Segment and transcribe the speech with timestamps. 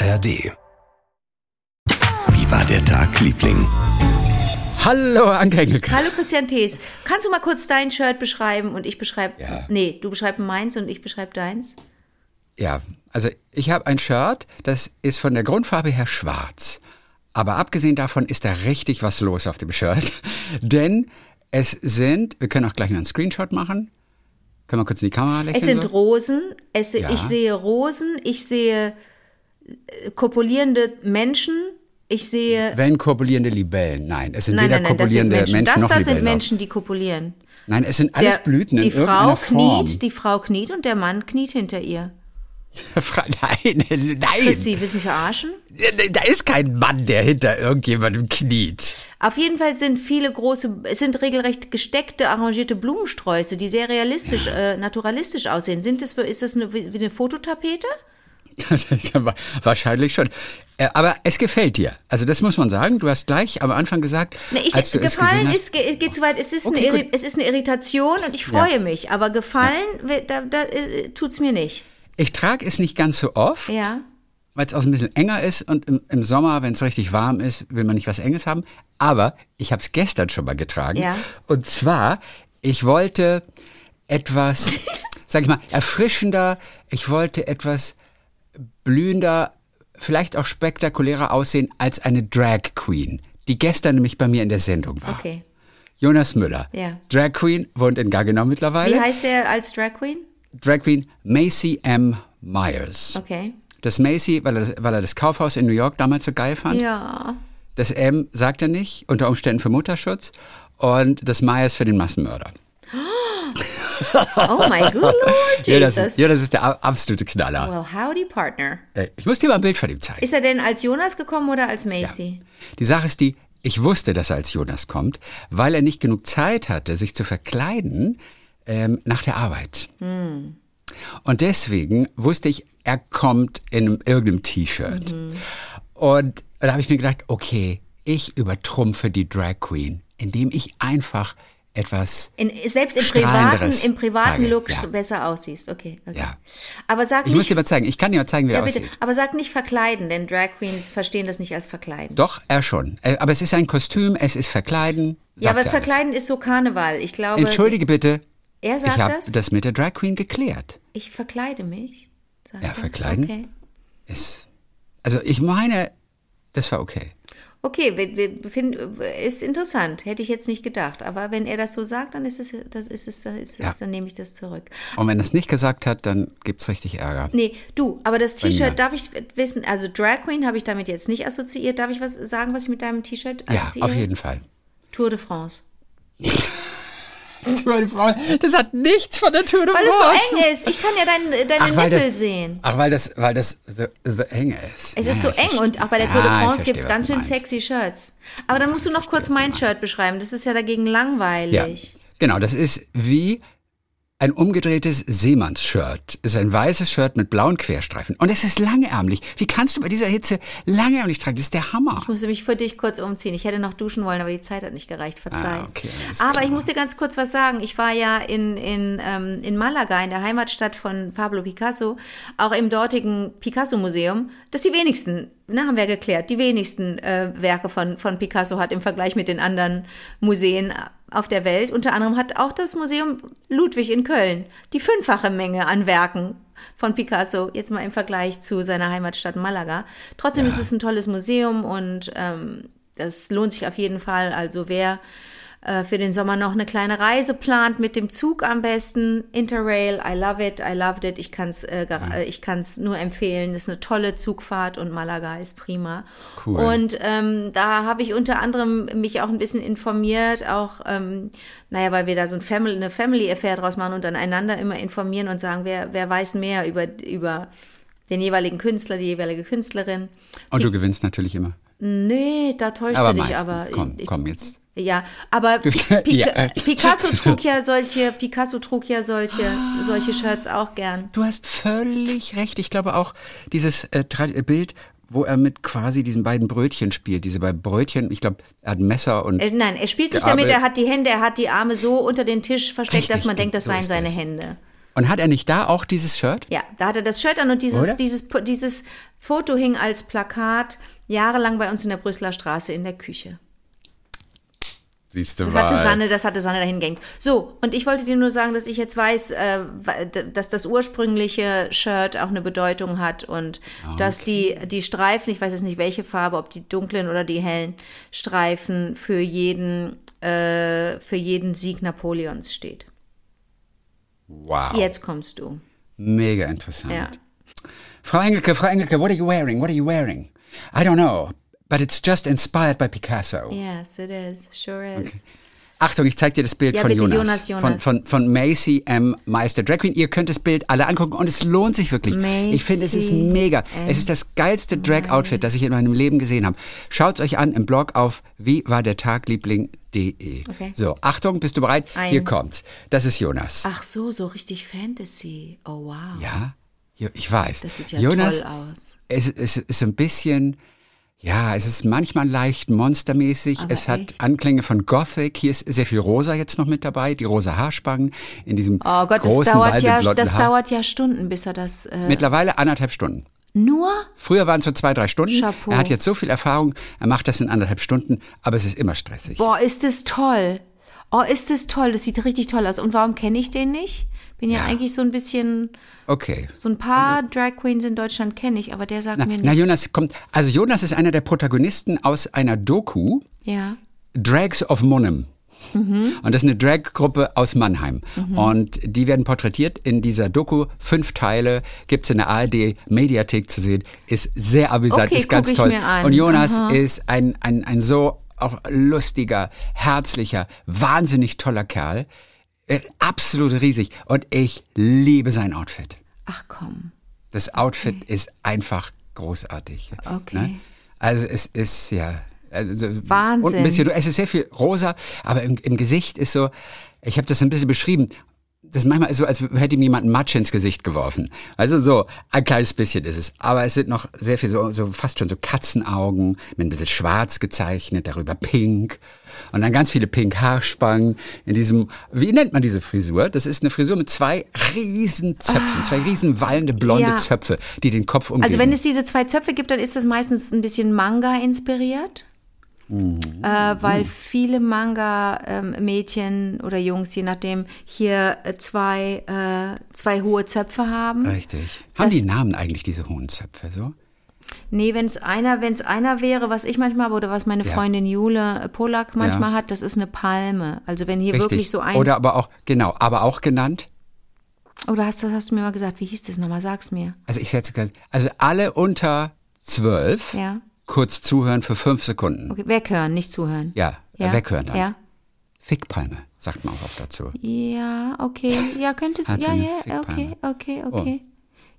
[0.00, 0.52] ARD.
[2.30, 3.66] Wie war der Tag, Liebling?
[4.84, 5.90] Hallo, Anke Engelke.
[5.90, 6.78] Hallo Christian Thees.
[7.02, 9.42] Kannst du mal kurz dein Shirt beschreiben und ich beschreibe.
[9.42, 9.66] Ja.
[9.68, 11.74] Nee, du beschreibst meins und ich beschreibe deins.
[12.56, 12.80] Ja,
[13.10, 16.80] also ich habe ein Shirt, das ist von der Grundfarbe her schwarz.
[17.32, 20.12] Aber abgesehen davon ist da richtig was los auf dem Shirt.
[20.62, 21.10] Denn
[21.50, 23.90] es sind, wir können auch gleich mal einen Screenshot machen.
[24.68, 25.60] Können wir kurz in die Kamera lächeln?
[25.60, 25.88] Es sind so?
[25.88, 26.42] Rosen.
[26.72, 27.10] Es, Ja.
[27.10, 28.20] Ich sehe Rosen.
[28.22, 28.94] Ich sehe
[30.14, 31.54] kopulierende Menschen.
[32.08, 32.72] Ich sehe.
[32.76, 34.06] Wenn kopulierende Libellen.
[34.06, 35.52] Nein, es sind Nein, weder nein, nein, das sind kopulierende Menschen.
[35.52, 36.22] Menschen, Das noch da sind.
[36.22, 37.34] Menschen, die kopulieren.
[37.66, 39.84] Nein, es sind alles Der- Blüten in die Frau Form.
[39.84, 42.12] kniet, die Frau kniet und der Mann kniet hinter ihr.
[43.42, 44.18] Nein, nein.
[44.40, 45.50] Chrissy, willst du mich verarschen?
[46.12, 48.94] Da ist kein Mann, der hinter irgendjemandem kniet.
[49.18, 54.46] Auf jeden Fall sind viele große, es sind regelrecht gesteckte, arrangierte Blumensträuße, die sehr realistisch,
[54.46, 55.82] äh, naturalistisch aussehen.
[55.82, 57.86] Sind das, ist das eine, wie eine Fototapete?
[58.68, 60.28] Das ist ja wa- wahrscheinlich schon.
[60.76, 61.92] Äh, Aber es gefällt dir.
[62.08, 62.98] Also das muss man sagen.
[62.98, 65.72] Du hast gleich am Anfang gesagt, Ne, ich, als du es gefallen gesehen hast, ist,
[65.72, 66.38] ge- geht zu weit.
[66.38, 69.10] Es ist, Okay, eine, es ist eine Irritation und ich freue mich.
[69.10, 71.84] Aber gefallen, we- da, da äh, tut's mir nicht.
[72.16, 74.00] ich trage es nicht ganz so oft, Ja.
[74.54, 77.40] weil es auch ein bisschen enger ist und im, im Sommer, wenn es richtig warm
[77.40, 78.64] ist, will man nicht was Enges haben.
[78.98, 81.00] Aber ich habe es gestern schon mal getragen.
[81.00, 81.16] Ja.
[81.46, 82.20] Und zwar,
[82.60, 83.42] ich wollte
[84.08, 84.78] etwas,
[85.26, 86.58] sag ich mal, erfrischender,
[86.90, 87.96] ich wollte etwas
[88.84, 89.52] blühender,
[89.96, 94.60] vielleicht auch spektakulärer aussehen als eine Drag Queen, die gestern nämlich bei mir in der
[94.60, 95.18] Sendung war.
[95.18, 95.44] Okay.
[95.98, 96.68] Jonas Müller.
[96.72, 96.98] Ja.
[97.08, 98.96] Drag Queen, wohnt in Gaggenau mittlerweile.
[98.96, 100.18] Wie heißt er als Drag Queen?
[100.60, 102.16] Drag Queen Macy M.
[102.40, 103.16] Myers.
[103.16, 103.52] Okay.
[103.80, 106.56] Das Macy, weil er, das, weil er das Kaufhaus in New York damals so geil
[106.56, 106.80] fand.
[106.80, 107.36] Ja.
[107.74, 110.32] Das M sagt er nicht, unter Umständen für Mutterschutz.
[110.76, 112.50] Und das Myers für den Massenmörder.
[114.36, 115.14] Oh my good Lord
[115.66, 116.12] Ja, das Jesus.
[116.12, 117.70] ist, ja, das ist der absolute Knaller.
[117.70, 118.78] well, howdy, Partner.
[118.94, 120.22] Äh, Ich muss dir mal ein Bild von ihm zeigen.
[120.22, 122.40] Ist er denn als Jonas gekommen oder als Macy?
[122.78, 125.18] Die Sache ist die, ich wusste, dass er als Jonas kommt,
[125.50, 128.18] weil er nicht genug Zeit hatte, sich zu verkleiden
[128.66, 129.88] ähm, nach der Arbeit.
[131.24, 135.14] Und deswegen wusste ich, er kommt in einem, irgendeinem T-Shirt.
[135.94, 141.36] Und da habe ich mir gedacht, okay, ich übertrumpfe die Drag Queen, indem ich einfach
[141.78, 144.84] etwas In, selbst im privaten, im privaten trage, Look ja.
[144.86, 145.68] besser aussiehst.
[145.68, 146.00] Okay.
[146.06, 146.18] okay.
[146.18, 146.36] Ja.
[146.86, 147.50] Aber sag Ich muss nicht.
[147.50, 148.80] dir mal zeigen, ich kann dir mal zeigen, wie ja, er bitte.
[148.80, 148.92] aussieht.
[149.00, 152.16] Aber sag nicht verkleiden, denn Drag Queens verstehen das nicht als verkleiden.
[152.16, 152.98] Doch, er schon.
[153.02, 155.16] Äh, Aber es ist ein Kostüm, es ist Verkleiden.
[155.36, 157.00] ja, aber er verkleiden ist so Karneval.
[157.00, 157.34] Ich glaube.
[157.36, 157.46] alles.
[157.50, 158.20] Entschuldige bitte,
[158.60, 159.26] Er ich sagt habe das?
[159.26, 160.80] das mit der Drag Queen geklärt.
[160.92, 162.10] Ich verkleide mich.
[162.52, 162.74] Ja, er.
[162.74, 163.24] verkleiden?
[163.24, 163.48] Okay.
[164.06, 164.48] Ist,
[165.02, 165.92] also ich meine,
[166.54, 167.12] das war okay.
[167.60, 167.90] Okay,
[168.40, 170.04] befinden, ist interessant.
[170.04, 171.02] Hätte ich jetzt nicht gedacht.
[171.02, 173.58] Aber wenn er das so sagt, dann ist es, das ist es, dann ist es,
[173.58, 173.74] Ja.
[173.80, 174.70] dann nehme ich das zurück.
[174.96, 177.28] Und wenn er es nicht gesagt hat, dann gibt's richtig Ärger.
[177.32, 178.36] Nee, du, aber das.
[178.36, 181.80] T-Shirt, darf ich wissen, also Drag Queen habe ich damit jetzt nicht assoziiert.
[181.80, 183.86] Darf ich was sagen, was ich mit deinem T-Shirt Ja, assoziiere?
[183.86, 184.40] auf jeden Fall.
[184.92, 185.62] Tour de France.
[187.64, 190.68] Meine Frau, das hat nichts von der Tour de Weil es so eng ist.
[190.68, 192.58] Ich kann ja dein, deine Ach, Nippel der- sehen.
[192.62, 194.96] Ach, weil das, weil das so, so eng ist.
[194.96, 195.60] Es ist Ja, so ich eng verstehe.
[195.60, 197.60] und auch bei der Tour de Ja, ich France verstehe, gibt es ganz schön sexy
[197.60, 198.16] Shirts.
[198.46, 199.52] Aber dann musst du noch kurz mein.
[199.52, 200.18] Shirt beschreiben.
[200.18, 201.96] Das ist ja dagegen Ja, langweilig.
[202.18, 203.40] genau, das ist wie
[204.20, 206.18] ein umgedrehtes Seemannsshirt.
[206.22, 208.16] Ist ein weißes Shirt mit blauen Querstreifen.
[208.16, 209.20] Und es ist langärmlich.
[209.36, 211.36] Wie kannst du bei dieser Hitze langärmlich tragen?
[211.36, 211.98] Das ist der Hammer.
[212.02, 213.32] Ich musste mich für dich kurz umziehen.
[213.32, 215.20] Ich hätte noch duschen wollen, aber die Zeit hat nicht gereicht.
[215.20, 215.60] Verzeih.
[215.60, 216.44] Ah, okay, aber klar.
[216.44, 217.60] ich muss dir ganz kurz was sagen.
[217.60, 221.96] Ich war ja in, in, ähm, in Malaga, in der Heimatstadt von Pablo Picasso,
[222.38, 224.30] auch im dortigen Picasso-Museum.
[224.50, 228.72] Das die wenigsten, ne, haben wir geklärt, die wenigsten äh, Werke von, von Picasso hat
[228.72, 229.84] im Vergleich mit den anderen
[230.18, 230.72] Museen
[231.10, 231.70] auf der Welt.
[231.70, 236.36] Unter anderem hat auch das Museum Ludwig in Köln die fünffache Menge an Werken
[236.76, 239.84] von Picasso, jetzt mal im Vergleich zu seiner Heimatstadt Malaga.
[240.16, 244.32] Trotzdem ist es ein tolles Museum und ähm, das lohnt sich auf jeden Fall.
[244.32, 244.98] Also wer
[245.60, 250.00] äh, für den Sommer noch eine kleine Reise plant, mit dem Zug am besten, Interrail,
[250.06, 253.52] I love it, I loved it, ich kann es äh, äh, ich kann's nur empfehlen,
[253.52, 256.04] das ist eine tolle Zugfahrt und Malaga ist prima.
[256.46, 256.60] Cool.
[256.60, 261.30] Und ähm, da habe ich unter anderem mich auch ein bisschen informiert, auch, ähm,
[261.70, 264.58] naja, weil wir da so ein Family, eine Family Affair draus machen und dann einander
[264.58, 267.48] immer informieren und sagen, wer, wer weiß mehr über, über
[268.10, 270.08] den jeweiligen Künstler, die jeweilige Künstlerin.
[270.50, 271.54] Und du gewinnst natürlich immer.
[271.80, 273.48] Nee, da täuscht Aber du dich meistens.
[273.48, 273.66] aber.
[273.70, 274.60] Komm, Ich- komm jetzt.
[274.74, 276.48] Ja, aber Pica Ja.
[276.64, 279.50] Picasso trug ja solche, Picasso trug ja solche,
[279.84, 281.08] solche Shirts auch gern.
[281.12, 282.60] Du hast völlig recht.
[282.60, 283.12] Ich glaube auch
[283.52, 284.74] dieses äh, Tra- Bild,
[285.08, 287.24] wo er mit quasi diesen beiden Brötchen spielt.
[287.24, 290.24] Diese beiden Brötchen, ich glaube, er hat ein Messer und Äh, nein, er spielt nicht
[290.24, 293.16] damit, er hat die Hände, er hat die Arme so unter den Tisch versteckt, Richtig,
[293.16, 294.16] dass man denkt, das seien seine das.
[294.16, 294.56] Hände.
[294.94, 296.46] Und hat er nicht da auch dieses Shirt?
[296.50, 298.84] Ja, da hat er das Shirt an und dieses, dieses, dieses
[299.18, 300.78] Foto hing als Plakat
[301.08, 303.38] jahrelang bei uns in der Brüsseler Straße in der Küche.
[305.10, 305.62] Siehst du Das mal.
[305.64, 307.00] hatte Sanne, das hatte Sanne dahin gehängt.
[307.18, 309.60] So, und ich wollte dir nur sagen, dass ich jetzt weiß, äh,
[310.34, 313.60] dass das ursprüngliche Shirt auch eine Bedeutung hat und
[313.96, 317.40] dass die, die Streifen, ich weiß jetzt nicht welche Farbe, ob die dunklen oder die
[317.40, 317.72] hellen
[318.10, 322.84] Streifen für jeden, äh, für jeden Sieg Napoleons steht.
[324.26, 324.74] Wow.
[324.76, 325.58] Jetzt kommst du.
[325.96, 326.92] Mega interessant.
[326.92, 327.08] Ja.
[328.02, 329.58] Frau Engelke, Frau Engelke, what are you wearing?
[329.58, 330.28] What are you wearing?
[330.74, 331.30] I don't know,
[331.68, 333.50] but it's just inspired by Picasso.
[333.52, 334.48] Yes, it is.
[334.52, 335.10] Sure is.
[335.80, 337.16] Achtung, ich zeig dir das Bild Ja, von bitte, Jonas.
[337.16, 337.82] Jonas, Von, Jonas.
[337.84, 339.14] von, von Macy M.
[339.26, 339.94] Meister Drag Queen.
[339.94, 342.16] Ihr könnt das Bild alle angucken und es lohnt sich wirklich.
[342.16, 343.60] ich finde, es ist Macy mega.
[343.60, 343.88] M.
[343.88, 346.56] Es ist das geilste Drag-Outfit, das ich in meinem Leben gesehen habe.
[346.88, 350.44] Schaut euch an im Blog auf wie war der Tagliebling.de.
[350.48, 350.72] Okay.
[350.74, 351.86] So, Achtung, bist du bereit?
[351.94, 352.64] Ein- Hier kommt's.
[352.90, 353.62] Das ist Jonas.
[353.64, 355.58] Ach so, so richtig Fantasy.
[355.64, 356.20] Oh wow.
[356.20, 356.54] Ja,
[356.98, 357.60] Jo- ich weiß.
[357.62, 358.98] Das sieht ja Jonas, toll aus.
[359.08, 360.56] Es, es ist so ein bisschen,
[361.20, 363.60] ja, es ist manchmal leicht monstermäßig.
[363.60, 364.20] Aber es hat echt?
[364.20, 365.36] Anklänge von Gothic.
[365.36, 368.12] Hier ist sehr viel Rosa jetzt noch mit dabei, die rosa Haarspangen
[368.44, 370.48] in diesem Oh Gott, das großen dauert, ja, das Haar.
[370.48, 371.86] dauert ja Stunden, bis er das.
[371.86, 373.24] Äh, Mittlerweile anderthalb Stunden.
[373.54, 373.90] nur?
[374.16, 375.40] Früher waren es so zwei, drei Stunden.
[375.40, 375.70] Chapeau.
[375.70, 378.76] Er hat jetzt so viel Erfahrung, er macht das in anderthalb Stunden, aber es ist
[378.76, 379.38] immer stressig.
[379.38, 380.60] Boah, ist das toll.
[381.10, 381.92] Oh, ist das toll.
[381.92, 382.78] Das sieht richtig toll aus.
[382.78, 384.06] Und warum kenne ich den nicht?
[384.38, 384.64] Bin ja, Ja.
[384.66, 385.70] eigentlich so ein bisschen,
[386.06, 386.48] Okay.
[386.54, 389.42] so ein paar Drag Queens in Deutschland kenne ich, aber der sagt Na, mir na,
[389.50, 389.58] nichts.
[389.58, 393.76] Jonas kommt, also Jonas ist einer der Protagonisten aus einer Doku, Ja.
[394.14, 395.26] Drags of Monum.
[395.74, 396.12] Mhm.
[396.22, 398.00] Und das ist eine Drag-Gruppe aus Mannheim.
[398.36, 400.66] Und die werden porträtiert in dieser Doku.
[400.78, 403.82] Fünf Teile gibt's in der ARD-Mediathek zu sehen.
[404.06, 405.74] Ist sehr amüsant, Okay, ist ganz toll.
[406.04, 406.70] Und Jonas Aha.
[406.70, 412.06] ist ein, ein, ein so auch lustiger, herzlicher, wahnsinnig toller Kerl.
[412.68, 413.90] Äh, Absolut riesig.
[414.06, 415.96] Und ich liebe sein Outfit.
[416.26, 416.92] Ach komm.
[417.32, 419.92] Das Outfit ist einfach großartig.
[420.04, 420.36] Okay.
[420.36, 420.60] Ne?
[420.98, 423.44] Also es ist ja also, Wahnsinn.
[423.44, 426.50] Und ein bisschen, es ist sehr viel rosa, aber im, im Gesicht ist so.
[427.00, 428.08] Ich habe das ein bisschen beschrieben.
[428.72, 431.30] Das ist manchmal so, als hätte ihm jemand Matsch ins Gesicht geworfen.
[431.56, 433.32] Also so, ein kleines bisschen ist es.
[433.38, 436.86] Aber es sind noch sehr viel so, so fast schon so Katzenaugen mit ein bisschen
[436.86, 438.98] schwarz gezeichnet, darüber pink.
[439.52, 441.16] Und dann ganz viele pink Haarspangen
[441.46, 443.28] in diesem, wie nennt man diese Frisur?
[443.30, 447.10] Das ist eine Frisur mit zwei riesen Zöpfen, zwei riesen wallende blonde Ah.
[447.10, 447.16] Ja.
[447.16, 448.44] Zöpfe, die den Kopf umgeben.
[448.44, 452.24] Also wenn es diese zwei Zöpfe gibt, dann ist das meistens ein bisschen Manga inspiriert.
[452.90, 453.20] Mhm.
[453.42, 460.88] Äh, weil viele Manga-Mädchen oder Jungs, je nachdem, hier äh, zwei, äh, zwei hohe Zöpfe
[460.88, 461.26] haben.
[461.26, 461.84] Richtig.
[461.94, 463.92] Haben Das- die Namen eigentlich diese hohen Zöpfe so?
[464.70, 467.64] Nee, wenn es einer, wenn es einer wäre, was ich manchmal habe oder was meine
[467.64, 467.72] Ja.
[467.74, 469.56] Freundin Jule äh, Polak manchmal Ja.
[469.58, 470.80] hat, das ist eine Palme.
[470.86, 471.50] Also wenn hier Richtig.
[471.50, 473.88] wirklich so ein Oder aber auch, genau, aber auch genannt.
[474.86, 476.62] oder hast du hast du mir mal gesagt, wie hieß das nochmal?
[476.62, 477.12] Sag's mir.
[477.26, 480.62] Also ich setze also alle unter zwölf Ja.
[480.88, 482.50] Kurz zuhören für fünf Sekunden.
[482.50, 483.70] Okay, weghören, nicht zuhören.
[483.76, 484.32] Ja, Ja.
[484.32, 484.76] weghören dann.
[484.76, 484.94] Ja.
[485.60, 487.30] Fickpalme, sagt man auch oft dazu.
[487.40, 488.54] Ja, okay.
[488.80, 489.28] Ja, könnte es.
[489.28, 490.36] Hat Ja, so eine ja, okay, Fickpalme.
[490.42, 491.20] okay, okay.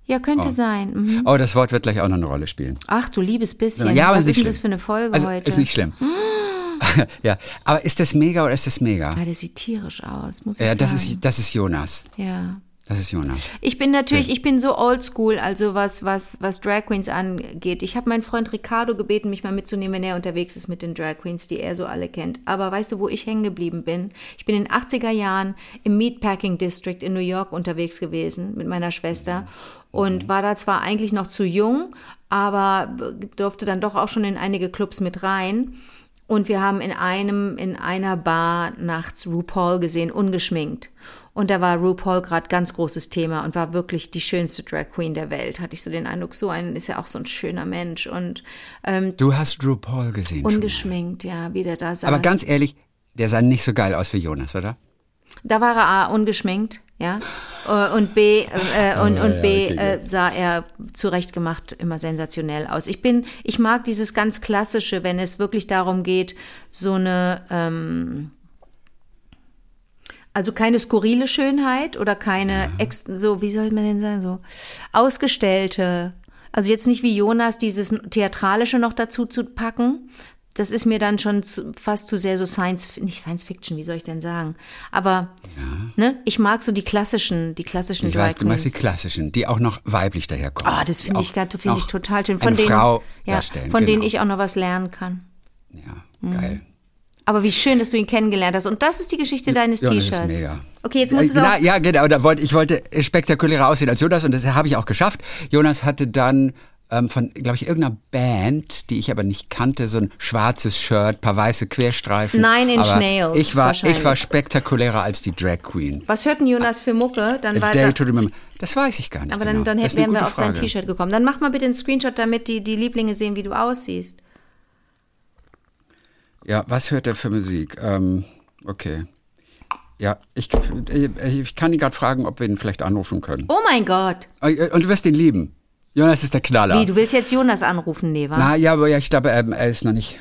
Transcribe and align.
Ja, 0.06 0.18
könnte 0.18 0.50
sein. 0.50 0.92
Mhm. 0.94 1.22
Oh, 1.26 1.36
das 1.36 1.54
Wort 1.54 1.70
wird 1.72 1.82
gleich 1.84 2.00
auch 2.00 2.08
noch 2.08 2.16
eine 2.16 2.26
Rolle 2.26 2.46
spielen. 2.46 2.78
Ach, 2.86 3.08
du 3.10 3.20
liebes 3.20 3.54
bisschen. 3.56 3.94
Ja, 3.94 4.08
aber 4.08 4.18
Was 4.18 4.26
ist 4.26 4.38
ist 4.38 4.46
das 4.46 4.56
für 4.56 4.66
eine 4.68 4.78
Folge 4.78 5.12
Also 5.12 5.28
heute? 5.28 5.46
ist 5.48 5.58
nicht 5.58 5.72
schlimm. 5.72 5.92
ja, 7.22 7.36
aber 7.64 7.84
ist 7.84 8.00
das 8.00 8.14
mega 8.14 8.44
oder 8.44 8.54
ist 8.54 8.66
das 8.66 8.80
mega? 8.80 9.14
ja, 9.16 9.24
das 9.24 9.40
sieht 9.40 9.54
tierisch 9.56 10.02
aus, 10.02 10.44
muss 10.44 10.56
ich 10.56 10.60
Ja, 10.62 10.68
sagen. 10.68 10.78
das 10.78 10.92
ist 10.94 11.24
das 11.24 11.38
ist 11.38 11.52
Jonas. 11.52 12.04
Ja. 12.16 12.60
Das 12.90 12.98
ist 12.98 13.12
Jonas. 13.12 13.38
Ich 13.60 13.78
bin 13.78 13.92
natürlich, 13.92 14.28
ich 14.28 14.42
bin 14.42 14.58
so 14.58 14.76
oldschool, 14.76 15.38
also 15.38 15.74
was, 15.74 16.02
was, 16.04 16.36
was 16.40 16.60
Drag 16.60 16.86
Queens 16.86 17.08
angeht. 17.08 17.84
Ich 17.84 17.96
habe 17.96 18.08
meinen 18.08 18.24
Freund 18.24 18.52
Ricardo 18.52 18.96
gebeten, 18.96 19.30
mich 19.30 19.44
mal 19.44 19.52
mitzunehmen, 19.52 19.94
wenn 19.94 20.02
er 20.02 20.16
unterwegs 20.16 20.56
ist 20.56 20.66
mit 20.66 20.82
den 20.82 20.94
Drag 20.94 21.18
Queens, 21.18 21.46
die 21.46 21.60
er 21.60 21.76
so 21.76 21.86
alle 21.86 22.08
kennt. 22.08 22.40
Aber 22.46 22.72
weißt 22.72 22.90
du, 22.90 22.98
wo 22.98 23.06
ich 23.06 23.26
hängen 23.26 23.44
geblieben 23.44 23.84
bin? 23.84 24.10
Ich 24.36 24.44
bin 24.44 24.56
in 24.56 24.64
den 24.64 24.72
80er 24.72 25.10
Jahren 25.10 25.54
im 25.84 25.98
Meatpacking 25.98 26.58
District 26.58 26.98
in 27.00 27.12
New 27.12 27.20
York 27.20 27.52
unterwegs 27.52 28.00
gewesen 28.00 28.56
mit 28.56 28.66
meiner 28.66 28.90
Schwester 28.90 29.46
und 29.92 30.28
war 30.28 30.42
da 30.42 30.56
zwar 30.56 30.80
eigentlich 30.80 31.12
noch 31.12 31.28
zu 31.28 31.44
jung, 31.44 31.94
aber 32.28 32.92
durfte 33.36 33.66
dann 33.66 33.80
doch 33.80 33.94
auch 33.94 34.08
schon 34.08 34.24
in 34.24 34.36
einige 34.36 34.68
Clubs 34.68 34.98
mit 34.98 35.22
rein. 35.22 35.74
Und 36.26 36.48
wir 36.48 36.60
haben 36.60 36.80
in 36.80 36.92
einem, 36.92 37.56
in 37.56 37.76
einer 37.76 38.16
Bar 38.16 38.72
nachts 38.78 39.28
RuPaul 39.28 39.78
gesehen, 39.78 40.10
ungeschminkt. 40.10 40.90
Und 41.32 41.50
da 41.50 41.60
war 41.60 41.76
RuPaul 41.78 42.22
gerade 42.22 42.48
ganz 42.48 42.74
großes 42.74 43.08
Thema 43.08 43.44
und 43.44 43.54
war 43.54 43.72
wirklich 43.72 44.10
die 44.10 44.20
schönste 44.20 44.62
Drag 44.64 44.86
Queen 44.92 45.14
der 45.14 45.30
Welt. 45.30 45.60
Hatte 45.60 45.74
ich 45.74 45.82
so 45.82 45.90
den 45.90 46.06
Eindruck, 46.06 46.34
so 46.34 46.50
ein 46.50 46.74
ist 46.74 46.88
ja 46.88 46.98
auch 46.98 47.06
so 47.06 47.18
ein 47.18 47.26
schöner 47.26 47.64
Mensch 47.64 48.06
und 48.06 48.42
ähm, 48.84 49.16
Du 49.16 49.34
hast 49.34 49.62
Drew 49.62 49.76
Paul 49.76 50.10
gesehen. 50.10 50.44
ungeschminkt, 50.44 51.22
ja, 51.24 51.54
wie 51.54 51.62
der 51.62 51.76
da 51.76 51.94
saß. 51.94 52.04
Aber 52.04 52.18
ganz 52.18 52.46
ehrlich, 52.46 52.74
der 53.14 53.28
sah 53.28 53.42
nicht 53.42 53.62
so 53.64 53.72
geil 53.72 53.94
aus 53.94 54.12
wie 54.12 54.18
Jonas, 54.18 54.56
oder? 54.56 54.76
Da 55.44 55.60
war 55.60 55.76
er 55.76 55.86
A, 55.86 56.06
ungeschminkt, 56.06 56.80
ja. 56.98 57.20
Äh, 57.68 57.96
Und 57.96 58.14
B, 58.14 58.40
äh, 58.40 59.00
und, 59.00 59.16
Ah, 59.18 59.24
und 59.24 59.34
ja, 59.34 59.40
B 59.40 59.66
okay, 59.66 59.76
äh, 59.76 60.04
sah 60.04 60.28
er 60.30 60.64
zurechtgemacht 60.92 61.72
immer 61.72 61.98
sensationell 61.98 62.66
aus. 62.66 62.86
Ich 62.88 63.02
bin, 63.02 63.24
ich 63.44 63.58
mag 63.58 63.84
dieses 63.84 64.14
ganz 64.14 64.40
klassische, 64.40 65.04
wenn 65.04 65.18
es 65.20 65.38
wirklich 65.38 65.66
darum 65.68 66.02
geht, 66.02 66.34
so 66.68 66.94
eine, 66.94 67.42
ähm, 67.50 68.32
also 70.32 70.52
keine 70.52 70.78
skurrile 70.78 71.26
Schönheit 71.26 71.96
oder 71.96 72.14
keine, 72.14 72.70
ex, 72.78 73.04
so, 73.06 73.42
wie 73.42 73.50
soll 73.50 73.70
man 73.70 73.84
denn 73.84 74.00
sagen, 74.00 74.20
so 74.20 74.38
ausgestellte, 74.92 76.14
also 76.52 76.68
jetzt 76.68 76.86
nicht 76.86 77.02
wie 77.02 77.14
Jonas 77.14 77.58
dieses 77.58 77.94
Theatralische 78.10 78.78
noch 78.78 78.92
dazu 78.92 79.26
zu 79.26 79.44
packen. 79.44 80.10
Das 80.54 80.72
ist 80.72 80.84
mir 80.84 80.98
dann 80.98 81.18
schon 81.20 81.44
zu, 81.44 81.72
fast 81.80 82.08
zu 82.08 82.18
sehr 82.18 82.36
so 82.36 82.44
Science, 82.44 82.96
nicht 82.96 83.20
Science 83.20 83.44
Fiction, 83.44 83.76
wie 83.76 83.84
soll 83.84 83.96
ich 83.96 84.02
denn 84.02 84.20
sagen? 84.20 84.56
Aber 84.90 85.28
ne, 85.96 86.16
ich 86.24 86.40
mag 86.40 86.64
so 86.64 86.72
die 86.72 86.82
klassischen, 86.82 87.54
die 87.54 87.62
klassischen 87.62 88.08
Ich 88.08 88.14
Drag 88.14 88.30
weiß, 88.30 88.34
du 88.34 88.46
magst 88.46 88.64
die 88.64 88.70
klassischen, 88.72 89.30
die 89.30 89.46
auch 89.46 89.60
noch 89.60 89.80
weiblich 89.84 90.26
daherkommen. 90.26 90.72
Ah, 90.72 90.84
das 90.84 91.02
finde 91.02 91.20
ich, 91.20 91.32
finde 91.32 91.78
ich 91.78 91.86
total 91.86 92.26
schön. 92.26 92.40
Von 92.40 92.56
denen, 92.56 92.68
ja, 92.68 93.40
von 93.70 93.86
denen 93.86 94.00
genau. 94.00 94.04
ich 94.04 94.18
auch 94.18 94.24
noch 94.24 94.38
was 94.38 94.56
lernen 94.56 94.90
kann. 94.90 95.24
Ja, 95.72 96.30
geil. 96.32 96.60
Aber 97.30 97.44
wie 97.44 97.52
schön, 97.52 97.78
dass 97.78 97.90
du 97.90 97.96
ihn 97.96 98.08
kennengelernt 98.08 98.56
hast. 98.56 98.66
Und 98.66 98.82
das 98.82 98.98
ist 98.98 99.12
die 99.12 99.16
Geschichte 99.16 99.52
deines 99.52 99.82
Ja, 99.82 99.90
T-Shirts. 99.90 100.48
Okay, 100.82 100.98
jetzt 100.98 101.12
muss 101.12 101.26
es 101.26 101.36
auch. 101.36 101.60
ja, 101.60 101.78
genau, 101.78 102.08
da 102.08 102.24
wollte, 102.24 102.42
ich 102.42 102.52
wollte 102.54 102.82
spektakulärer 102.98 103.68
aussehen 103.68 103.88
als 103.88 104.00
Jonas 104.00 104.24
und 104.24 104.32
das 104.32 104.44
habe 104.46 104.66
ich 104.66 104.74
auch 104.74 104.84
geschafft. 104.84 105.20
Jonas 105.48 105.84
hatte 105.84 106.08
dann 106.08 106.54
ähm, 106.90 107.08
von, 107.08 107.32
glaube 107.32 107.54
ich, 107.54 107.68
irgendeiner 107.68 107.96
Band, 108.10 108.90
die 108.90 108.98
ich 108.98 109.12
aber 109.12 109.22
nicht 109.22 109.48
kannte, 109.48 109.86
so 109.86 109.98
ein 109.98 110.10
schwarzes 110.18 110.80
Shirt, 110.80 111.20
paar 111.20 111.36
weiße 111.36 111.68
Querstreifen. 111.68 112.42
Inch 112.42 112.88
aber 112.88 112.98
Nails 112.98 113.36
Ich 113.36 113.54
war, 113.54 113.70
ich 113.72 114.04
war 114.04 114.16
spektakulärer 114.16 115.02
als 115.02 115.22
die 115.22 115.30
Drag 115.30 115.58
Queen. 115.62 116.02
Was 116.08 116.26
hört 116.26 116.40
denn 116.40 116.48
Jonas 116.48 116.80
für 116.80 116.94
Mucke? 116.94 117.38
Dann 117.40 117.60
war 117.60 117.70
da, 117.70 117.92
to 117.92 118.02
Remember. 118.02 118.32
Das 118.58 118.74
weiß 118.74 118.98
ich 118.98 119.10
gar 119.10 119.24
nicht 119.24 119.34
aber 119.36 119.44
genau. 119.44 119.58
dann, 119.58 119.76
dann 119.76 119.84
Das 119.84 119.92
ist 119.92 119.98
eine 120.00 120.08
wären 120.08 120.20
wir 120.20 120.26
auf 120.26 120.34
sein 120.34 120.46
Frage. 120.46 120.62
T-Shirt 120.62 120.88
gekommen. 120.88 121.12
Dann 121.12 121.22
mach 121.22 121.38
mal 121.38 121.52
bitte 121.52 121.66
einen 121.66 121.74
Screenshot, 121.74 122.18
damit 122.18 122.48
die, 122.48 122.60
die 122.60 122.74
Lieblinge 122.74 123.14
sehen, 123.14 123.36
wie 123.36 123.44
du 123.44 123.52
aussiehst. 123.52 124.18
Ja, 126.50 126.64
was 126.66 126.90
hört 126.90 127.06
er 127.06 127.14
für 127.14 127.30
Musik? 127.30 127.76
Ähm, 127.80 128.24
okay. 128.64 129.04
Ja, 130.00 130.18
ich, 130.34 130.48
ich 131.24 131.54
kann 131.54 131.72
ihn 131.72 131.78
gerade 131.78 131.94
fragen, 131.94 132.26
ob 132.26 132.40
wir 132.40 132.48
ihn 132.48 132.56
vielleicht 132.56 132.82
anrufen 132.82 133.20
können. 133.20 133.44
Oh 133.48 133.58
mein 133.64 133.84
Gott. 133.84 134.26
Und 134.40 134.82
du 134.82 134.88
wirst 134.88 135.06
ihn 135.06 135.14
lieben. 135.14 135.54
Jonas 135.94 136.24
ist 136.24 136.34
der 136.34 136.40
Knaller. 136.40 136.80
Wie, 136.80 136.86
du 136.86 136.96
willst 136.96 137.12
jetzt 137.14 137.30
Jonas 137.30 137.62
anrufen, 137.62 138.10
nee, 138.10 138.28
wa? 138.28 138.36
Na 138.36 138.56
ja, 138.56 138.72
aber 138.72 138.88
ja, 138.88 138.98
ich 138.98 139.10
glaube, 139.10 139.28
ähm, 139.30 139.52
er 139.52 139.68
ist 139.68 139.84
noch 139.84 139.92
nicht 139.92 140.18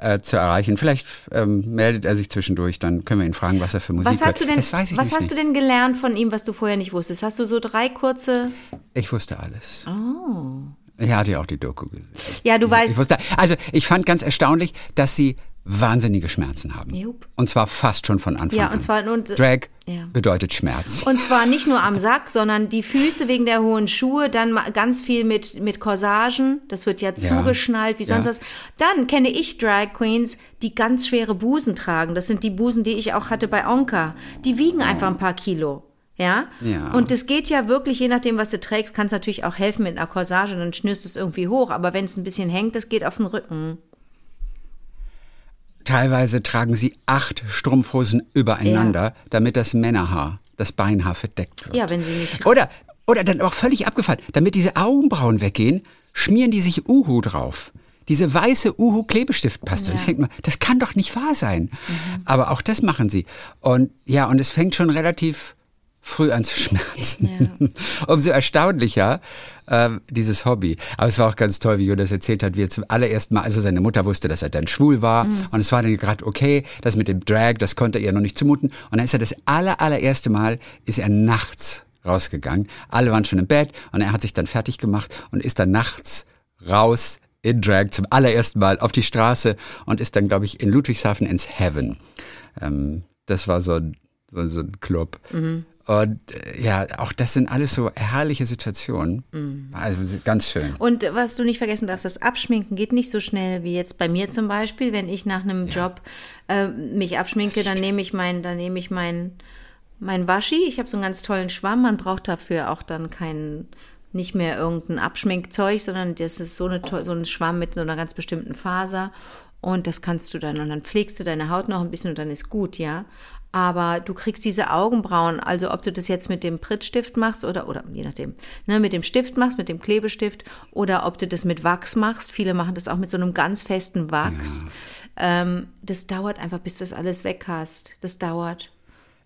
äh, 0.00 0.18
zu 0.18 0.36
erreichen. 0.36 0.76
Vielleicht 0.78 1.06
ähm, 1.30 1.62
meldet 1.76 2.06
er 2.06 2.16
sich 2.16 2.28
zwischendurch, 2.28 2.80
dann 2.80 3.04
können 3.04 3.20
wir 3.20 3.26
ihn 3.28 3.32
fragen, 3.34 3.60
was 3.60 3.72
er 3.72 3.80
für 3.80 3.92
Musik 3.92 4.10
Was 4.12 4.20
hast 4.20 4.36
du 4.40 4.40
hört. 4.40 4.50
denn, 4.50 4.56
das 4.56 4.72
weiß 4.72 4.90
ich 4.90 4.96
was 4.96 5.10
nicht. 5.12 5.20
hast 5.20 5.30
du 5.30 5.36
denn 5.36 5.54
gelernt 5.54 5.96
von 5.96 6.16
ihm, 6.16 6.32
was 6.32 6.42
du 6.42 6.52
vorher 6.52 6.76
nicht 6.76 6.92
wusstest? 6.92 7.22
Hast 7.22 7.38
du 7.38 7.46
so 7.46 7.60
drei 7.60 7.88
kurze. 7.88 8.50
Ich 8.94 9.12
wusste 9.12 9.38
alles. 9.38 9.86
Oh. 9.86 10.62
Ich 10.98 11.12
hatte 11.12 11.30
ja 11.32 11.40
auch 11.40 11.46
die 11.46 11.58
Doku 11.58 11.86
gesehen. 11.86 12.08
Ja, 12.42 12.58
du 12.58 12.66
Ich 12.66 12.72
weißt. 12.72 12.96
wusste, 12.96 13.16
also 13.36 13.54
ich 13.70 13.86
fand 13.86 14.06
ganz 14.06 14.22
erstaunlich, 14.22 14.74
dass 14.96 15.14
sie 15.14 15.36
wahnsinnige 15.64 16.28
Schmerzen 16.28 16.74
haben. 16.74 16.94
Jupp. 16.94 17.26
Und 17.36 17.48
zwar 17.48 17.66
fast 17.66 18.06
schon 18.06 18.18
von 18.18 18.36
Anfang 18.36 18.58
Ja, 18.58 18.66
an. 18.68 18.74
und 18.74 18.82
zwar 18.82 19.06
und, 19.10 19.38
Drag 19.38 19.68
Ja. 19.86 20.06
bedeutet 20.12 20.52
Schmerz. 20.52 21.02
und 21.02 21.20
zwar 21.20 21.46
nicht 21.46 21.66
nur 21.68 21.82
am 21.82 21.98
Sack, 21.98 22.30
sondern 22.30 22.68
die 22.68 22.82
Füße 22.82 23.28
wegen 23.28 23.46
der 23.46 23.62
hohen 23.62 23.86
Schuhe, 23.88 24.28
dann 24.28 24.58
ganz 24.72 25.00
viel 25.00 25.24
mit, 25.24 25.60
mit 25.62 25.78
Corsagen, 25.78 26.60
das 26.68 26.86
wird 26.86 27.00
ja 27.00 27.14
zugeschnallt, 27.14 27.98
wie 27.98 28.04
sonst 28.04 28.24
Ja. 28.24 28.30
was. 28.30 28.40
Dann 28.78 29.06
kenne 29.06 29.30
ich 29.30 29.58
Drag 29.58 29.92
Queens, 29.92 30.36
die 30.62 30.74
ganz 30.74 31.06
schwere 31.06 31.34
Busen 31.34 31.76
tragen. 31.76 32.14
Das 32.14 32.26
sind 32.26 32.42
die 32.42 32.50
Busen, 32.50 32.82
die 32.84 32.92
ich 32.94 33.14
auch 33.14 33.30
hatte 33.30 33.46
bei 33.48 33.66
Onka. 33.66 34.14
Die 34.44 34.58
wiegen 34.58 34.82
einfach 34.82 35.06
ein 35.08 35.18
paar 35.18 35.34
Kilo. 35.34 35.84
Ja? 36.16 36.46
Ja. 36.60 36.92
Und 36.92 37.10
es 37.10 37.26
geht 37.26 37.48
ja 37.48 37.68
wirklich, 37.68 37.98
je 37.98 38.08
nachdem, 38.08 38.36
was 38.36 38.50
du 38.50 38.60
trägst, 38.60 38.94
kann 38.94 39.06
es 39.06 39.12
natürlich 39.12 39.44
auch 39.44 39.56
helfen 39.58 39.84
mit 39.84 39.96
einer 39.96 40.06
Corsage, 40.06 40.54
dann 40.56 40.72
schnürst 40.72 41.04
du 41.04 41.08
es 41.08 41.16
irgendwie 41.16 41.48
hoch. 41.48 41.70
Aber 41.70 41.94
wenn 41.94 42.04
es 42.04 42.16
ein 42.16 42.22
bisschen 42.24 42.50
hängt, 42.50 42.74
das 42.74 42.88
geht 42.88 43.04
auf 43.04 43.16
den 43.16 43.26
Rücken. 43.26 43.78
Teilweise 45.84 46.42
tragen 46.42 46.74
sie 46.74 46.94
acht 47.06 47.42
Strumpfhosen 47.48 48.22
übereinander, 48.34 49.14
damit 49.30 49.56
das 49.56 49.74
Männerhaar, 49.74 50.40
das 50.56 50.72
Beinhaar 50.72 51.14
verdeckt 51.14 51.66
wird. 51.66 51.76
Ja, 51.76 51.90
wenn 51.90 52.04
sie 52.04 52.12
nicht. 52.12 52.46
Oder, 52.46 52.70
oder 53.06 53.24
dann 53.24 53.40
auch 53.40 53.54
völlig 53.54 53.86
abgefallen. 53.86 54.20
Damit 54.32 54.54
diese 54.54 54.76
Augenbrauen 54.76 55.40
weggehen, 55.40 55.82
schmieren 56.12 56.50
die 56.50 56.60
sich 56.60 56.88
Uhu 56.88 57.20
drauf. 57.20 57.72
Diese 58.08 58.32
weiße 58.34 58.80
Uhu-Klebestiftpaste. 58.80 59.92
Und 59.92 59.98
ich 59.98 60.04
denke 60.06 60.22
mal, 60.22 60.30
das 60.42 60.58
kann 60.58 60.78
doch 60.78 60.94
nicht 60.94 61.14
wahr 61.14 61.34
sein. 61.34 61.70
Aber 62.24 62.50
auch 62.50 62.60
das 62.60 62.82
machen 62.82 63.08
sie. 63.08 63.26
Und 63.60 63.90
ja, 64.04 64.26
und 64.26 64.40
es 64.40 64.50
fängt 64.50 64.74
schon 64.74 64.90
relativ 64.90 65.54
früh 66.02 66.32
an 66.32 66.44
zu 66.44 66.58
schmerzen. 66.58 67.72
Umso 68.08 68.30
erstaunlicher 68.30 69.20
äh, 69.66 69.88
dieses 70.10 70.44
Hobby. 70.44 70.76
Aber 70.98 71.08
es 71.08 71.18
war 71.18 71.28
auch 71.28 71.36
ganz 71.36 71.60
toll, 71.60 71.78
wie 71.78 71.86
Jonas 71.86 72.10
erzählt 72.10 72.42
hat, 72.42 72.56
wie 72.56 72.64
er 72.64 72.70
zum 72.70 72.84
allerersten 72.88 73.34
Mal, 73.34 73.42
also 73.42 73.60
seine 73.60 73.80
Mutter 73.80 74.04
wusste, 74.04 74.28
dass 74.28 74.42
er 74.42 74.50
dann 74.50 74.66
schwul 74.66 75.00
war 75.00 75.26
und 75.52 75.60
es 75.60 75.70
war 75.72 75.82
dann 75.82 75.96
gerade 75.96 76.26
okay, 76.26 76.64
das 76.82 76.96
mit 76.96 77.08
dem 77.08 77.24
Drag, 77.24 77.54
das 77.54 77.76
konnte 77.76 77.98
er 77.98 78.04
ihr 78.04 78.12
noch 78.12 78.20
nicht 78.20 78.36
zumuten. 78.36 78.70
Und 78.90 78.98
dann 78.98 79.04
ist 79.04 79.14
er 79.14 79.20
das 79.20 79.34
aller, 79.46 79.80
allererste 79.80 80.28
Mal, 80.28 80.58
ist 80.84 80.98
er 80.98 81.08
nachts 81.08 81.86
rausgegangen. 82.04 82.68
Alle 82.88 83.12
waren 83.12 83.24
schon 83.24 83.38
im 83.38 83.46
Bett 83.46 83.70
und 83.92 84.00
er 84.00 84.12
hat 84.12 84.22
sich 84.22 84.32
dann 84.32 84.48
fertig 84.48 84.78
gemacht 84.78 85.26
und 85.30 85.42
ist 85.42 85.60
dann 85.60 85.70
nachts 85.70 86.26
raus 86.68 87.20
in 87.42 87.60
Drag 87.60 87.90
zum 87.90 88.06
allerersten 88.10 88.58
Mal 88.58 88.78
auf 88.80 88.92
die 88.92 89.02
Straße 89.02 89.56
und 89.86 90.00
ist 90.00 90.16
dann, 90.16 90.28
glaube 90.28 90.44
ich, 90.44 90.60
in 90.60 90.68
Ludwigshafen 90.68 91.26
ins 91.26 91.58
Heaven. 91.58 91.96
Ähm, 92.60 93.04
das 93.26 93.46
war 93.48 93.60
so 93.60 93.74
ein, 93.74 93.96
so, 94.30 94.46
so 94.46 94.60
ein 94.60 94.80
Club. 94.80 95.20
Und 95.86 96.20
äh, 96.30 96.62
ja, 96.62 96.86
auch 96.98 97.12
das 97.12 97.34
sind 97.34 97.48
alles 97.48 97.74
so 97.74 97.90
herrliche 97.94 98.46
Situationen. 98.46 99.24
Also 99.72 100.18
ganz 100.24 100.50
schön. 100.50 100.74
Und 100.78 101.04
was 101.12 101.34
du 101.36 101.44
nicht 101.44 101.58
vergessen 101.58 101.88
darfst, 101.88 102.04
das 102.04 102.22
Abschminken 102.22 102.76
geht 102.76 102.92
nicht 102.92 103.10
so 103.10 103.20
schnell 103.20 103.64
wie 103.64 103.74
jetzt 103.74 103.98
bei 103.98 104.08
mir 104.08 104.30
zum 104.30 104.48
Beispiel. 104.48 104.92
Wenn 104.92 105.08
ich 105.08 105.26
nach 105.26 105.42
einem 105.42 105.66
Job 105.66 106.00
äh, 106.48 106.68
mich 106.68 107.18
abschminke, 107.18 107.64
dann 107.64 107.78
nehme 107.78 108.00
ich 108.00 108.12
mein, 108.12 108.42
dann 108.42 108.56
nehme 108.56 108.78
ich 108.78 108.90
mein, 108.90 109.32
mein 109.98 110.28
Waschi. 110.28 110.62
Ich 110.68 110.78
habe 110.78 110.88
so 110.88 110.96
einen 110.96 111.04
ganz 111.04 111.22
tollen 111.22 111.50
Schwamm. 111.50 111.82
Man 111.82 111.96
braucht 111.96 112.28
dafür 112.28 112.70
auch 112.70 112.82
dann 112.82 113.10
keinen, 113.10 113.68
nicht 114.12 114.34
mehr 114.34 114.58
irgendein 114.58 115.00
Abschminkzeug, 115.00 115.80
sondern 115.80 116.14
das 116.14 116.38
ist 116.38 116.56
so, 116.56 116.66
eine, 116.66 116.80
so 117.02 117.12
ein 117.12 117.26
Schwamm 117.26 117.58
mit 117.58 117.74
so 117.74 117.80
einer 117.80 117.96
ganz 117.96 118.14
bestimmten 118.14 118.54
Faser. 118.54 119.12
Und 119.60 119.86
das 119.86 120.02
kannst 120.02 120.34
du 120.34 120.38
dann, 120.38 120.58
und 120.58 120.68
dann 120.68 120.82
pflegst 120.82 121.18
du 121.18 121.24
deine 121.24 121.48
Haut 121.48 121.68
noch 121.68 121.80
ein 121.80 121.90
bisschen 121.90 122.10
und 122.10 122.18
dann 122.18 122.30
ist 122.30 122.50
gut, 122.50 122.78
ja. 122.78 123.04
Aber 123.52 124.00
du 124.00 124.14
kriegst 124.14 124.44
diese 124.44 124.70
Augenbrauen, 124.70 125.38
also 125.38 125.70
ob 125.70 125.82
du 125.82 125.92
das 125.92 126.08
jetzt 126.08 126.28
mit 126.30 126.42
dem 126.42 126.58
Prittstift 126.58 127.18
machst 127.18 127.44
oder, 127.44 127.68
oder 127.68 127.84
je 127.92 128.02
nachdem, 128.02 128.34
ne, 128.66 128.80
mit 128.80 128.94
dem 128.94 129.02
Stift 129.02 129.36
machst, 129.36 129.58
mit 129.58 129.68
dem 129.68 129.78
Klebestift 129.78 130.44
oder 130.70 131.06
ob 131.06 131.18
du 131.18 131.26
das 131.26 131.44
mit 131.44 131.62
Wachs 131.62 131.94
machst. 131.94 132.32
Viele 132.32 132.54
machen 132.54 132.74
das 132.74 132.88
auch 132.88 132.96
mit 132.96 133.10
so 133.10 133.18
einem 133.18 133.34
ganz 133.34 133.62
festen 133.62 134.10
Wachs. 134.10 134.64
Ähm, 135.16 135.68
das 135.82 136.06
dauert 136.06 136.38
einfach, 136.38 136.60
bis 136.60 136.78
du 136.78 136.84
das 136.84 136.94
alles 136.94 137.24
weg 137.24 137.44
hast. 137.46 137.92
Das 138.00 138.18
dauert. 138.18 138.72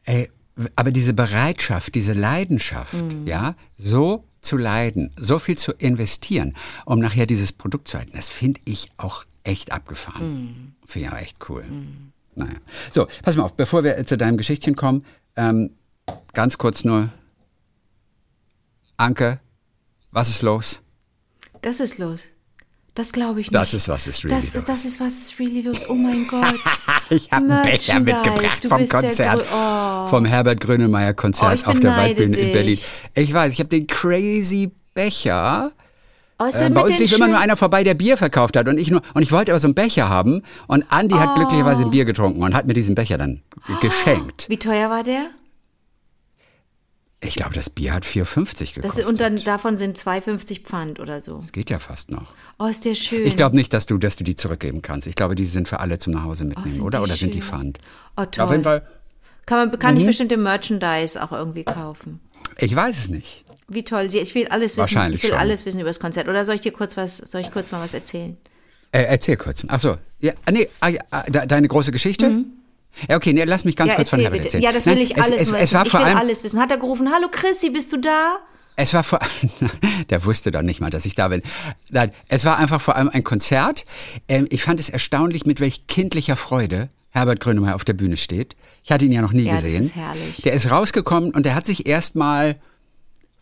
Ey, 0.04 0.30
aber 0.74 0.90
diese 0.90 1.12
Bereitschaft, 1.12 1.94
diese 1.94 2.14
Leidenschaft, 2.14 3.04
ja, 3.26 3.54
so 3.76 4.24
zu 4.40 4.56
leiden, 4.56 5.10
so 5.16 5.38
viel 5.38 5.58
zu 5.58 5.72
investieren, 5.72 6.54
um 6.86 6.98
nachher 6.98 7.26
dieses 7.26 7.52
Produkt 7.52 7.88
zu 7.88 7.98
halten, 7.98 8.12
das 8.14 8.28
finde 8.30 8.60
ich 8.64 8.90
auch 8.96 9.24
echt 9.44 9.72
abgefahren. 9.72 10.74
Finde 10.84 11.08
ich 11.08 11.12
auch 11.12 11.18
echt 11.18 11.48
cool. 11.50 11.64
Naja. 12.36 12.52
So, 12.92 13.06
pass 13.22 13.34
mal 13.36 13.44
auf, 13.44 13.54
bevor 13.54 13.82
wir 13.82 14.04
zu 14.06 14.16
deinem 14.16 14.36
Geschichtchen 14.36 14.76
kommen, 14.76 15.04
ähm, 15.36 15.70
ganz 16.34 16.58
kurz 16.58 16.84
nur. 16.84 17.10
Anke, 18.98 19.40
was 20.12 20.28
ist 20.28 20.42
los? 20.42 20.82
Das 21.62 21.80
ist 21.80 21.98
los. 21.98 22.22
Das 22.94 23.12
glaube 23.12 23.40
ich 23.40 23.48
nicht. 23.50 23.54
Das 23.54 23.74
ist 23.74 23.88
was 23.88 24.06
ist 24.06 24.24
really 24.24 24.36
das, 24.36 24.54
los. 24.54 24.64
das 24.64 24.84
ist 24.86 25.00
was 25.00 25.18
ist 25.18 25.38
really 25.38 25.60
los. 25.60 25.88
Oh 25.90 25.94
mein 25.94 26.26
Gott. 26.30 26.46
Ich 27.10 27.30
habe 27.30 27.52
einen 27.52 27.62
Becher 27.62 28.00
mitgebracht 28.00 28.64
du 28.64 28.68
vom 28.70 28.88
Konzert. 28.88 29.44
Oh. 29.52 30.06
Vom 30.06 30.24
Herbert 30.24 30.60
Grönemeyer 30.60 31.10
Oh, 31.10 31.14
Konzert 31.14 31.60
ich 31.60 31.66
auf 31.66 31.78
der 31.78 31.94
Waldbühne 31.94 32.36
in 32.36 32.44
dich. 32.46 32.52
Berlin. 32.52 32.78
Ich 33.14 33.32
weiß, 33.34 33.52
ich 33.52 33.58
habe 33.58 33.68
den 33.68 33.86
crazy 33.86 34.70
Becher. 34.94 35.72
Oh, 36.38 36.44
ist 36.44 36.56
Äh, 36.56 36.68
bei 36.70 36.82
uns 36.82 36.98
lief 36.98 37.12
immer 37.14 37.28
nur 37.28 37.38
einer 37.38 37.56
vorbei, 37.56 37.82
der 37.82 37.94
Bier 37.94 38.16
verkauft 38.18 38.56
hat 38.56 38.68
und 38.68 38.76
ich 38.78 38.90
nur 38.90 39.00
und 39.14 39.22
ich 39.22 39.32
wollte 39.32 39.52
aber 39.52 39.58
so 39.58 39.66
einen 39.68 39.74
Becher 39.74 40.08
haben 40.10 40.42
und 40.66 40.84
Andi 40.92 41.14
Oh. 41.14 41.18
hat 41.18 41.34
glücklicherweise 41.36 41.84
ein 41.84 41.90
Bier 41.90 42.04
getrunken 42.04 42.42
und 42.42 42.54
hat 42.54 42.66
mir 42.66 42.74
diesen 42.74 42.94
Becher 42.94 43.16
dann 43.16 43.40
geschenkt. 43.80 44.46
Wie 44.50 44.58
teuer 44.58 44.90
war 44.90 45.02
der? 45.02 45.28
Ich 47.22 47.34
glaube, 47.34 47.54
das 47.54 47.70
Bier 47.70 47.94
hat 47.94 48.04
4,50 48.04 48.58
Das, 48.58 48.74
gekostet. 48.74 49.06
und 49.06 49.20
dann 49.20 49.42
davon 49.42 49.78
sind 49.78 49.96
2,50 49.98 50.60
Pfand 50.62 51.00
oder 51.00 51.22
so. 51.22 51.38
das 51.38 51.50
geht 51.50 51.70
ja 51.70 51.78
fast 51.78 52.10
noch. 52.10 52.26
Oh, 52.58 52.66
ist 52.66 52.84
der 52.84 52.94
schön. 52.94 53.26
Ich 53.26 53.36
glaube 53.36 53.56
nicht, 53.56 53.72
dass 53.72 53.86
du, 53.86 53.96
dass 53.96 54.16
du 54.16 54.22
die 54.24 54.36
zurückgeben 54.36 54.82
kannst. 54.82 55.06
Ich 55.06 55.14
glaube, 55.14 55.34
die 55.34 55.46
sind 55.46 55.66
für 55.66 55.80
alle 55.80 55.98
zum 55.98 56.12
Nachhause 56.12 56.44
mitnehmen, 56.44 56.80
Oh, 56.82 56.84
oder? 56.84 57.02
Oder 57.02 57.16
sind 57.16 57.32
die 57.32 57.40
schön. 57.40 57.48
Pfand? 57.48 57.78
Oh, 58.18 58.26
toll. 58.26 58.44
Auf 58.44 58.50
jeden 58.50 58.64
Fall, 58.64 58.80
Mhm. 58.80 59.46
Kann, 59.46 59.68
man, 59.70 59.78
kann 59.78 59.96
ich 59.96 60.04
bestimmte 60.04 60.36
Merchandise 60.36 61.22
auch 61.22 61.32
irgendwie 61.32 61.64
kaufen? 61.64 62.20
ich 62.58 62.74
weiß 62.76 62.98
es 62.98 63.08
nicht. 63.08 63.44
Wie 63.68 63.82
toll. 63.84 64.10
Sie- 64.10 64.18
Ich 64.18 64.34
will 64.34 64.46
alles 64.48 64.72
wissen. 64.72 64.78
Wahrscheinlich 64.78 65.18
ich 65.18 65.24
will 65.24 65.30
schon. 65.30 65.38
alles 65.40 65.66
wissen 65.66 65.80
über 65.80 65.88
das 65.90 66.00
Konzert. 66.00 66.28
Oder 66.28 66.44
soll 66.44 66.54
ich 66.54 66.60
dir 66.60 66.72
kurz 66.72 66.96
was, 66.96 67.16
soll 67.18 67.40
ich 67.40 67.50
kurz 67.50 67.70
mal 67.72 67.80
was 67.82 67.94
erzählen? 67.94 68.36
Äh, 68.92 69.02
erzähl 69.04 69.36
kurz. 69.36 69.64
Ach 69.68 69.80
so. 69.80 69.96
Ja, 70.20 70.32
ah, 70.44 70.52
nee, 70.52 70.68
ah, 70.80 70.88
ja, 70.88 71.00
ah, 71.10 71.22
de, 71.22 71.46
deine 71.46 71.66
große 71.68 71.90
Geschichte? 71.92 72.44
Ja, 73.08 73.16
okay, 73.16 73.32
nee, 73.32 73.44
lass 73.44 73.64
mich 73.64 73.76
ganz 73.76 73.88
Mhm. 73.88 73.90
ja, 73.92 73.96
kurz 73.96 74.08
von 74.10 74.20
Herbert 74.20 74.44
erzählen. 74.44 74.62
Ja, 74.62 74.72
das 74.72 74.86
Nein, 74.86 74.96
will 74.96 75.02
ich 75.02 75.16
es, 75.16 75.24
alles 75.24 75.34
es, 75.42 75.48
wissen. 75.48 75.54
es 75.56 75.72
war 75.74 75.84
ich 75.84 75.90
vor 75.90 76.00
will 76.00 76.06
allem, 76.06 76.16
alles 76.18 76.44
wissen. 76.44 76.60
Hat 76.60 76.70
er 76.70 76.78
gerufen, 76.78 77.10
hallo 77.12 77.28
Chrissy, 77.30 77.70
bist 77.70 77.92
du 77.92 77.98
da? 77.98 78.38
Es 78.76 78.94
war 78.94 79.02
vor 79.02 79.18
der 80.10 80.24
wusste 80.24 80.50
doch 80.50 80.62
nicht 80.62 80.80
mal, 80.80 80.90
dass 80.90 81.04
ich 81.06 81.14
da 81.14 81.28
bin. 81.28 81.42
Nein, 81.90 82.12
es 82.28 82.44
war 82.44 82.58
einfach 82.58 82.80
vor 82.80 82.96
allem 82.96 83.08
ein 83.08 83.24
Konzert. 83.24 83.84
Ähm, 84.28 84.46
ich 84.50 84.62
fand 84.62 84.80
es 84.80 84.88
erstaunlich, 84.88 85.44
mit 85.46 85.60
welch 85.60 85.86
kindlicher 85.88 86.36
Freude 86.36 86.88
Herbert 87.10 87.40
Grönemeyer 87.40 87.74
auf 87.74 87.84
der 87.84 87.94
Bühne 87.94 88.16
steht. 88.16 88.54
Ich 88.84 88.92
hatte 88.92 89.04
ihn 89.06 89.12
ja 89.12 89.22
noch 89.22 89.32
nie 89.32 89.44
Ja, 89.44 89.54
das 89.54 89.64
gesehen. 89.64 89.82
ist 89.82 89.96
herrlich. 89.96 90.42
Der 90.42 90.52
ist 90.52 90.70
rausgekommen 90.70 91.32
und 91.34 91.44
der 91.46 91.54
hat 91.54 91.66
sich 91.66 91.86
erstmal 91.86 92.56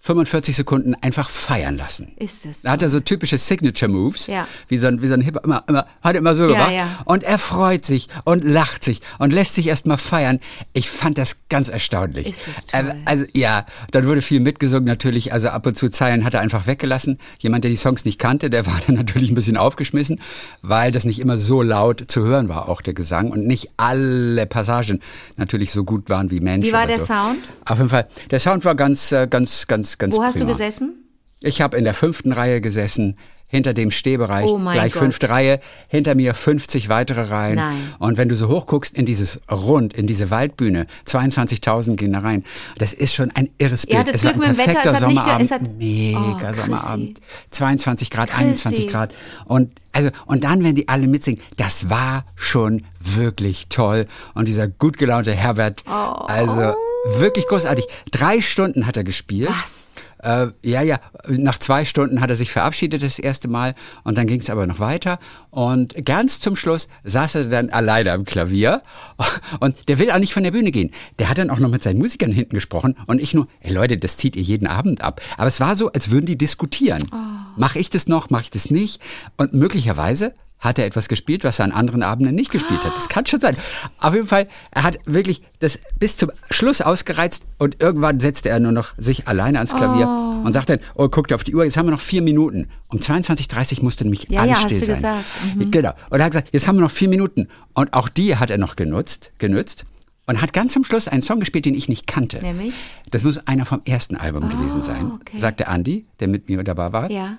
45 0.06 0.54
Sekunden 0.54 0.94
einfach 1.00 1.30
feiern 1.30 1.78
lassen. 1.78 2.12
Ist 2.18 2.44
es 2.44 2.61
Da 2.61 2.73
hat 2.73 2.82
er 2.82 2.90
so 2.90 3.00
typische 3.00 3.38
Signature 3.38 3.90
Moves, 3.90 4.26
Ja. 4.26 4.46
wie 4.68 4.76
so 4.76 4.87
ein, 4.87 5.00
wie 5.00 5.08
so 5.08 5.14
ein 5.14 5.23
Hip, 5.23 5.38
immer, 5.42 5.64
immer, 5.66 5.87
hat 6.02 6.14
er 6.14 6.18
immer 6.18 6.34
so 6.34 6.42
Ja, 6.42 6.49
gemacht. 6.49 6.73
ja. 6.73 7.02
Und 7.06 7.23
er 7.25 7.38
freut 7.38 7.87
sich 7.87 8.08
und 8.25 8.44
lacht 8.44 8.84
sich 8.84 9.00
und 9.18 9.32
lässt 9.32 9.54
sich 9.54 9.66
erstmal 9.66 9.96
feiern. 9.96 10.40
Ich 10.75 10.90
fand 10.90 11.16
das 11.16 11.37
ganz 11.49 11.70
erstaunlich. 11.70 12.28
Ist 12.28 12.46
das 12.46 12.66
toll. 12.66 12.80
Äh, 12.90 12.94
Also 13.06 13.25
ja, 13.32 13.64
dann 13.92 14.06
wurde 14.06 14.20
viel 14.20 14.40
mitgesungen 14.40 14.84
natürlich. 14.84 15.32
Also 15.32 15.49
ab 15.49 15.66
und 15.66 15.75
zu 15.78 15.88
Zeilen 15.88 16.25
hat 16.26 16.34
er 16.34 16.40
einfach 16.40 16.66
weggelassen. 16.66 17.18
Jemand, 17.38 17.64
der 17.64 17.70
die 17.70 17.78
Songs 17.78 18.04
nicht 18.04 18.18
kannte, 18.18 18.50
der 18.50 18.66
war 18.66 18.78
dann 18.87 18.96
natürlich 18.96 19.30
ein 19.30 19.34
bisschen 19.34 19.56
aufgeschmissen, 19.56 20.20
weil 20.61 20.92
das 20.92 21.06
nicht 21.06 21.18
immer 21.18 21.38
so 21.38 21.62
laut 21.62 22.04
zu 22.08 22.23
hören 22.25 22.50
war, 22.50 22.68
auch 22.68 22.82
der 22.82 22.92
Gesang. 22.92 23.30
Und 23.30 23.46
nicht 23.46 23.70
alle 23.78 24.44
Passagen 24.46 25.00
natürlich 25.38 25.70
so 25.70 25.82
gut 25.82 26.11
waren 26.11 26.30
wie 26.30 26.40
Mensch. 26.40 26.66
Wie 26.66 26.73
war 26.73 26.87
der 26.87 26.99
so. 27.00 27.06
Sound? 27.06 27.38
Auf 27.64 27.78
jeden 27.78 27.88
Fall. 27.88 28.06
Der 28.30 28.38
Sound 28.38 28.66
war 28.66 28.75
ganz, 28.75 29.11
äh, 29.11 29.26
ganz, 29.26 29.66
ganz, 29.98 30.14
ganz 30.14 30.16
Wo 30.16 30.22
hast 30.24 30.34
du 30.36 30.40
prima. 30.40 30.52
gesessen? 30.52 30.94
Ich 31.40 31.60
habe 31.60 31.76
in 31.76 31.84
der 31.84 31.94
fünften 31.94 32.32
Reihe 32.32 32.60
gesessen, 32.60 33.18
hinter 33.46 33.74
dem 33.74 33.90
Stehbereich, 33.92 34.46
Oh 34.46 34.58
gleich 34.58 34.94
Gott. 34.94 35.02
fünfte 35.02 35.28
Reihe, 35.28 35.60
hinter 35.86 36.14
mir 36.14 36.34
50 36.34 36.88
weitere 36.88 37.20
Reihen. 37.24 37.56
Nein. 37.56 37.76
Und 38.00 38.16
wenn 38.16 38.28
du 38.28 38.34
so 38.36 38.48
hoch 38.48 38.66
guckst 38.66 38.96
in 38.96 39.04
dieses 39.06 39.40
Rund, 39.50 39.92
in 39.94 40.06
diese 40.08 40.30
Waldbühne, 40.30 40.86
22.000 41.06 41.96
gehen 41.96 42.12
da 42.14 42.20
rein. 42.20 42.44
Das 42.78 42.92
ist 42.94 43.14
schon 43.14 43.30
ein 43.36 43.50
irres 43.58 43.86
Bild. 43.86 44.08
es 44.12 44.24
war 44.24 44.32
Glück 44.32 44.44
ein 44.46 44.52
dem 44.54 44.58
Wetter, 44.58 44.72
perfekter 44.72 44.90
ge- 44.92 45.00
Sommerabend. 45.00 45.42
es 45.44 45.50
hat- 45.52 45.62
Mega 45.78 46.50
Oh. 46.50 46.54
Sommerabend. 46.54 47.20
22 47.50 48.10
Grad, 48.10 48.30
Chrissy. 48.30 48.42
21 48.44 48.88
Grad. 48.88 49.12
Und 49.44 49.70
also, 49.92 50.08
und 50.26 50.42
dann, 50.42 50.64
wenn 50.64 50.74
die 50.74 50.88
alle 50.88 51.06
mitsingen, 51.06 51.40
das 51.56 51.88
war 51.90 52.24
schon 52.34 52.82
wirklich 52.98 53.68
toll. 53.68 54.06
Und 54.34 54.48
dieser 54.48 54.66
gut 54.66 54.96
gelaunte 54.98 55.32
Herbert, 55.32 55.84
Oh. 55.86 55.90
also 55.92 56.74
wirklich 57.04 57.46
großartig. 57.46 57.87
Drei 58.11 58.40
Stunden 58.40 58.87
hat 58.87 58.96
er 58.96 59.04
gespielt. 59.04 59.50
Was? 59.50 59.92
Äh, 60.25 60.49
ja, 60.62 60.82
ja. 60.82 61.00
Nach 61.28 61.58
zwei 61.58 61.84
Stunden 61.84 62.20
hat 62.20 62.30
er 62.30 62.37
sich 62.37 62.50
verabschiedet 62.50 63.02
das 63.02 63.18
erste 63.18 63.46
Mal 63.46 63.75
und 64.04 64.16
dann 64.16 64.26
ging 64.26 64.40
es 64.40 64.49
aber 64.49 64.66
noch 64.66 64.80
weiter. 64.80 65.18
Und 65.50 66.04
ganz 66.04 66.40
zum 66.40 66.56
Schluss 66.56 66.88
saß 67.04 67.34
er 67.34 67.44
dann 67.44 67.70
alleine 67.70 68.12
am 68.12 68.25
Klavier 68.25 68.82
und 69.61 69.88
der 69.88 69.99
will 69.99 70.11
auch 70.11 70.18
nicht 70.18 70.32
von 70.32 70.42
der 70.42 70.50
Bühne 70.50 70.70
gehen. 70.70 70.92
Der 71.18 71.28
hat 71.28 71.38
dann 71.38 71.50
auch 71.50 71.58
noch 71.58 71.70
mit 71.70 71.82
seinen 71.82 71.99
Musikern 71.99 72.32
hinten 72.32 72.54
gesprochen 72.54 72.96
und 73.06 73.20
ich 73.20 73.34
nur, 73.34 73.49
ey 73.61 73.73
Leute, 73.73 73.99
das 73.99 74.16
zieht 74.16 74.34
ihr 74.37 74.42
jeden 74.42 74.66
Abend 74.66 75.02
ab. 75.02 75.20
Aber 75.37 75.46
es 75.46 75.61
war 75.61 75.76
so, 75.76 75.92
als 75.92 76.11
würden 76.11 76.26
die 76.26 76.38
diskutieren. 76.38 77.04
Mache 77.56 77.78
ich 77.78 77.90
das 77.90 78.08
noch, 78.08 78.30
mache 78.30 78.42
ich 78.42 78.50
das 78.50 78.70
nicht? 78.70 79.00
Und 79.37 79.52
möglicherweise 79.52 80.34
hat 80.64 80.78
er 80.78 80.87
etwas 80.87 81.09
gespielt, 81.09 81.44
was 81.44 81.59
er 81.59 81.66
an 81.66 81.73
anderen 81.73 82.02
Abenden 82.02 82.35
nicht 82.35 82.50
gespielt 82.50 82.83
hat. 82.85 82.97
Das 82.97 83.09
kann 83.09 83.26
schon 83.26 83.40
sein. 83.40 83.56
Auf 84.00 84.14
jeden 84.14 84.26
Fall, 84.26 84.49
er 84.71 84.83
hat 84.83 84.99
wirklich 85.06 85.42
das 85.61 85.78
bis 85.99 86.16
zum 86.16 86.30
Schluss 86.50 86.80
ausgereizt 86.80 87.47
und 87.59 87.80
irgendwann 87.80 88.18
setzte 88.18 88.49
er 88.49 88.61
nur 88.61 88.73
noch 88.73 88.94
sich 88.97 89.28
alleine 89.28 89.59
ans 89.59 89.75
Klavier 89.75 90.09
und 90.44 90.52
sagt 90.52 90.71
dann, 90.71 90.80
oh, 90.94 91.09
guckt 91.09 91.33
auf 91.33 91.44
die 91.44 91.54
Uhr, 91.54 91.64
jetzt 91.64 91.76
haben 91.76 91.87
wir 91.87 91.92
noch 91.92 92.00
vier 92.00 92.23
Minuten. 92.23 92.68
Um 92.88 92.99
22.30 92.99 93.78
Uhr 93.78 93.85
musste 93.85 94.04
nämlich 94.04 94.26
Ja, 94.30 94.40
alles 94.42 94.59
ja, 94.59 94.64
hast 94.64 94.75
still 94.75 94.80
du 94.80 94.87
sein. 94.87 94.94
gesagt. 94.94 95.56
Mhm. 95.56 95.71
Genau. 95.71 95.92
Und 96.11 96.18
er 96.18 96.25
hat 96.25 96.33
gesagt, 96.33 96.49
jetzt 96.52 96.66
haben 96.66 96.76
wir 96.76 96.83
noch 96.83 96.90
vier 96.90 97.09
Minuten. 97.09 97.49
Und 97.75 97.92
auch 97.92 98.09
die 98.09 98.37
hat 98.37 98.50
er 98.50 98.59
noch 98.59 98.76
genutzt, 98.76 99.33
genützt. 99.38 99.85
Und 100.26 100.40
hat 100.40 100.54
ganz 100.54 100.73
zum 100.73 100.85
Schluss 100.85 101.06
einen 101.06 101.21
Song 101.21 101.38
gespielt, 101.40 101.66
den 101.66 101.75
ich 101.75 101.88
nicht 101.88 102.06
kannte. 102.06 102.38
Nämlich? 102.40 102.73
Das 103.11 103.25
muss 103.25 103.47
einer 103.47 103.66
vom 103.66 103.80
ersten 103.85 104.16
Album 104.16 104.49
gewesen 104.49 104.80
sein, 104.80 105.12
okay. 105.21 105.38
sagte 105.38 105.64
Andy, 105.66 106.06
der 106.18 106.28
mit 106.28 106.49
mir 106.49 106.62
dabei 106.64 106.92
war. 106.94 107.11
Ja. 107.11 107.37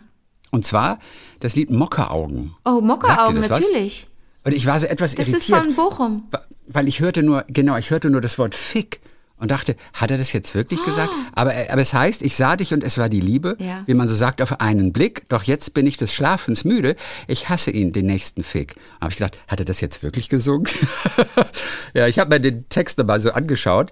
Und 0.56 0.66
zwar 0.66 1.00
das 1.42 1.56
Lied 1.56 1.70
Mockeraugen. 1.70 2.56
Oh, 2.66 2.80
Mockeraugen, 2.82 3.36
das 3.42 3.50
was? 3.50 3.60
natürlich. 3.62 4.08
Und 4.46 4.54
ich 4.54 4.66
war 4.66 4.80
so 4.80 4.88
etwas 4.88 5.16
Das 5.16 5.28
ist 5.28 5.50
irritiert. 5.50 5.60
von 5.60 5.76
Bochum. 5.76 6.24
Weil 6.68 6.88
ich 6.88 7.00
hörte 7.02 7.24
nur, 7.24 7.44
genau, 7.48 7.76
ich 7.78 7.90
hörte 7.90 8.10
nur 8.10 8.22
das 8.22 8.38
Wort 8.40 8.56
Fick 8.56 9.02
und 9.38 9.52
dachte, 9.52 9.76
hat 9.94 10.12
er 10.12 10.18
das 10.18 10.32
jetzt 10.32 10.56
wirklich 10.56 10.82
gesagt? 10.84 11.12
Aber, 11.34 11.54
äh, 11.54 11.68
aber 11.70 11.82
es 11.82 11.94
heißt, 11.94 12.22
ich 12.22 12.38
sah 12.38 12.56
dich 12.56 12.74
und 12.74 12.84
es 12.86 12.98
war 12.98 13.10
die 13.10 13.20
Liebe, 13.20 13.58
Ah. 13.60 13.64
Ja. 13.64 13.84
wie 13.86 13.94
man 13.94 14.08
so 14.08 14.16
sagt, 14.16 14.42
auf 14.42 14.62
einen 14.62 14.94
Blick. 14.94 15.28
Doch 15.28 15.44
jetzt 15.44 15.74
bin 15.74 15.86
ich 15.88 15.98
des 15.98 16.14
Schlafens 16.14 16.64
müde. 16.64 16.96
Ich 17.28 17.50
hasse 17.50 17.70
ihn, 17.72 17.92
den 17.92 18.06
nächsten 18.06 18.44
Fick. 18.44 18.76
Habe 19.02 19.12
ich 19.12 19.18
gesagt, 19.18 19.38
hat 19.50 19.60
er 19.60 19.66
das 19.66 19.82
jetzt 19.82 20.04
wirklich 20.04 20.30
gesungen? 20.30 20.68
ja, 21.94 22.08
ich 22.08 22.18
habe 22.20 22.30
mir 22.30 22.40
den 22.40 22.68
Text 22.70 22.98
dabei 22.98 23.20
so 23.20 23.32
angeschaut. 23.32 23.92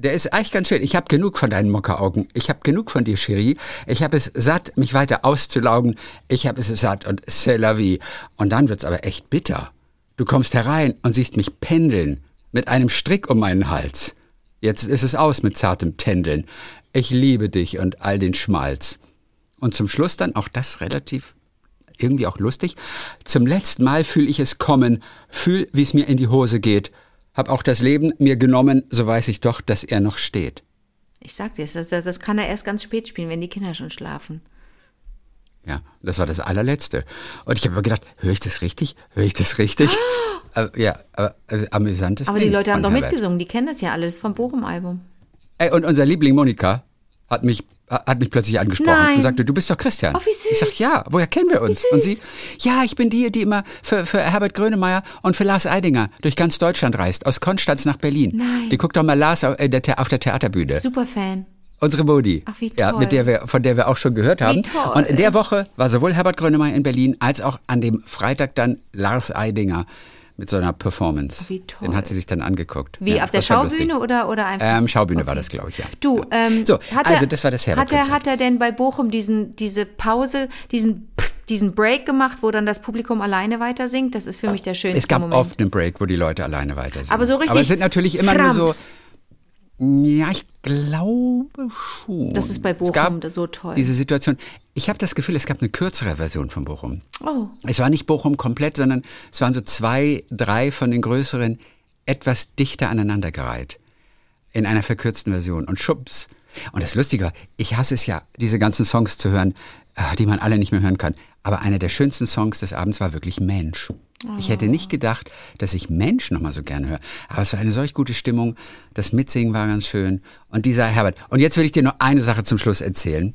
Der 0.00 0.12
ist 0.12 0.32
eigentlich 0.32 0.52
ganz 0.52 0.68
schön. 0.68 0.82
Ich 0.82 0.94
habe 0.94 1.08
genug 1.08 1.38
von 1.38 1.50
deinen 1.50 1.70
Mockeraugen. 1.70 2.28
Ich 2.32 2.48
habe 2.50 2.60
genug 2.62 2.92
von 2.92 3.02
dir, 3.02 3.16
Cherie. 3.16 3.56
Ich 3.86 4.04
habe 4.04 4.16
es 4.16 4.30
satt, 4.32 4.72
mich 4.76 4.94
weiter 4.94 5.24
auszulaugen. 5.24 5.96
Ich 6.28 6.46
habe 6.46 6.60
es 6.60 6.68
satt 6.68 7.04
und 7.04 7.26
c'est 7.26 7.56
la 7.56 7.76
vie. 7.76 7.98
Und 8.36 8.50
dann 8.50 8.68
wird's 8.68 8.84
aber 8.84 9.04
echt 9.04 9.28
bitter. 9.28 9.72
Du 10.16 10.24
kommst 10.24 10.54
herein 10.54 10.94
und 11.02 11.14
siehst 11.14 11.36
mich 11.36 11.58
pendeln 11.58 12.22
mit 12.52 12.68
einem 12.68 12.88
Strick 12.88 13.28
um 13.28 13.40
meinen 13.40 13.70
Hals. 13.70 14.14
Jetzt 14.60 14.84
ist 14.84 15.02
es 15.02 15.16
aus 15.16 15.42
mit 15.42 15.56
zartem 15.56 15.96
Tändeln. 15.96 16.46
Ich 16.92 17.10
liebe 17.10 17.48
dich 17.48 17.78
und 17.78 18.00
all 18.00 18.20
den 18.20 18.34
Schmalz. 18.34 19.00
Und 19.58 19.74
zum 19.74 19.88
Schluss 19.88 20.16
dann 20.16 20.36
auch 20.36 20.46
das 20.46 20.80
relativ 20.80 21.34
irgendwie 21.96 22.28
auch 22.28 22.38
lustig. 22.38 22.76
Zum 23.24 23.46
letzten 23.46 23.82
Mal 23.82 24.04
fühl 24.04 24.28
ich 24.28 24.38
es 24.38 24.58
kommen, 24.58 25.02
fühl, 25.28 25.68
wie 25.72 25.82
es 25.82 25.92
mir 25.92 26.06
in 26.06 26.16
die 26.16 26.28
Hose 26.28 26.60
geht. 26.60 26.92
Hab 27.38 27.50
auch 27.50 27.62
das 27.62 27.80
Leben 27.82 28.12
mir 28.18 28.36
genommen, 28.36 28.82
so 28.90 29.06
weiß 29.06 29.28
ich 29.28 29.40
doch, 29.40 29.60
dass 29.60 29.84
er 29.84 30.00
noch 30.00 30.18
steht. 30.18 30.64
Ich 31.20 31.36
sag 31.36 31.54
dir, 31.54 31.66
das, 31.72 31.86
das, 31.86 32.02
das 32.04 32.18
kann 32.18 32.36
er 32.36 32.48
erst 32.48 32.64
ganz 32.64 32.82
spät 32.82 33.06
spielen, 33.06 33.28
wenn 33.28 33.40
die 33.40 33.46
Kinder 33.46 33.74
schon 33.74 33.90
schlafen. 33.90 34.40
Ja, 35.64 35.82
das 36.02 36.18
war 36.18 36.26
das 36.26 36.40
allerletzte. 36.40 37.04
Und 37.44 37.56
ich 37.56 37.64
habe 37.64 37.76
mir 37.76 37.82
gedacht, 37.82 38.02
höre 38.16 38.32
ich 38.32 38.40
das 38.40 38.60
richtig? 38.60 38.96
Höre 39.10 39.22
ich 39.22 39.34
das 39.34 39.58
richtig? 39.58 39.96
Äh, 40.54 40.68
ja, 40.76 40.98
aber 41.12 41.36
äh, 41.48 41.66
amüsantes 41.70 42.26
Aber 42.26 42.38
Ding 42.38 42.48
die 42.48 42.54
Leute 42.54 42.72
haben 42.72 42.82
doch 42.82 42.90
Herbert. 42.90 43.12
mitgesungen, 43.12 43.38
die 43.38 43.44
kennen 43.44 43.66
das 43.66 43.82
ja 43.82 43.92
alles 43.92 44.18
vom 44.18 44.34
Bochum-Album. 44.34 45.02
Ey, 45.58 45.70
und 45.70 45.84
unser 45.84 46.06
Liebling 46.06 46.34
Monika 46.34 46.82
hat 47.28 47.44
mich 47.44 47.64
hat 47.90 48.20
mich 48.20 48.30
plötzlich 48.30 48.58
angesprochen 48.60 48.92
Nein. 48.92 49.16
und 49.16 49.22
sagte, 49.22 49.44
du 49.44 49.52
bist 49.54 49.70
doch 49.70 49.76
Christian. 49.76 50.14
Oh, 50.16 50.20
wie 50.24 50.32
süß. 50.32 50.46
Ich 50.52 50.58
sag, 50.58 50.78
ja, 50.78 51.04
woher 51.10 51.26
kennen 51.26 51.48
wir 51.50 51.62
uns? 51.62 51.84
Und 51.90 52.02
sie, 52.02 52.18
ja, 52.60 52.82
ich 52.84 52.96
bin 52.96 53.10
die, 53.10 53.30
die 53.32 53.42
immer 53.42 53.64
für, 53.82 54.04
für 54.06 54.20
Herbert 54.20 54.54
Grönemeyer 54.54 55.02
und 55.22 55.36
für 55.36 55.44
Lars 55.44 55.66
Eidinger 55.66 56.10
durch 56.22 56.36
ganz 56.36 56.58
Deutschland 56.58 56.98
reist, 56.98 57.26
aus 57.26 57.40
Konstanz 57.40 57.84
nach 57.84 57.96
Berlin. 57.96 58.32
Nein. 58.34 58.68
Die 58.70 58.78
guckt 58.78 58.96
doch 58.96 59.02
mal 59.02 59.18
Lars 59.18 59.44
auf, 59.44 59.58
äh, 59.58 59.68
der, 59.68 59.98
auf 59.98 60.08
der 60.08 60.20
Theaterbühne. 60.20 60.80
Superfan. 60.80 61.46
Unsere 61.80 62.02
Modi. 62.04 62.42
Ach, 62.44 62.54
wie 62.58 62.72
Ja, 62.76 62.90
toll. 62.90 62.98
mit 63.00 63.12
der 63.12 63.26
wir, 63.26 63.42
von 63.46 63.62
der 63.62 63.76
wir 63.76 63.86
auch 63.88 63.96
schon 63.96 64.14
gehört 64.14 64.42
haben. 64.42 64.62
toll. 64.64 64.92
Und 64.94 65.06
in 65.06 65.16
der 65.16 65.32
Woche 65.32 65.68
war 65.76 65.88
sowohl 65.88 66.12
Herbert 66.12 66.36
Grönemeyer 66.36 66.74
in 66.74 66.82
Berlin 66.82 67.16
als 67.20 67.40
auch 67.40 67.60
an 67.68 67.80
dem 67.80 68.02
Freitag 68.04 68.56
dann 68.56 68.78
Lars 68.92 69.32
Eidinger 69.34 69.86
mit 70.38 70.48
so 70.48 70.56
einer 70.56 70.72
Performance. 70.72 71.48
Wie 71.48 71.60
toll. 71.60 71.88
Den 71.88 71.96
hat 71.96 72.06
sie 72.06 72.14
sich 72.14 72.24
dann 72.24 72.40
angeguckt. 72.40 72.96
Wie, 73.00 73.16
Ja, 73.16 73.24
auf 73.24 73.32
der. 73.32 73.42
Schaubühne 73.42 73.98
oder, 73.98 74.28
oder 74.28 74.46
einfach? 74.46 74.78
Ähm, 74.78 74.86
Schaubühne 74.86 75.26
war 75.26 75.34
das, 75.34 75.48
glaube 75.48 75.70
ich, 75.70 75.78
ja. 75.78 75.84
Du, 76.00 76.24
ähm, 76.30 76.64
So, 76.64 76.78
also 77.04 77.24
er, 77.24 77.26
das 77.26 77.42
war 77.44 77.50
das 77.50 77.66
hat 77.66 77.92
er, 77.92 78.08
hat 78.08 78.26
er 78.26 78.36
denn 78.36 78.58
bei 78.58 78.70
Bochum 78.70 79.10
diesen, 79.10 79.56
diese 79.56 79.84
Pause, 79.84 80.48
diesen, 80.70 81.08
diesen 81.48 81.74
Break 81.74 82.06
gemacht, 82.06 82.38
wo 82.42 82.52
dann 82.52 82.66
das 82.66 82.80
Publikum 82.80 83.20
alleine 83.20 83.58
weiter 83.58 83.88
singt? 83.88 84.14
Das 84.14 84.26
ist 84.26 84.38
für 84.38 84.50
mich 84.50 84.62
der 84.62 84.74
schönste 84.74 84.98
Es 84.98 85.08
gab 85.08 85.20
Moment. 85.22 85.38
oft 85.40 85.58
einen 85.58 85.70
Break, 85.70 86.00
wo 86.00 86.06
die 86.06 86.16
Leute 86.16 86.44
alleine 86.44 86.76
weiter 86.76 87.00
sind. 87.02 87.12
Aber 87.12 87.26
so 87.26 87.34
richtig 87.34 87.50
Aber 87.50 87.60
es 87.60 87.68
sind 87.68 87.80
natürlich 87.80 88.16
immer 88.18 88.34
nur 88.34 88.50
so. 88.50 88.66
Frams. 88.68 88.88
Ja, 89.80 90.30
ich 90.30 90.44
glaube 90.68 91.68
schon. 91.70 92.32
Das 92.32 92.50
ist 92.50 92.62
bei 92.62 92.70
Es 92.70 92.92
gab 92.92 93.12
Bochum 93.12 93.30
so 93.30 93.46
toll. 93.46 93.74
Diese 93.74 93.94
Situation. 93.94 94.36
Ich 94.74 94.88
habe 94.88 94.98
das 94.98 95.14
Gefühl, 95.14 95.36
es 95.36 95.46
gab 95.46 95.60
eine 95.60 95.68
kürzere 95.70 96.16
Version 96.16 96.50
von 96.50 96.64
Bochum. 96.64 97.02
Oh, 97.24 97.46
Es 97.66 97.78
war 97.78 97.90
nicht 97.90 98.06
Bochum 98.06 98.36
komplett, 98.36 98.76
sondern 98.76 99.02
es 99.32 99.40
waren 99.40 99.52
so 99.52 99.60
zwei, 99.60 100.24
drei 100.30 100.70
von 100.70 100.90
den 100.90 101.02
größeren 101.02 101.58
etwas 102.06 102.54
dichter 102.54 102.88
aneinandergereiht. 102.90 103.78
In 104.52 104.66
einer 104.66 104.82
verkürzten 104.82 105.32
Version. 105.32 105.64
Und 105.66 105.78
schubs. 105.78 106.28
Und 106.72 106.82
das 106.82 106.94
Lustige 106.94 107.26
war, 107.26 107.32
ich 107.56 107.76
hasse 107.76 107.94
es 107.94 108.06
ja, 108.06 108.22
diese 108.38 108.58
ganzen 108.58 108.84
Songs 108.84 109.18
zu 109.18 109.30
hören, 109.30 109.54
äh, 109.94 110.16
die 110.16 110.26
man 110.26 110.38
alle 110.38 110.58
nicht 110.58 110.72
mehr 110.72 110.80
hören 110.80 110.98
kann. 110.98 111.14
Aber 111.42 111.60
einer 111.60 111.78
der 111.78 111.88
schönsten 111.88 112.26
Songs 112.26 112.60
des 112.60 112.72
Abends 112.72 113.00
war 113.00 113.12
wirklich 113.12 113.40
Mensch. 113.40 113.88
Ich 114.36 114.48
hätte 114.48 114.66
nicht 114.66 114.90
gedacht, 114.90 115.30
dass 115.58 115.74
ich 115.74 115.90
Mensch 115.90 116.30
nochmal 116.30 116.52
so 116.52 116.62
gerne 116.62 116.88
höre. 116.88 117.00
Aber 117.28 117.42
es 117.42 117.52
war 117.52 117.60
eine 117.60 117.72
solch 117.72 117.94
gute 117.94 118.14
Stimmung. 118.14 118.56
Das 118.94 119.12
Mitsingen 119.12 119.54
war 119.54 119.66
ganz 119.68 119.86
schön. 119.86 120.22
Und 120.48 120.66
dieser 120.66 120.86
Herbert. 120.86 121.16
Und 121.30 121.40
jetzt 121.40 121.56
will 121.56 121.64
ich 121.64 121.72
dir 121.72 121.84
noch 121.84 121.96
eine 122.00 122.20
Sache 122.20 122.42
zum 122.42 122.58
Schluss 122.58 122.80
erzählen. 122.80 123.34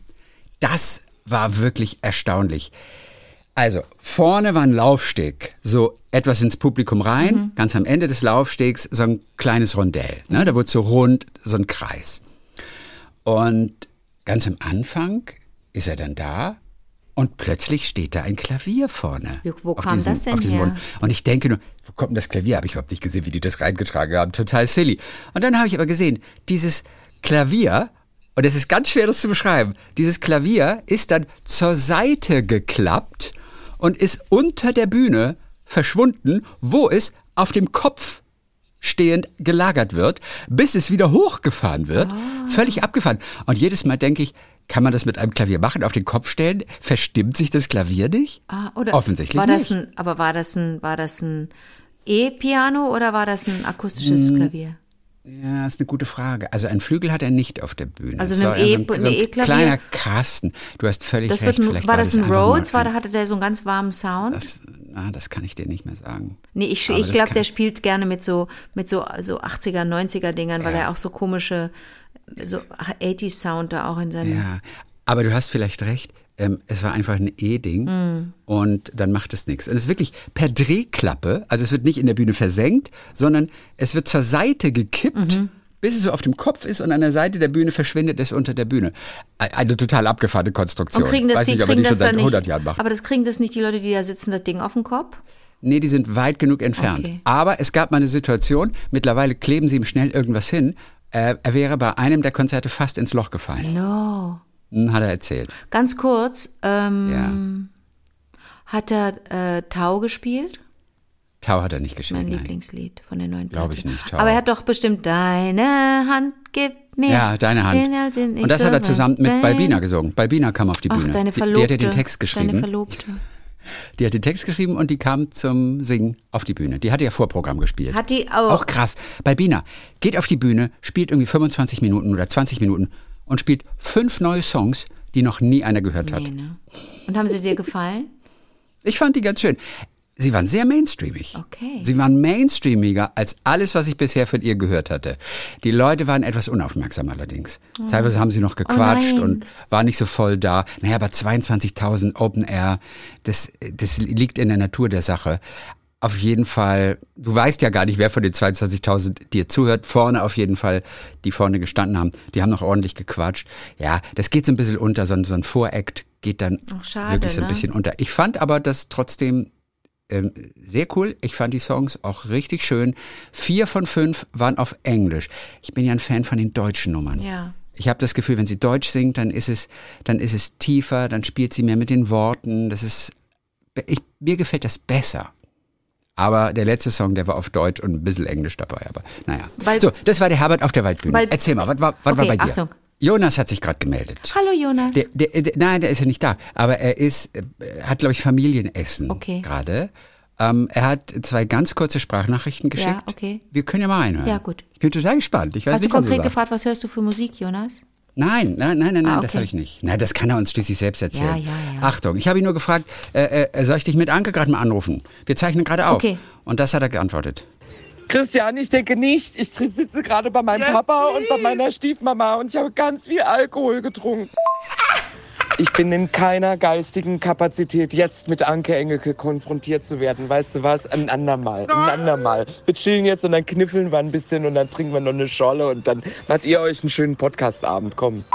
Das 0.59 1.03
war 1.25 1.57
wirklich 1.57 1.99
erstaunlich. 2.01 2.71
Also, 3.55 3.81
vorne 3.97 4.55
war 4.55 4.63
ein 4.63 4.73
Laufsteg, 4.73 5.55
so 5.61 5.99
etwas 6.11 6.41
ins 6.41 6.57
Publikum 6.57 7.01
rein, 7.01 7.51
ganz 7.55 7.75
am 7.75 7.85
Ende 7.85 8.07
des 8.07 8.23
Laufstegs 8.23 8.89
so 8.91 9.03
ein 9.03 9.21
kleines 9.37 9.77
Rondell. 9.77 10.23
Ne? 10.27 10.43
Da 10.43 10.55
wurde 10.55 10.69
so 10.69 10.81
rund, 10.81 11.27
so 11.43 11.55
ein 11.57 11.67
Kreis. 11.67 12.21
Und 13.23 13.87
ganz 14.25 14.47
am 14.47 14.55
Anfang 14.59 15.29
ist 15.71 15.87
er 15.87 15.95
dann 15.95 16.15
da 16.15 16.57
und 17.15 17.38
plötzlich 17.38 17.88
steht 17.88 18.15
da 18.15 18.23
ein 18.23 18.36
Klavier 18.36 18.89
vorne. 18.89 19.41
Wo 19.62 19.76
kam 19.76 19.97
diesem, 19.97 20.13
das 20.13 20.23
denn 20.23 20.39
her? 20.39 20.60
Rund- 20.60 20.78
Und 20.99 21.10
ich 21.12 21.23
denke 21.23 21.49
nur, 21.49 21.60
wo 21.86 21.91
kommt 21.93 22.12
denn 22.12 22.15
das 22.15 22.30
Klavier? 22.30 22.58
Habe 22.58 22.65
ich 22.65 22.73
überhaupt 22.73 22.91
nicht 22.91 23.04
gesehen, 23.04 23.26
wie 23.26 23.32
die 23.32 23.39
das 23.39 23.62
reingetragen 23.62 24.17
haben. 24.17 24.32
Total 24.32 24.65
silly. 24.67 24.99
Und 25.34 25.43
dann 25.43 25.58
habe 25.58 25.67
ich 25.67 25.76
aber 25.76 25.86
gesehen, 25.86 26.19
dieses 26.49 26.84
Klavier, 27.21 27.89
und 28.36 28.45
es 28.45 28.56
ist 28.56 28.67
ganz 28.67 28.89
schwer, 28.89 29.06
das 29.08 29.21
zu 29.21 29.28
beschreiben, 29.28 29.76
dieses 29.97 30.19
Klavier 30.19 30.82
ist 30.88 31.12
dann 31.12 31.26
zur 31.43 31.76
Seite 31.76 32.43
geklappt 32.43 33.34
und 33.78 33.95
ist 33.97 34.23
unter 34.30 34.73
der 34.73 34.88
Bühne 34.88 35.38
verschwunden, 35.63 36.45
wo 36.62 36.89
es 36.89 37.13
auf 37.36 37.52
dem 37.52 37.71
Kopf 37.71 38.21
stehend 38.80 39.30
gelagert 39.38 39.93
wird, 39.93 40.19
bis 40.47 40.76
es 40.76 40.91
wieder 40.91 41.12
hochgefahren 41.12 41.88
wird, 41.88 42.10
völlig 42.47 42.84
abgefahren. 42.84 43.19
Und 43.45 43.58
jedes 43.58 43.86
Mal 43.86 43.97
denke 43.97 44.23
ich, 44.23 44.34
Kann 44.67 44.84
man 44.84 44.91
das 44.93 45.06
mit 45.06 45.17
einem 45.17 45.34
Klavier 45.34 45.60
machen? 45.60 45.84
Auf 45.84 45.91
den 45.91 46.06
Kopf 46.06 46.30
stellen? 46.30 46.63
Verstimmt 46.80 47.38
sich 47.38 47.49
das 47.49 47.69
Klavier 47.69 48.10
nicht? 48.10 48.41
Ah, 48.47 48.71
oder 48.76 48.93
Offensichtlich 48.93 49.38
war 49.39 49.47
das 49.47 49.69
nicht. 49.69 49.88
Ein, 49.88 49.97
aber 49.97 50.17
war 50.17 50.34
das 50.34 50.56
ein, 50.56 50.82
war 50.82 50.97
das 50.97 51.21
ein 51.21 51.49
E-Piano 52.06 52.93
oder 52.93 53.13
war 53.13 53.26
das 53.26 53.47
ein 53.47 53.65
akustisches 53.65 54.30
Hm. 54.30 54.36
Klavier? 54.38 54.76
Ja, 55.26 55.65
ist 55.65 55.80
eine 55.80 55.88
gute 55.88 56.06
Frage. 56.06 56.52
Also 56.52 56.67
ein 56.67 56.82
Flügel 56.82 57.10
hat 57.13 57.21
er 57.21 57.32
nicht 57.32 57.63
auf 57.63 57.76
der 57.76 57.86
Bühne. 57.86 58.19
Also 58.19 58.43
war 58.43 58.58
eher 58.58 58.65
E- 58.65 58.86
so 58.86 58.93
ein, 58.93 58.99
so 58.99 59.08
ein 59.08 59.13
E-Klavier? 59.13 59.43
kleiner 59.56 59.78
Kasten. 59.91 60.52
Du 60.80 60.88
hast 60.88 61.02
völlig 61.06 61.30
Das 61.30 61.41
recht. 61.43 61.60
ein, 61.60 61.63
Vielleicht 61.63 61.88
war 61.88 61.95
das 61.95 62.13
ein 62.13 62.26
Rhodes? 62.26 62.73
War, 62.73 62.91
hatte 62.93 63.08
der 63.08 63.26
so 63.26 63.36
einen 63.36 63.41
ganz 63.41 63.65
warmen 63.65 63.93
Sound? 63.93 64.36
das, 64.36 64.60
ah, 64.95 65.12
das 65.12 65.30
kann 65.30 65.45
ich 65.45 65.56
dir 65.56 65.65
nicht 65.65 65.86
mehr 65.86 65.95
sagen. 65.95 66.38
nee, 66.54 66.65
ich, 66.65 66.89
aber 66.89 66.99
ich 66.99 67.08
das 67.08 67.15
glaube, 67.15 67.34
der 67.34 67.45
spielt 67.45 67.84
gerne 67.84 68.06
mit 68.06 68.21
so, 68.21 68.49
mit 68.76 68.89
so, 68.89 69.06
so 69.19 69.39
80er, 69.39 69.84
90er 69.88 70.34
Dingern, 70.34 70.65
weil 70.65 70.76
er 70.76 70.89
auch 70.91 70.97
so 70.97 71.10
komische, 71.10 71.71
so 72.43 72.59
80s 72.99 73.31
Sound 73.39 73.73
da 73.73 73.88
auch 73.88 73.97
in 73.99 74.12
seinem. 74.12 74.36
Ja, 74.36 74.59
aber 75.05 75.23
du 75.23 75.33
hast 75.33 75.49
vielleicht 75.49 75.81
recht. 75.83 76.13
Ähm, 76.36 76.62
es 76.65 76.81
war 76.81 76.93
einfach 76.93 77.13
ein 77.15 77.31
E-Ding 77.38 77.83
Mm. 77.86 78.33
und 78.45 78.91
dann 78.95 79.12
macht 79.12 79.33
es 79.33 79.45
nichts. 79.45 79.67
Und 79.67 79.75
es 79.75 79.83
ist 79.83 79.88
wirklich 79.88 80.13
per 80.33 80.49
Drehklappe, 80.49 81.45
also 81.47 81.63
es 81.63 81.71
wird 81.71 81.83
nicht 81.83 81.99
in 81.99 82.07
der 82.07 82.15
Bühne 82.15 82.33
versenkt, 82.33 82.89
sondern 83.13 83.49
es 83.77 83.93
wird 83.93 84.07
zur 84.07 84.23
Seite 84.23 84.71
gekippt, 84.71 85.38
Mhm. 85.38 85.49
bis 85.79 85.95
es 85.95 86.01
so 86.01 86.12
auf 86.12 86.23
dem 86.23 86.36
Kopf 86.36 86.65
ist 86.65 86.81
und 86.81 86.91
an 86.91 87.01
der 87.01 87.12
Seite 87.12 87.38
der 87.38 87.49
Bühne 87.49 87.71
verschwindet 87.71 88.19
es 88.19 88.31
unter 88.31 88.55
der 88.55 88.65
Bühne. 88.65 88.93
Eine 89.38 89.77
total 89.77 90.07
abgefahrene 90.07 90.51
Konstruktion. 90.51 91.03
Und 91.03 91.09
kriegen 91.09 91.27
das 91.27 91.41
Weiß 91.41 91.45
die, 91.45 91.55
nicht, 91.55 91.65
kriegen 91.65 91.83
die 91.83 91.89
das 91.89 91.99
seit 91.99 92.13
nicht. 92.15 92.21
100 92.23 92.47
Jahren 92.47 92.63
macht. 92.63 92.79
Aber 92.79 92.89
das 92.89 93.03
kriegen 93.03 93.25
das 93.25 93.39
nicht 93.39 93.53
die 93.53 93.62
Leute, 93.62 93.79
die 93.79 93.91
da 93.91 94.01
sitzen, 94.01 94.31
das 94.31 94.43
Ding 94.43 94.59
auf 94.59 94.73
dem 94.73 94.83
Kopf? 94.83 95.17
Nee, 95.62 95.79
die 95.79 95.88
sind 95.88 96.15
weit 96.15 96.39
genug 96.39 96.62
entfernt. 96.63 97.05
Okay. 97.05 97.19
Aber 97.25 97.59
es 97.62 97.71
gab 97.71 97.91
mal 97.91 97.97
eine 97.97 98.07
Situation, 98.07 98.71
mittlerweile 98.91 99.36
kleben 99.36 99.69
sie 99.69 99.75
ihm 99.77 99.86
schnell 99.86 100.09
irgendwas 100.09 100.49
hin. 100.49 100.73
Äh, 101.13 101.36
er 101.41 101.54
wäre 101.54 101.78
bei 101.78 101.97
einem 101.97 102.21
der 102.21 102.32
Konzerte 102.32 102.69
fast 102.69 102.97
ins 102.97 103.13
Loch 103.13 103.30
gefallen. 103.30 103.73
No. 103.73 104.41
Hm, 104.71 104.91
Hat 104.93 105.04
er 105.04 105.10
erzählt. 105.10 105.49
Ganz 105.69 105.95
kurz, 105.95 106.58
ähm, 106.63 107.10
Ja. 107.12 107.32
hat 108.65 108.91
er 108.91 109.58
äh, 109.58 109.62
Tau 109.69 109.99
gespielt? 109.99 110.60
Tau 111.41 111.62
hat 111.62 111.73
er 111.73 111.80
nicht 111.80 111.91
Mein 111.93 111.97
geschrieben. 111.97 112.21
nein. 112.21 112.32
Lieblingslied 112.39 113.02
von 113.08 113.19
der 113.19 113.28
neuen 113.28 113.49
Platte. 113.49 113.73
ich 113.73 113.86
nicht, 113.86 114.08
Tau. 114.10 114.17
Aber 114.17 114.32
er 114.32 114.38
hat 114.38 114.47
doch 114.47 114.62
bestimmt 114.63 115.06
Deine 115.06 116.06
Hand 116.10 116.34
gibt 116.52 116.97
mir. 116.97 117.10
Ja, 117.12 117.38
deine 117.38 117.63
Hand. 117.63 118.17
Und 118.17 118.47
das 118.49 118.63
hat 118.63 118.73
er 118.73 118.82
zusammen 118.82 119.15
mit. 119.19 119.41
Balbina 119.41 119.80
gesungen. 119.80 120.13
Balbina 120.13 120.52
kam 120.52 120.69
auf 120.69 120.80
die 120.82 120.89
Ach, 120.89 120.97
Bühne. 120.97 121.12
deine 121.12 121.32
die, 121.32 121.38
Verlobte. 121.38 121.67
die 121.67 121.73
hat 121.76 121.82
ja 121.84 121.89
den 121.89 121.95
Text 121.95 122.15
Deine 122.21 122.47
geschrieben. 122.47 122.60
Verlobte. 122.60 122.97
Die 123.99 124.06
hat 124.06 124.13
den 124.13 124.21
Text 124.21 124.45
geschrieben 124.45 124.76
und 124.76 124.89
die 124.91 124.97
kam 124.97 125.32
zum 125.32 125.82
Singen 125.82 126.17
auf 126.32 126.43
die 126.43 126.54
Bühne. 126.54 126.80
Die 126.80 126.91
hatte 126.91 127.04
ja 127.04 127.12
Vorprogramm 127.12 127.60
gespielt. 127.60 127.95
Hat 127.95 128.10
die 128.10 128.30
auch. 128.30 128.52
Auch 128.52 128.65
krass. 128.65 128.95
Balbina 129.23 129.63
geht 129.99 130.17
auf 130.17 130.28
die 130.28 130.38
Bühne, 130.38 130.71
spielt 130.82 131.12
irgendwie 131.12 131.28
25 131.28 131.82
Minuten 131.82 132.13
oder 132.13 132.28
20 132.28 132.60
Minuten 132.60 132.89
und 133.26 133.39
spielt 133.39 133.63
fünf 133.78 134.19
neue 134.19 134.41
Songs, 134.41 134.86
die 135.15 135.21
noch 135.21 135.41
nie 135.41 135.63
einer 135.63 135.82
gehört 135.82 136.12
hat. 136.12 136.23
Nee, 136.23 136.30
ne? 136.30 136.56
Und 137.08 137.17
haben 137.17 137.28
sie 137.28 137.41
dir 137.41 137.56
gefallen? 137.56 138.06
Ich 138.84 138.97
fand 138.97 139.15
die 139.15 139.21
ganz 139.21 139.39
schön. 139.39 139.58
Sie 140.23 140.31
waren 140.31 140.47
sehr 140.47 140.65
mainstreamig. 140.65 141.36
Okay. 141.38 141.79
Sie 141.81 141.97
waren 141.97 142.21
mainstreamiger 142.21 143.12
als 143.15 143.36
alles, 143.43 143.75
was 143.75 143.88
ich 143.89 143.97
bisher 143.97 144.25
von 144.25 144.41
ihr 144.41 144.55
gehört 144.55 144.89
hatte. 144.89 145.17
Die 145.65 145.71
Leute 145.71 146.07
waren 146.07 146.23
etwas 146.23 146.47
unaufmerksam 146.47 147.09
allerdings. 147.09 147.59
Teilweise 147.91 148.19
haben 148.19 148.31
sie 148.31 148.39
noch 148.39 148.55
gequatscht 148.55 149.15
Oh 149.19 149.23
und 149.23 149.45
waren 149.69 149.86
nicht 149.86 149.97
so 149.97 150.05
voll 150.05 150.38
da. 150.38 150.63
Naja, 150.81 150.95
aber 150.95 151.07
22.000 151.07 152.15
Open 152.15 152.43
Air, 152.43 152.79
das, 153.23 153.51
das 153.59 153.97
liegt 153.97 154.38
in 154.38 154.47
der 154.47 154.57
Natur 154.57 154.88
der 154.88 155.01
Sache. 155.01 155.41
Auf 155.99 156.17
jeden 156.17 156.45
Fall, 156.45 156.99
du 157.17 157.36
weißt 157.36 157.62
ja 157.62 157.69
gar 157.69 157.86
nicht, 157.86 157.97
wer 157.97 158.09
von 158.09 158.23
den 158.23 158.31
22.000 158.33 159.29
dir 159.33 159.49
zuhört. 159.49 159.86
Vorne 159.86 160.23
auf 160.23 160.38
jeden 160.38 160.55
Fall, 160.55 160.83
die 161.25 161.31
vorne 161.31 161.59
gestanden 161.59 161.97
haben, 161.97 162.12
die 162.33 162.41
haben 162.41 162.49
noch 162.49 162.62
ordentlich 162.62 162.95
gequatscht. 162.95 163.47
Ja, 163.77 164.01
das 164.15 164.29
geht 164.29 164.45
so 164.45 164.53
ein 164.53 164.55
bisschen 164.55 164.77
unter, 164.77 165.05
so 165.05 165.15
ein, 165.15 165.25
so 165.25 165.33
ein 165.33 165.43
Voract 165.43 166.05
geht 166.21 166.41
dann 166.41 166.59
Ach, 166.73 166.83
schade, 166.83 167.13
wirklich 167.13 167.33
so 167.33 167.41
ein 167.41 167.47
ne? 167.47 167.49
bisschen 167.49 167.71
unter. 167.71 167.93
Ich 167.97 168.09
fand 168.09 168.38
aber 168.38 168.62
das 168.62 168.88
trotzdem 168.88 169.51
ähm, 170.09 170.31
sehr 170.63 170.87
cool. 170.95 171.15
Ich 171.21 171.35
fand 171.35 171.53
die 171.53 171.59
Songs 171.59 172.03
auch 172.03 172.29
richtig 172.29 172.63
schön. 172.63 172.93
Vier 173.31 173.67
von 173.67 173.85
fünf 173.85 174.25
waren 174.33 174.57
auf 174.57 174.75
Englisch. 174.83 175.29
Ich 175.61 175.73
bin 175.73 175.85
ja 175.85 175.91
ein 175.91 175.99
Fan 175.99 176.23
von 176.23 176.37
den 176.37 176.53
deutschen 176.53 176.93
Nummern. 176.93 177.21
Ja. 177.21 177.53
Ich 177.75 177.87
habe 177.87 177.97
das 177.99 178.13
Gefühl, 178.13 178.37
wenn 178.37 178.45
sie 178.45 178.59
Deutsch 178.59 178.89
singt, 178.89 179.17
dann 179.17 179.31
ist 179.31 179.49
es, 179.49 179.67
dann 180.03 180.19
ist 180.19 180.33
es 180.33 180.57
tiefer, 180.59 181.09
dann 181.09 181.23
spielt 181.23 181.53
sie 181.53 181.63
mehr 181.63 181.77
mit 181.77 181.89
den 181.89 182.09
Worten. 182.09 182.69
Das 182.69 182.83
ist, 182.83 183.11
ich, 183.87 183.99
mir 184.19 184.37
gefällt 184.37 184.63
das 184.65 184.77
besser. 184.77 185.31
Aber 186.15 186.53
der 186.53 186.65
letzte 186.65 186.91
Song, 186.91 187.15
der 187.15 187.25
war 187.25 187.35
auf 187.35 187.49
Deutsch 187.49 187.79
und 187.79 187.93
ein 187.93 188.03
bisschen 188.03 188.27
Englisch 188.27 188.55
dabei. 188.57 188.85
Aber 188.87 189.01
naja. 189.25 189.49
Weil- 189.57 189.81
so, 189.81 189.91
das 190.05 190.19
war 190.19 190.29
der 190.29 190.37
Herbert 190.39 190.61
auf 190.61 190.71
der 190.71 190.83
Waldbühne. 190.83 191.13
Weil- 191.17 191.27
Erzähl 191.31 191.55
mal, 191.55 191.67
was 191.67 191.79
war, 191.79 191.95
was 192.03 192.15
war 192.17 192.25
Okay, 192.25 192.37
bei 192.37 192.45
dir? 192.45 192.51
Achtung. 192.51 192.69
Jonas 192.99 193.38
hat 193.38 193.47
sich 193.49 193.60
gerade 193.62 193.79
gemeldet. 193.79 194.34
Hallo 194.36 194.51
Jonas. 194.58 194.91
Der, 194.93 195.06
der, 195.13 195.41
der, 195.41 195.53
nein, 195.58 195.82
der 195.82 195.89
ist 195.89 195.99
ja 195.99 196.06
nicht 196.06 196.23
da. 196.23 196.38
Aber 196.53 196.77
er 196.79 196.97
ist, 196.97 197.36
äh, 197.36 197.43
hat, 197.84 197.99
glaube 197.99 198.13
ich, 198.13 198.21
Familienessen 198.21 199.12
Okay. 199.12 199.41
gerade. 199.41 199.89
Ähm, 200.39 200.67
er 200.71 200.88
hat 200.88 201.13
zwei 201.21 201.45
ganz 201.45 201.75
kurze 201.75 201.99
Sprachnachrichten 201.99 202.69
geschickt. 202.69 203.03
okay. 203.08 203.41
Wir 203.51 203.63
können 203.63 203.82
ja 203.82 203.88
mal 203.88 203.99
reinhören. 204.01 204.27
Ja, 204.27 204.38
gut. 204.39 204.63
Ich 204.73 204.79
bin 204.79 204.91
total 204.91 205.15
gespannt. 205.15 205.56
Ich 205.56 205.65
weiß 205.65 205.73
Hast 205.75 205.82
du 205.84 205.88
nicht, 205.88 205.93
was 205.93 205.97
er 205.97 206.01
konkret 206.10 206.17
sagt. 206.17 206.27
gefragt, 206.29 206.51
was 206.51 206.65
hörst 206.65 206.84
du 206.84 206.88
für 206.88 207.01
Musik, 207.01 207.39
Jonas? 207.39 207.82
Nein, 208.15 208.56
nein, 208.58 208.77
nein, 208.77 208.93
nein, 208.93 209.06
Ah, 209.08 209.15
das 209.21 209.32
okay. 209.32 209.38
habe 209.39 209.45
ich 209.45 209.53
nicht. 209.53 209.82
Nein, 209.84 209.97
das 209.99 210.13
kann 210.13 210.29
er 210.29 210.38
uns 210.38 210.51
schließlich 210.51 210.77
selbst 210.77 211.01
erzählen. 211.01 211.38
Ja, 211.38 211.51
ja, 211.51 211.73
ja. 211.75 211.82
Achtung, 211.82 212.15
ich 212.15 212.27
habe 212.27 212.38
ihn 212.39 212.45
nur 212.45 212.53
gefragt, 212.53 212.86
äh, 213.13 213.45
äh, 213.51 213.65
soll 213.65 213.77
ich 213.77 213.84
dich 213.86 213.95
mit 213.95 214.10
Anke 214.12 214.32
gerade 214.32 214.51
mal 214.51 214.60
anrufen? 214.60 215.01
Wir 215.25 215.36
zeichnen 215.36 215.63
gerade 215.63 215.88
auf. 215.88 215.95
Okay. 215.95 216.17
Und 216.45 216.60
das 216.60 216.73
hat 216.75 216.84
er 216.84 216.89
geantwortet. 216.89 217.45
Christian, 218.07 218.57
ich 218.57 218.69
denke 218.69 218.95
nicht. 218.95 219.39
Ich 219.39 219.49
sitze 219.49 220.01
gerade 220.01 220.31
bei 220.31 220.41
meinem 220.41 220.71
Papa 220.71 221.07
und 221.07 221.27
bei 221.29 221.37
meiner 221.37 221.71
Stiefmama 221.71 222.35
und 222.35 222.49
ich 222.49 222.55
habe 222.55 222.71
ganz 222.71 223.07
viel 223.07 223.21
Alkohol 223.21 223.81
getrunken. 223.81 224.29
Ich 225.59 225.71
bin 225.71 225.91
in 225.91 226.11
keiner 226.11 226.57
geistigen 226.57 227.19
Kapazität, 227.19 227.93
jetzt 227.93 228.27
mit 228.27 228.41
Anke 228.41 228.75
Engelke 228.75 229.13
konfrontiert 229.13 229.85
zu 229.85 229.99
werden. 229.99 230.27
Weißt 230.27 230.55
du 230.55 230.63
was? 230.63 230.87
Ein 230.87 231.09
andermal. 231.09 231.67
Ein 231.69 231.89
andermal. 231.89 232.47
Wir 232.65 232.73
chillen 232.73 233.05
jetzt 233.05 233.23
und 233.23 233.33
dann 233.33 233.45
kniffeln 233.45 233.91
wir 233.91 233.99
ein 233.99 234.11
bisschen 234.11 234.47
und 234.47 234.55
dann 234.55 234.69
trinken 234.69 234.93
wir 234.93 234.99
noch 234.99 235.13
eine 235.13 235.27
Scholle 235.27 235.67
und 235.67 235.87
dann 235.87 236.01
macht 236.27 236.45
ihr 236.45 236.59
euch 236.59 236.81
einen 236.81 236.89
schönen 236.89 237.15
Podcastabend. 237.15 237.95
Komm. 237.95 238.25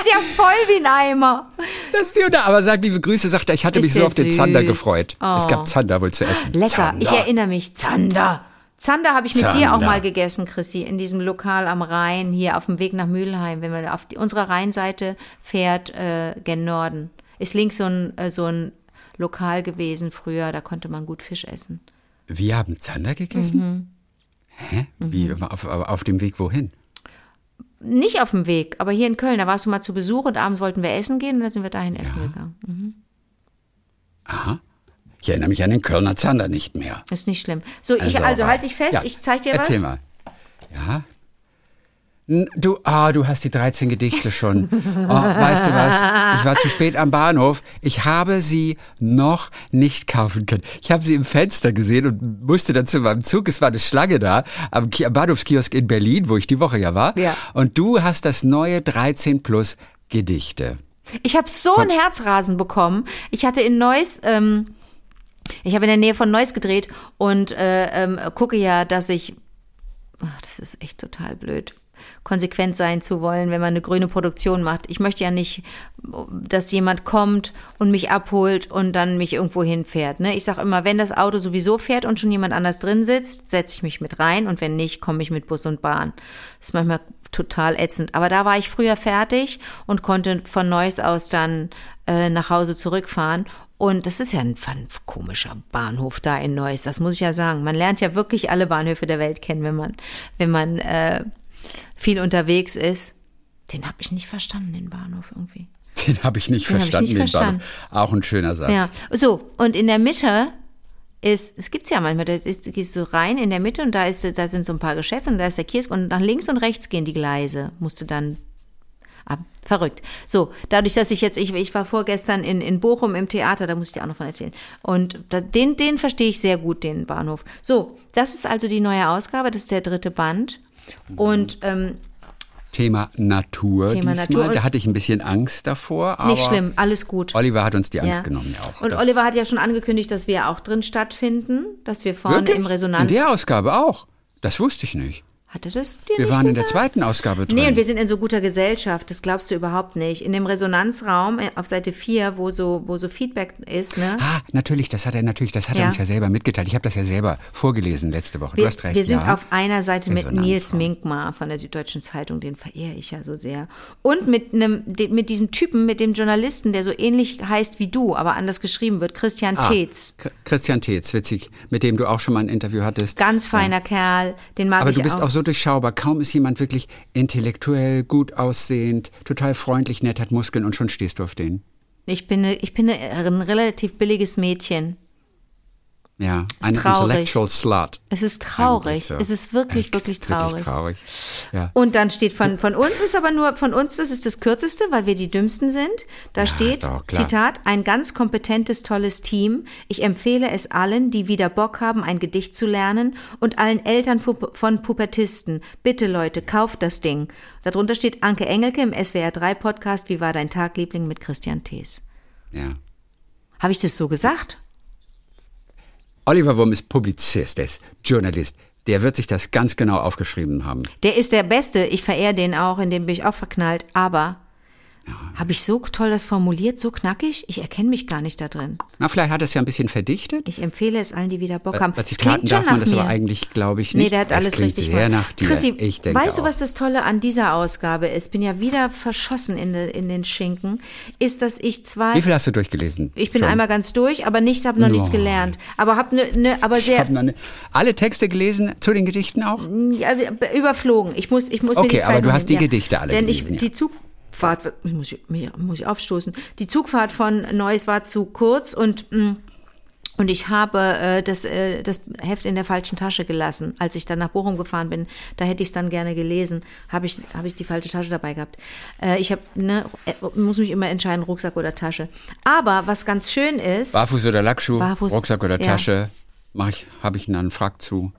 Ist 0.00 0.06
ja 0.12 0.18
voll 0.36 0.52
wie 0.68 0.76
ein 0.76 0.86
Eimer. 0.86 1.50
Das 1.92 2.08
ist 2.08 2.16
Jona, 2.20 2.44
aber 2.44 2.62
sag 2.62 2.82
liebe 2.82 3.00
Grüße, 3.00 3.28
sagt 3.28 3.48
er, 3.50 3.54
ich 3.54 3.64
hatte 3.64 3.78
Ist 3.80 3.86
mich 3.86 3.94
so 3.94 4.04
auf 4.04 4.14
den 4.14 4.24
süß. 4.26 4.36
Zander 4.36 4.62
gefreut. 4.64 5.12
Es 5.20 5.44
Oh. 5.44 5.46
gab 5.48 5.66
Zander 5.68 6.00
wohl 6.00 6.12
zu 6.12 6.24
essen. 6.24 6.52
Lecker. 6.52 6.68
Zander. 6.68 7.02
Ich 7.02 7.10
erinnere 7.12 7.46
mich. 7.46 7.74
Zander. 7.76 8.44
Zander 8.78 9.10
habe 9.14 9.26
ich 9.26 9.34
mit 9.34 9.44
dir 9.54 9.68
auch 9.70 9.78
Zander. 9.78 9.86
mal 9.86 10.00
gegessen, 10.00 10.46
Chrissy, 10.46 10.82
in 10.82 10.96
diesem 10.96 11.20
Lokal 11.20 11.68
am 11.68 11.82
Rhein, 11.82 12.32
hier 12.32 12.56
auf 12.56 12.64
dem 12.66 12.78
Weg 12.78 12.94
nach 12.94 13.06
Mülheim, 13.06 13.60
wenn 13.60 13.70
man 13.70 13.86
auf 13.88 14.06
die, 14.06 14.16
unserer 14.16 14.48
Rheinseite 14.48 15.16
fährt, 15.42 15.90
äh, 15.94 16.34
gen 16.44 16.64
Norden. 16.64 17.10
Ist 17.38 17.52
links 17.52 17.76
so 17.76 17.84
ein, 17.84 18.16
äh, 18.16 18.30
so 18.30 18.46
ein 18.46 18.72
Lokal 19.18 19.62
gewesen 19.62 20.10
früher, 20.12 20.50
da 20.50 20.62
konnte 20.62 20.88
man 20.88 21.04
gut 21.04 21.22
Fisch 21.22 21.44
essen. 21.44 21.80
Wir 22.26 22.56
haben 22.56 22.78
Zander 22.80 23.14
gegessen? 23.14 23.58
Mhm. 23.58 23.86
Hä? 24.70 24.86
Wie, 24.98 25.30
auf, 25.32 25.42
auf, 25.42 25.64
auf 25.66 26.04
dem 26.04 26.22
Weg 26.22 26.38
wohin? 26.38 26.72
Nicht 27.80 28.20
auf 28.20 28.30
dem 28.32 28.46
Weg, 28.46 28.76
aber 28.78 28.92
hier 28.92 29.06
in 29.06 29.16
Köln, 29.16 29.38
da 29.38 29.46
warst 29.46 29.66
du 29.66 29.70
mal 29.70 29.80
zu 29.80 29.94
Besuch 29.94 30.24
und 30.26 30.36
abends 30.36 30.60
wollten 30.60 30.82
wir 30.82 30.90
essen 30.90 31.18
gehen 31.18 31.36
und 31.36 31.42
dann 31.42 31.50
sind 31.50 31.62
wir 31.62 31.70
dahin 31.70 31.96
essen 31.96 32.14
gegangen. 32.20 33.02
Aha. 34.24 34.60
Ich 35.22 35.28
erinnere 35.28 35.48
mich 35.48 35.62
an 35.62 35.70
den 35.70 35.82
Kölner 35.82 36.16
Zander 36.16 36.48
nicht 36.48 36.76
mehr. 36.76 37.02
Ist 37.10 37.26
nicht 37.26 37.40
schlimm. 37.40 37.62
So, 37.82 37.96
ich, 37.96 38.02
Also, 38.02 38.22
also 38.24 38.46
halt 38.46 38.62
dich 38.62 38.74
fest, 38.74 38.92
Ja, 38.94 39.02
ich 39.04 39.20
zeig 39.20 39.42
dir 39.42 39.52
was. 39.52 39.68
Erzähl 39.68 39.80
mal. 39.80 39.98
Ja. 40.74 41.04
Du, 42.56 42.78
ah, 42.84 43.10
du 43.10 43.26
hast 43.26 43.42
die 43.42 43.50
13 43.50 43.88
Gedichte 43.88 44.30
schon. 44.30 44.68
Oh, 44.70 45.08
weißt 45.08 45.66
du 45.66 45.74
was? 45.74 45.96
Ich 46.38 46.44
war 46.44 46.54
zu 46.56 46.68
spät 46.68 46.94
am 46.94 47.10
Bahnhof. 47.10 47.60
Ich 47.82 48.04
habe 48.04 48.40
sie 48.40 48.76
noch 49.00 49.50
nicht 49.72 50.06
kaufen 50.06 50.46
können. 50.46 50.62
Ich 50.80 50.92
habe 50.92 51.04
sie 51.04 51.14
im 51.16 51.24
Fenster 51.24 51.72
gesehen 51.72 52.06
und 52.06 52.46
musste 52.46 52.72
dann 52.72 52.86
zu 52.86 53.00
meinem 53.00 53.24
Zug. 53.24 53.48
Es 53.48 53.60
war 53.60 53.66
eine 53.68 53.80
Schlange 53.80 54.20
da 54.20 54.44
am, 54.70 54.90
Ki- 54.90 55.06
am 55.06 55.12
Bahnhofskiosk 55.12 55.74
in 55.74 55.88
Berlin, 55.88 56.28
wo 56.28 56.36
ich 56.36 56.46
die 56.46 56.60
Woche 56.60 56.78
ja 56.78 56.94
war. 56.94 57.18
Ja. 57.18 57.36
Und 57.52 57.76
du 57.76 58.00
hast 58.00 58.24
das 58.24 58.44
neue 58.44 58.80
13 58.80 59.42
plus 59.42 59.76
Gedichte. 60.08 60.78
Ich 61.24 61.34
habe 61.36 61.48
so 61.50 61.74
ein 61.74 61.90
Herzrasen 61.90 62.56
bekommen. 62.56 63.06
Ich 63.32 63.44
hatte 63.44 63.60
in 63.60 63.76
Neuss, 63.78 64.20
ähm, 64.22 64.66
ich 65.64 65.74
habe 65.74 65.84
in 65.86 65.88
der 65.88 65.96
Nähe 65.96 66.14
von 66.14 66.30
Neuss 66.30 66.54
gedreht 66.54 66.86
und 67.18 67.50
äh, 67.50 67.86
ähm, 68.04 68.20
gucke 68.36 68.54
ja, 68.56 68.84
dass 68.84 69.08
ich, 69.08 69.34
ach, 70.22 70.40
das 70.42 70.60
ist 70.60 70.80
echt 70.80 70.98
total 71.00 71.34
blöd, 71.34 71.74
konsequent 72.22 72.76
sein 72.76 73.00
zu 73.00 73.20
wollen, 73.20 73.50
wenn 73.50 73.60
man 73.60 73.68
eine 73.68 73.80
grüne 73.80 74.08
Produktion 74.08 74.62
macht. 74.62 74.88
Ich 74.88 75.00
möchte 75.00 75.24
ja 75.24 75.30
nicht, 75.30 75.62
dass 76.30 76.70
jemand 76.70 77.04
kommt 77.04 77.52
und 77.78 77.90
mich 77.90 78.10
abholt 78.10 78.70
und 78.70 78.92
dann 78.92 79.16
mich 79.16 79.32
irgendwo 79.32 79.62
hinfährt. 79.62 80.20
Ne? 80.20 80.36
Ich 80.36 80.44
sage 80.44 80.60
immer, 80.60 80.84
wenn 80.84 80.98
das 80.98 81.12
Auto 81.12 81.38
sowieso 81.38 81.78
fährt 81.78 82.04
und 82.04 82.20
schon 82.20 82.30
jemand 82.30 82.52
anders 82.52 82.78
drin 82.78 83.04
sitzt, 83.04 83.50
setze 83.50 83.76
ich 83.76 83.82
mich 83.82 84.00
mit 84.00 84.18
rein 84.18 84.46
und 84.46 84.60
wenn 84.60 84.76
nicht, 84.76 85.00
komme 85.00 85.22
ich 85.22 85.30
mit 85.30 85.46
Bus 85.46 85.64
und 85.66 85.80
Bahn. 85.80 86.12
Das 86.58 86.68
ist 86.68 86.74
manchmal 86.74 87.00
total 87.32 87.78
ätzend. 87.78 88.14
Aber 88.14 88.28
da 88.28 88.44
war 88.44 88.58
ich 88.58 88.68
früher 88.68 88.96
fertig 88.96 89.60
und 89.86 90.02
konnte 90.02 90.42
von 90.44 90.68
Neuss 90.68 91.00
aus 91.00 91.28
dann 91.28 91.70
äh, 92.06 92.28
nach 92.28 92.50
Hause 92.50 92.76
zurückfahren. 92.76 93.46
Und 93.78 94.04
das 94.04 94.20
ist 94.20 94.34
ja 94.34 94.40
ein, 94.40 94.56
ein 94.66 94.88
komischer 95.06 95.56
Bahnhof 95.72 96.20
da 96.20 96.36
in 96.36 96.54
Neuss, 96.54 96.82
das 96.82 97.00
muss 97.00 97.14
ich 97.14 97.20
ja 97.20 97.32
sagen. 97.32 97.64
Man 97.64 97.74
lernt 97.74 98.02
ja 98.02 98.14
wirklich 98.14 98.50
alle 98.50 98.66
Bahnhöfe 98.66 99.06
der 99.06 99.18
Welt 99.18 99.40
kennen, 99.40 99.62
wenn 99.62 99.74
man, 99.74 99.94
wenn 100.36 100.50
man 100.50 100.78
äh, 100.80 101.24
viel 101.96 102.20
unterwegs 102.20 102.76
ist. 102.76 103.16
Den 103.72 103.86
habe 103.86 103.96
ich 104.00 104.12
nicht 104.12 104.26
verstanden, 104.26 104.72
den 104.72 104.90
Bahnhof 104.90 105.32
irgendwie. 105.34 105.68
Den 106.06 106.22
habe 106.22 106.38
ich 106.38 106.50
nicht 106.50 106.68
Den 106.68 106.76
hab 106.76 106.84
ich 106.84 106.90
verstanden, 106.90 107.08
nicht 107.08 107.18
den 107.20 107.28
verstanden. 107.28 107.62
Bahnhof. 107.90 108.08
Auch 108.08 108.12
ein 108.12 108.22
schöner 108.22 108.56
Satz. 108.56 108.70
Ja, 108.70 108.88
so, 109.10 109.50
und 109.58 109.76
in 109.76 109.86
der 109.86 109.98
Mitte 109.98 110.48
ist, 111.20 111.58
es 111.58 111.70
gibt's 111.70 111.90
ja 111.90 112.00
manchmal, 112.00 112.24
da 112.24 112.34
ist, 112.34 112.72
gehst 112.72 112.96
du 112.96 113.12
rein 113.12 113.38
in 113.38 113.50
der 113.50 113.60
Mitte 113.60 113.82
und 113.82 113.94
da 113.94 114.06
ist, 114.06 114.24
da 114.38 114.48
sind 114.48 114.64
so 114.64 114.72
ein 114.72 114.78
paar 114.78 114.94
Geschäfte 114.94 115.30
und 115.30 115.38
da 115.38 115.46
ist 115.46 115.58
der 115.58 115.64
Kiosk 115.64 115.90
und 115.90 116.08
nach 116.08 116.20
links 116.20 116.48
und 116.48 116.56
rechts 116.56 116.88
gehen 116.88 117.04
die 117.04 117.12
Gleise. 117.12 117.70
Musst 117.78 118.00
du 118.00 118.06
dann 118.06 118.38
ab. 119.26 119.40
Verrückt. 119.62 120.02
So, 120.26 120.52
dadurch, 120.70 120.94
dass 120.94 121.10
ich 121.10 121.20
jetzt, 121.20 121.36
ich, 121.36 121.52
ich 121.54 121.74
war 121.74 121.84
vorgestern 121.84 122.42
in, 122.42 122.60
in 122.60 122.80
Bochum 122.80 123.14
im 123.14 123.28
Theater, 123.28 123.66
da 123.66 123.74
muss 123.74 123.88
ich 123.88 123.94
dir 123.94 124.02
auch 124.02 124.06
noch 124.06 124.16
von 124.16 124.26
erzählen. 124.26 124.52
Und 124.82 125.20
da, 125.28 125.40
den, 125.40 125.76
den 125.76 125.98
verstehe 125.98 126.30
ich 126.30 126.40
sehr 126.40 126.58
gut, 126.58 126.82
den 126.82 127.06
Bahnhof. 127.06 127.44
So, 127.62 127.98
das 128.12 128.34
ist 128.34 128.46
also 128.46 128.66
die 128.66 128.80
neue 128.80 129.08
Ausgabe, 129.08 129.50
das 129.50 129.62
ist 129.62 129.70
der 129.70 129.82
dritte 129.82 130.10
Band. 130.10 130.60
Und 131.16 131.58
ähm, 131.62 131.96
Thema 132.72 133.10
Natur 133.16 133.88
Thema 133.88 134.12
diesmal. 134.12 134.14
Natur 134.16 134.48
Da 134.54 134.62
hatte 134.62 134.76
ich 134.76 134.86
ein 134.86 134.92
bisschen 134.92 135.20
Angst 135.20 135.66
davor. 135.66 136.20
Aber 136.20 136.30
nicht 136.30 136.44
schlimm, 136.44 136.72
alles 136.76 137.08
gut. 137.08 137.34
Oliver 137.34 137.64
hat 137.64 137.74
uns 137.74 137.90
die 137.90 138.00
Angst 138.00 138.14
Ja. 138.14 138.20
genommen, 138.22 138.54
ja 138.60 138.68
auch. 138.68 138.80
Und 138.80 138.90
Das- 138.92 139.02
Oliver 139.02 139.24
hat 139.24 139.34
ja 139.34 139.44
schon 139.44 139.58
angekündigt, 139.58 140.10
dass 140.10 140.26
wir 140.28 140.48
auch 140.48 140.60
drin 140.60 140.82
stattfinden, 140.84 141.64
dass 141.84 142.04
wir 142.04 142.14
vorne 142.14 142.38
Wirklich? 142.38 142.58
im 142.58 142.66
Resonanz. 142.66 143.10
In 143.10 143.16
der 143.16 143.30
Ausgabe 143.30 143.74
auch. 143.76 144.06
Das 144.40 144.60
wusste 144.60 144.84
ich 144.86 144.94
nicht. 144.94 145.24
Hat 145.52 145.66
er 145.66 145.72
das 145.72 145.98
dir 146.04 146.16
Wir 146.16 146.28
waren 146.30 146.46
in 146.46 146.54
der 146.54 146.62
gesagt? 146.62 146.92
zweiten 146.92 147.02
Ausgabe 147.02 147.44
drin. 147.44 147.56
Nee, 147.56 147.66
und 147.68 147.74
wir 147.76 147.82
sind 147.84 147.96
in 147.98 148.06
so 148.06 148.18
guter 148.18 148.40
Gesellschaft, 148.40 149.10
das 149.10 149.20
glaubst 149.20 149.50
du 149.50 149.56
überhaupt 149.56 149.96
nicht. 149.96 150.22
In 150.24 150.32
dem 150.32 150.46
Resonanzraum 150.46 151.40
äh, 151.40 151.50
auf 151.56 151.66
Seite 151.66 151.92
4, 151.92 152.36
wo 152.36 152.52
so, 152.52 152.84
wo 152.86 152.98
so 152.98 153.08
Feedback 153.08 153.54
ist, 153.68 153.98
ne? 153.98 154.16
Ah, 154.20 154.40
natürlich, 154.52 154.88
das 154.88 155.06
hat 155.06 155.16
er 155.16 155.24
natürlich, 155.24 155.50
das 155.50 155.68
hat 155.68 155.74
Ja. 155.76 155.82
er 155.82 155.86
uns 155.88 155.96
ja 155.96 156.04
selber 156.04 156.28
mitgeteilt. 156.28 156.68
Ich 156.68 156.74
habe 156.74 156.82
das 156.82 156.94
ja 156.94 157.04
selber 157.04 157.36
vorgelesen 157.52 158.12
letzte 158.12 158.40
Woche. 158.40 158.56
Wir, 158.56 158.62
du 158.62 158.68
hast 158.68 158.84
recht. 158.84 158.94
wir 158.94 159.02
sind 159.02 159.24
ja. 159.24 159.34
auf 159.34 159.46
einer 159.50 159.82
Seite 159.82 160.10
mit. 160.12 160.30
Nils 160.30 160.72
Minkmar 160.72 161.32
von 161.32 161.48
der 161.48 161.58
Süddeutschen 161.58 162.00
Zeitung, 162.00 162.38
den 162.40 162.54
verehre 162.54 162.94
ich 162.94 163.10
ja 163.10 163.24
so 163.24 163.36
sehr. 163.36 163.66
Und 164.02 164.28
mit 164.28 164.54
einem, 164.54 164.84
mit 165.08 165.28
diesem 165.28 165.50
Typen, 165.50 165.84
mit 165.84 165.98
dem 165.98 166.12
Journalisten, 166.12 166.72
der 166.72 166.84
so 166.84 166.92
ähnlich 166.96 167.40
heißt 167.44 167.80
wie 167.80 167.88
du, 167.88 168.14
aber 168.14 168.34
anders 168.36 168.60
geschrieben 168.60 169.00
wird, 169.00 169.14
Christian 169.14 169.56
Ah, 169.56 169.68
Tetz. 169.68 170.14
K- 170.18 170.30
Christian 170.44 170.80
Tetz, 170.80 171.12
witzig, 171.12 171.50
mit 171.70 171.82
dem 171.82 171.96
du 171.96 172.06
auch 172.06 172.20
schon 172.20 172.34
mal 172.34 172.40
ein 172.40 172.48
Interview 172.48 172.82
hattest. 172.82 173.18
Ganz 173.18 173.46
feiner 173.46 173.80
Kerl, 173.80 174.34
den 174.58 174.68
mag 174.68 174.82
Aber 174.82 174.90
ich 174.90 174.96
du 174.96 175.02
bist 175.02 175.16
auch. 175.18 175.24
auch 175.24 175.28
durchschaubar. 175.42 175.92
Kaum 175.92 176.20
ist 176.20 176.32
jemand 176.32 176.60
wirklich 176.60 176.88
intellektuell, 177.12 178.04
gut 178.04 178.34
aussehend, 178.34 179.10
total 179.24 179.54
freundlich, 179.54 180.02
nett, 180.02 180.20
hat 180.20 180.30
Muskeln 180.30 180.64
und 180.64 180.76
schon 180.76 180.88
stehst 180.88 181.18
du 181.18 181.24
auf 181.24 181.34
den. 181.34 181.62
Ich 182.06 182.26
bin, 182.26 182.44
ich 182.44 182.74
bin 182.74 182.90
ein 182.90 183.42
relativ 183.42 183.94
billiges 183.94 184.36
Mädchen. 184.36 184.96
Ja, 186.22 186.42
Ist 186.60 186.62
eine 186.68 186.76
traurig. 186.78 187.00
intellectual 187.00 187.48
slut. 187.48 188.00
Es 188.10 188.22
ist 188.22 188.42
traurig. 188.42 189.06
So. 189.06 189.14
Es 189.14 189.30
ist 189.30 189.54
wirklich, 189.54 189.90
wirklich 189.94 190.20
traurig. 190.20 190.50
Wirklich 190.52 190.64
traurig. 190.66 190.96
Ja. 191.52 191.70
Und 191.72 191.94
dann 191.94 192.10
steht 192.10 192.34
von, 192.34 192.58
von 192.58 192.74
uns 192.74 193.00
ist 193.00 193.16
aber 193.16 193.30
nur, 193.30 193.56
von 193.56 193.72
uns, 193.72 193.96
das 193.96 194.10
ist 194.10 194.26
das 194.26 194.38
kürzeste, 194.38 194.84
weil 194.90 195.06
wir 195.06 195.14
die 195.14 195.30
dümmsten 195.30 195.70
sind. 195.72 195.88
Da 196.34 196.46
steht, 196.46 196.84
doch 196.84 197.06
klar. 197.06 197.26
Zitat, 197.26 197.60
ein 197.64 197.84
ganz 197.84 198.12
kompetentes, 198.12 198.82
tolles 198.82 199.22
Team. 199.22 199.64
Ich 199.88 200.02
empfehle 200.02 200.50
es 200.50 200.70
allen, 200.70 201.10
die 201.10 201.26
wieder 201.26 201.48
Bock 201.48 201.80
haben, 201.80 202.04
ein 202.04 202.18
Gedicht 202.18 202.54
zu 202.54 202.66
lernen 202.66 203.16
und 203.38 203.58
allen 203.58 203.82
Eltern 203.86 204.20
von 204.20 204.82
Pubertisten. 204.82 205.62
Bitte 205.82 206.06
Leute, 206.06 206.42
kauft 206.42 206.82
das 206.82 207.00
Ding. 207.00 207.28
Darunter 207.62 207.94
steht 207.94 208.22
Anke 208.22 208.44
Engelke 208.44 208.82
im 208.82 208.92
SWR 208.92 209.30
3 209.30 209.54
Podcast, 209.54 210.10
Wie 210.10 210.20
war 210.20 210.34
dein 210.34 210.50
Tag, 210.50 210.76
Liebling 210.76 211.06
mit 211.08 211.20
Christian 211.20 211.64
Thees. 211.64 212.02
ja. 212.52 212.74
Habe 213.58 213.72
ich 213.72 213.78
das 213.78 213.96
so 213.96 214.08
gesagt? 214.08 214.58
Oliver 216.30 216.56
Wurm 216.56 216.70
ist 216.70 216.88
Publizist, 216.88 217.58
er 217.58 217.64
ist 217.64 217.82
Journalist. 218.04 218.56
Der 218.86 219.02
wird 219.02 219.16
sich 219.16 219.26
das 219.26 219.50
ganz 219.50 219.74
genau 219.74 219.96
aufgeschrieben 219.96 220.64
haben. 220.64 220.84
Der 221.02 221.16
ist 221.16 221.32
der 221.32 221.42
Beste. 221.42 221.86
Ich 221.86 222.04
verehre 222.04 222.34
den 222.34 222.54
auch, 222.54 222.78
in 222.78 222.88
dem 222.88 223.06
bin 223.06 223.14
ich 223.14 223.24
auch 223.24 223.34
verknallt. 223.34 223.84
Aber 223.94 224.36
habe 225.34 225.52
ich 225.52 225.62
so 225.62 225.78
toll 225.78 226.10
das 226.10 226.22
formuliert, 226.22 226.78
so 226.78 226.90
knackig? 226.90 227.44
Ich 227.48 227.60
erkenne 227.60 227.88
mich 227.88 228.06
gar 228.06 228.20
nicht 228.20 228.40
da 228.40 228.48
drin. 228.48 228.76
Na, 228.98 229.08
vielleicht 229.08 229.30
hat 229.30 229.40
er 229.42 229.46
es 229.46 229.54
ja 229.54 229.62
ein 229.62 229.64
bisschen 229.64 229.88
verdichtet. 229.88 230.48
Ich 230.48 230.62
empfehle 230.62 230.98
es 231.00 231.12
allen, 231.12 231.30
die 231.30 231.40
wieder 231.40 231.58
Bock 231.58 231.80
haben. 231.80 231.94
Bei 231.94 232.02
Es 232.02 232.08
Zitaten 232.08 232.46
klingt 232.46 232.50
schon 232.50 232.58
darf 232.62 232.70
man 232.70 232.80
das 232.80 232.92
aber 232.92 233.04
mir. 233.04 233.08
eigentlich, 233.08 233.50
glaube 233.50 233.80
ich, 233.80 233.94
nicht. 233.94 234.04
Nee, 234.04 234.10
der 234.10 234.20
hat 234.20 234.30
Es 234.30 234.36
alles 234.36 234.58
richtig 234.60 234.86
sehr 234.86 235.08
gemacht. 235.08 235.26
nach 235.28 235.32
dir. 235.32 235.48
Chrissy, 235.48 235.74
ich 235.78 236.00
denke 236.02 236.20
weißt 236.20 236.36
du, 236.38 236.42
auch. 236.42 236.46
was 236.46 236.58
das 236.58 236.74
Tolle 236.74 237.02
an 237.04 237.20
dieser 237.20 237.54
Ausgabe 237.54 238.06
ist? 238.08 238.26
Ich 238.26 238.30
bin 238.30 238.42
ja 238.42 238.60
wieder 238.60 238.90
verschossen 238.90 239.56
in, 239.56 239.72
de, 239.72 239.90
in 239.90 240.08
den 240.08 240.24
Schinken. 240.24 240.80
Ist, 241.18 241.42
dass 241.42 241.58
ich 241.58 241.84
zwei. 241.86 242.14
Wie 242.14 242.22
viel 242.22 242.34
hast 242.34 242.46
du 242.46 242.52
durchgelesen? 242.52 243.12
ich 243.14 243.30
bin 243.32 243.40
schon? 243.40 243.48
einmal 243.50 243.68
ganz 243.68 243.92
durch, 243.92 244.26
aber 244.26 244.40
nichts, 244.40 244.66
habe 244.66 244.80
noch 244.80 244.88
nichts 244.88 245.08
Nein. 245.08 245.16
gelernt. 245.18 245.58
Aber 245.76 245.96
habe 245.96 246.14
ne, 246.16 246.24
ne, 246.36 246.56
aber 246.60 246.78
Ich 246.78 246.84
sehr 246.84 246.98
habe 246.98 247.12
noch 247.12 247.22
ne, 247.22 247.34
alle 247.72 247.94
Texte 247.94 248.28
gelesen, 248.28 248.74
zu 248.80 248.92
den 248.92 249.06
Gedichten 249.06 249.42
auch? 249.42 249.60
ja, 249.92 250.12
überflogen. 250.54 251.12
Ich 251.16 251.30
muss, 251.30 251.48
ich 251.48 251.62
muss 251.62 251.76
mir 251.76 251.84
Okay, 251.84 251.96
die 251.96 252.02
Zeit 252.02 252.08
aber 252.16 252.20
du 252.22 252.32
hast 252.32 252.48
nehmen, 252.48 252.58
die 252.60 252.64
Gedichte 252.68 253.00
alle 253.00 253.10
Denn 253.10 253.24
gelesen, 253.26 253.46
ich, 253.46 253.50
ja. 253.62 253.68
die 253.68 253.72
Zugfahrt, 254.40 254.84
muss, 254.84 255.12
ich, 255.12 255.20
muss 255.28 255.80
ich 255.80 255.86
aufstoßen. 255.86 256.32
Die 256.58 256.66
Zugfahrt 256.66 257.12
von 257.12 257.46
Neuss 257.56 257.86
war 257.86 258.04
zu 258.04 258.24
kurz 258.24 258.74
und 258.74 259.10
mh, 259.10 259.36
und 260.16 260.28
ich 260.28 260.48
habe 260.48 260.78
äh, 261.00 261.22
das, 261.22 261.46
äh, 261.46 261.82
das 261.82 262.02
Heft 262.20 262.44
in 262.44 262.54
der 262.54 262.64
falschen 262.64 262.96
Tasche 262.96 263.24
gelassen. 263.24 263.74
Als 263.78 263.94
ich 263.94 264.04
dann 264.04 264.18
nach 264.18 264.28
Bochum 264.28 264.58
gefahren 264.58 264.90
bin, 264.90 265.06
da 265.38 265.46
hätte 265.46 265.62
ich 265.62 265.70
es 265.70 265.72
dann 265.72 265.88
gerne 265.88 266.14
gelesen, 266.14 266.60
habe 266.90 267.06
ich, 267.06 267.22
habe 267.32 267.48
ich 267.48 267.54
die 267.54 267.64
falsche 267.64 267.88
Tasche 267.88 268.10
dabei 268.10 268.34
gehabt. 268.34 268.58
Äh, 269.00 269.18
ich 269.18 269.32
habe, 269.32 269.40
ne, 269.54 269.86
äh, 270.04 270.12
muss 270.34 270.58
mich 270.58 270.68
immer 270.68 270.90
entscheiden, 270.90 271.22
Rucksack 271.22 271.56
oder 271.56 271.74
Tasche. 271.74 272.10
Aber 272.44 272.82
was 272.86 273.06
ganz 273.06 273.32
schön 273.32 273.58
ist, 273.58 273.92
Barfuß 273.92 274.26
oder 274.26 274.42
Lackschuh, 274.42 274.78
Barfuß, 274.78 275.10
Rucksack 275.10 275.42
oder. 275.42 275.58
Tasche, 275.58 276.10
ich, 276.68 276.86
habe 277.02 277.16
ich 277.16 277.26
einen 277.26 277.50
Frack 277.50 277.80
zu. 277.80 278.12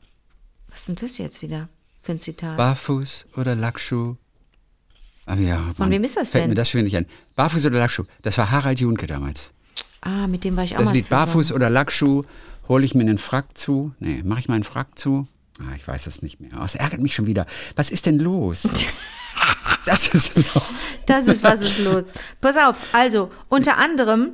was 0.69 0.79
ist 0.79 0.87
denn 0.87 0.95
das 0.95 1.19
jetzt 1.19 1.43
wieder 1.43 1.69
für 2.01 2.13
ein 2.13 2.19
Zitat? 2.19 2.57
Barfuß 2.57 3.27
oder 3.37 3.55
Lackschuh? 3.55 4.15
Ah, 5.31 5.35
ja, 5.35 5.61
Mann, 5.77 5.89
wem 5.89 6.03
ist 6.03 6.17
das 6.17 6.31
Fällt 6.31 6.43
denn? 6.43 6.49
mir 6.49 6.55
das 6.55 6.69
schwierig 6.69 6.97
an. 6.97 7.05
Barfuß 7.37 7.65
oder 7.65 7.79
Lackschuh? 7.79 8.03
Das 8.21 8.37
war 8.37 8.51
Harald 8.51 8.79
Junke 8.81 9.07
damals. 9.07 9.53
ah, 10.01 10.27
mit 10.27 10.43
dem 10.43 10.57
war 10.57 10.63
ich 10.65 10.75
auch 10.75 10.79
Das 10.79 10.87
mal 10.87 10.93
Lied 10.93 11.03
zusammen. 11.03 11.25
Barfuß 11.25 11.51
oder 11.53 11.69
Lackschuh, 11.69 12.23
hole 12.67 12.83
ich 12.83 12.95
mir 12.95 13.01
einen 13.01 13.17
Frack 13.17 13.57
zu? 13.57 13.93
Nee, 13.99 14.21
mache 14.25 14.41
ich 14.41 14.49
meinen 14.49 14.63
Frack 14.65 14.99
zu? 14.99 15.27
Ah, 15.59 15.73
ich 15.77 15.87
weiß 15.87 16.07
es 16.07 16.21
nicht 16.21 16.41
mehr. 16.41 16.51
Oh, 16.59 16.63
es 16.65 16.75
ärgert 16.75 16.99
mich 16.99 17.15
schon 17.15 17.27
wieder. 17.27 17.45
Was 17.77 17.91
ist 17.91 18.07
denn 18.07 18.19
los? 18.19 18.63
das 19.85 20.07
ist 20.13 20.35
los. 20.35 20.63
Das 21.05 21.27
ist, 21.27 21.43
was 21.43 21.61
ist 21.61 21.79
los. 21.79 22.03
Pass 22.41 22.57
auf, 22.57 22.75
also 22.91 23.31
unter 23.47 23.77
anderem 23.77 24.31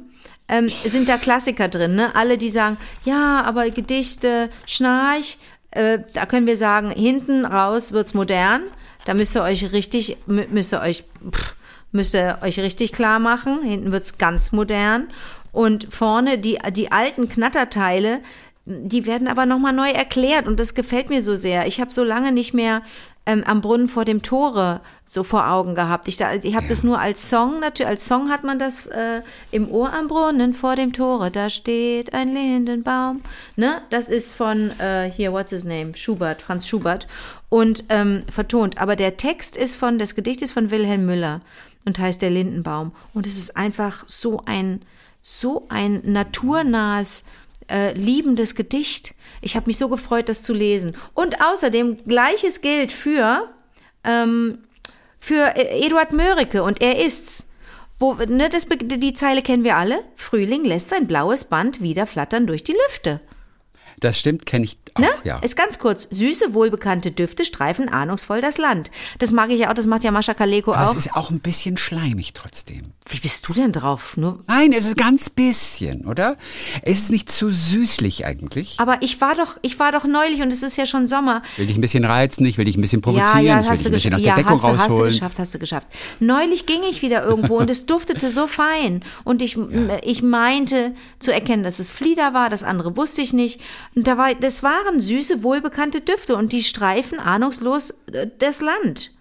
ähm, 0.47 0.69
sind 0.85 1.09
da 1.09 1.17
Klassiker 1.17 1.67
drin, 1.67 1.95
ne? 1.95 2.15
Alle, 2.15 2.37
die 2.37 2.49
sagen, 2.49 2.77
ja, 3.03 3.43
aber 3.43 3.69
Gedichte, 3.69 4.49
Schnarch, 4.65 5.37
äh, 5.71 5.99
da 6.13 6.25
können 6.25 6.47
wir 6.47 6.57
sagen, 6.57 6.89
hinten 6.91 7.45
raus 7.45 7.91
wird's 7.91 8.13
modern. 8.13 8.61
Da 9.07 9.13
müsst 9.13 9.35
ihr 9.37 9.41
euch 9.41 9.71
richtig, 9.71 10.17
mü- 10.27 10.47
müsst 10.49 10.73
ihr 10.73 10.81
euch, 10.81 11.05
pff, 11.31 11.55
müsst 11.93 12.13
ihr 12.13 12.39
euch 12.41 12.59
richtig 12.59 12.91
klar 12.91 13.19
machen. 13.19 13.61
Hinten 13.63 13.93
wird's 13.93 14.17
ganz 14.17 14.51
modern. 14.51 15.07
Und 15.53 15.87
vorne 15.91 16.37
die, 16.37 16.59
die 16.71 16.91
alten 16.91 17.29
Knatterteile, 17.29 18.19
die 18.65 19.05
werden 19.05 19.29
aber 19.29 19.45
nochmal 19.45 19.71
neu 19.71 19.89
erklärt 19.89 20.45
und 20.45 20.59
das 20.59 20.75
gefällt 20.75 21.09
mir 21.09 21.21
so 21.21 21.35
sehr. 21.35 21.67
Ich 21.67 21.79
habe 21.79 21.93
so 21.93 22.03
lange 22.03 22.33
nicht 22.33 22.53
mehr 22.53 22.81
ähm, 23.25 23.43
am 23.45 23.61
Brunnen 23.61 23.87
vor 23.87 24.03
dem 24.03 24.21
Tore 24.21 24.81
so 25.05 25.23
vor 25.23 25.47
Augen 25.49 25.73
gehabt. 25.73 26.09
Ich, 26.09 26.17
da- 26.17 26.33
ich 26.33 26.55
habe 26.55 26.67
das 26.67 26.83
nur 26.83 26.99
als 26.99 27.29
Song, 27.29 27.61
natürlich, 27.61 27.89
als 27.89 28.05
Song 28.05 28.29
hat 28.29 28.43
man 28.43 28.59
das 28.59 28.87
äh, 28.87 29.21
im 29.51 29.71
Ohr 29.71 29.93
am 29.93 30.09
Brunnen 30.09 30.53
vor 30.53 30.75
dem 30.75 30.91
Tore, 30.91 31.31
da 31.31 31.49
steht 31.49 32.13
ein 32.13 32.33
Lindenbaum. 32.33 33.21
Ne? 33.55 33.81
Das 33.89 34.09
ist 34.09 34.33
von, 34.33 34.77
äh, 34.81 35.09
hier, 35.09 35.31
what's 35.31 35.51
his 35.51 35.63
name? 35.63 35.95
Schubert, 35.95 36.41
Franz 36.41 36.67
Schubert. 36.67 37.07
Und 37.49 37.85
ähm, 37.89 38.23
vertont. 38.29 38.77
Aber 38.77 38.95
der 38.95 39.17
Text 39.17 39.55
ist 39.55 39.75
von, 39.75 39.99
das 39.99 40.15
Gedicht 40.15 40.41
ist 40.41 40.51
von 40.51 40.69
Wilhelm 40.69 41.05
Müller 41.05 41.41
und 41.85 41.97
heißt 41.97 42.21
der 42.21 42.29
Lindenbaum. 42.29 42.91
Und 43.13 43.25
es 43.25 43.37
ist 43.37 43.55
einfach 43.55 44.03
so 44.07 44.41
ein, 44.45 44.81
so 45.21 45.65
ein 45.69 46.01
naturnahes, 46.03 47.23
äh, 47.69 47.93
liebendes 47.93 48.55
Gedicht. 48.55 49.13
Ich 49.41 49.55
habe 49.55 49.67
mich 49.67 49.77
so 49.77 49.87
gefreut, 49.87 50.27
das 50.27 50.43
zu 50.43 50.53
lesen. 50.53 50.95
Und 51.13 51.41
außerdem 51.41 52.05
gleiches 52.05 52.61
gilt 52.61 52.91
für 52.91 53.49
ähm, 54.03 54.59
für 55.19 55.55
äh, 55.55 55.85
Eduard 55.85 56.13
Mörike 56.13 56.63
und 56.63 56.81
er 56.81 57.03
ist's. 57.05 57.53
Wo, 57.99 58.13
ne, 58.13 58.47
das, 58.49 58.67
die 58.69 59.13
Zeile 59.13 59.41
kennen 59.41 59.63
wir 59.63 59.75
alle. 59.75 60.03
Frühling 60.15 60.63
lässt 60.63 60.89
sein 60.89 61.07
blaues 61.07 61.45
Band 61.45 61.81
wieder 61.81 62.05
flattern 62.05 62.45
durch 62.45 62.63
die 62.63 62.75
Lüfte. 62.85 63.19
Das 63.99 64.19
stimmt, 64.19 64.45
kenne 64.45 64.65
ich 64.65 64.77
auch, 64.93 65.01
Ne? 65.01 65.07
ja. 65.23 65.39
Ist 65.39 65.55
ganz 65.57 65.79
kurz. 65.79 66.07
Süße, 66.11 66.53
wohlbekannte 66.53 67.11
Düfte 67.11 67.43
streifen 67.45 67.89
ahnungsvoll 67.89 68.41
das 68.41 68.57
Land. 68.59 68.91
Das 69.17 69.31
mag 69.31 69.49
ich 69.49 69.59
ja 69.61 69.69
auch, 69.69 69.73
das 69.73 69.87
macht 69.87 70.03
ja 70.03 70.11
Mascha 70.11 70.35
Kaleko 70.35 70.73
Aber 70.73 70.85
auch. 70.85 70.91
es 70.91 71.05
ist 71.05 71.15
auch 71.15 71.31
ein 71.31 71.39
bisschen 71.39 71.77
schleimig 71.77 72.33
trotzdem. 72.33 72.93
Wie 73.09 73.19
bist 73.19 73.47
du 73.47 73.53
denn 73.53 73.71
drauf? 73.71 74.15
Nur, 74.17 74.39
Nein, 74.47 74.71
es 74.73 74.85
ist 74.85 74.97
ganz 74.97 75.29
bisschen, 75.31 76.05
oder? 76.05 76.37
Es 76.83 76.99
ist 76.99 77.11
nicht 77.11 77.31
zu 77.31 77.49
süßlich 77.49 78.25
eigentlich. 78.25 78.75
aber 78.79 79.01
ich 79.01 79.19
war 79.19 79.33
doch, 79.33 79.57
ich 79.63 79.79
war 79.79 79.91
doch 79.91 80.03
neulich 80.05 80.41
und 80.41 80.53
es 80.53 80.61
ist 80.61 80.77
ja 80.77 80.85
schon 80.85 81.07
Sommer. 81.07 81.41
Will 81.55 81.65
dich 81.67 81.77
ein 81.77 81.81
bisschen 81.81 82.05
reizen, 82.05 82.45
ich 82.45 82.57
will 82.59 82.65
dich 82.65 82.77
ein 82.77 82.81
bisschen 82.81 83.01
provozieren, 83.01 83.45
ja, 83.45 83.61
ja, 83.61 83.61
ich 83.61 83.67
will 83.69 83.77
dich 83.77 83.85
ein 83.87 83.91
bisschen 83.93 84.13
aus 84.13 84.21
der 84.21 84.29
ja, 84.29 84.35
Deckung 84.35 84.51
hast, 84.51 84.63
du- 84.63 84.67
hast 84.67 84.87
du 84.89 84.93
rausholen. 84.93 85.11
geschafft, 85.13 85.39
hast 85.39 85.55
du 85.55 85.59
geschafft. 85.59 85.87
Neulich 86.19 86.65
ging 86.67 86.81
ich 86.89 87.01
wieder 87.01 87.23
irgendwo 87.23 87.57
und 87.57 87.69
es 87.71 87.85
duftete 87.87 88.29
so 88.29 88.45
fein 88.47 89.03
und 89.23 89.41
ich, 89.41 89.57
ich 90.03 90.21
meinte 90.21 90.93
zu 91.19 91.33
erkennen, 91.33 91.63
dass 91.63 91.79
es 91.79 91.89
Flieder 91.89 92.33
war, 92.35 92.49
das 92.51 92.63
andere 92.63 92.95
wusste 92.95 93.21
ich 93.23 93.33
nicht. 93.33 93.59
Und 93.97 94.07
da 94.07 94.15
war, 94.15 94.35
das 94.35 94.61
waren 94.61 95.01
süße, 95.01 95.41
wohlbekannte 95.41 96.01
Düfte 96.01 96.35
und 96.35 96.51
die 96.51 96.63
streifen 96.63 97.17
ahnungslos 97.17 97.95
äh, 98.13 98.27
das 98.37 98.61
Land. 98.61 99.11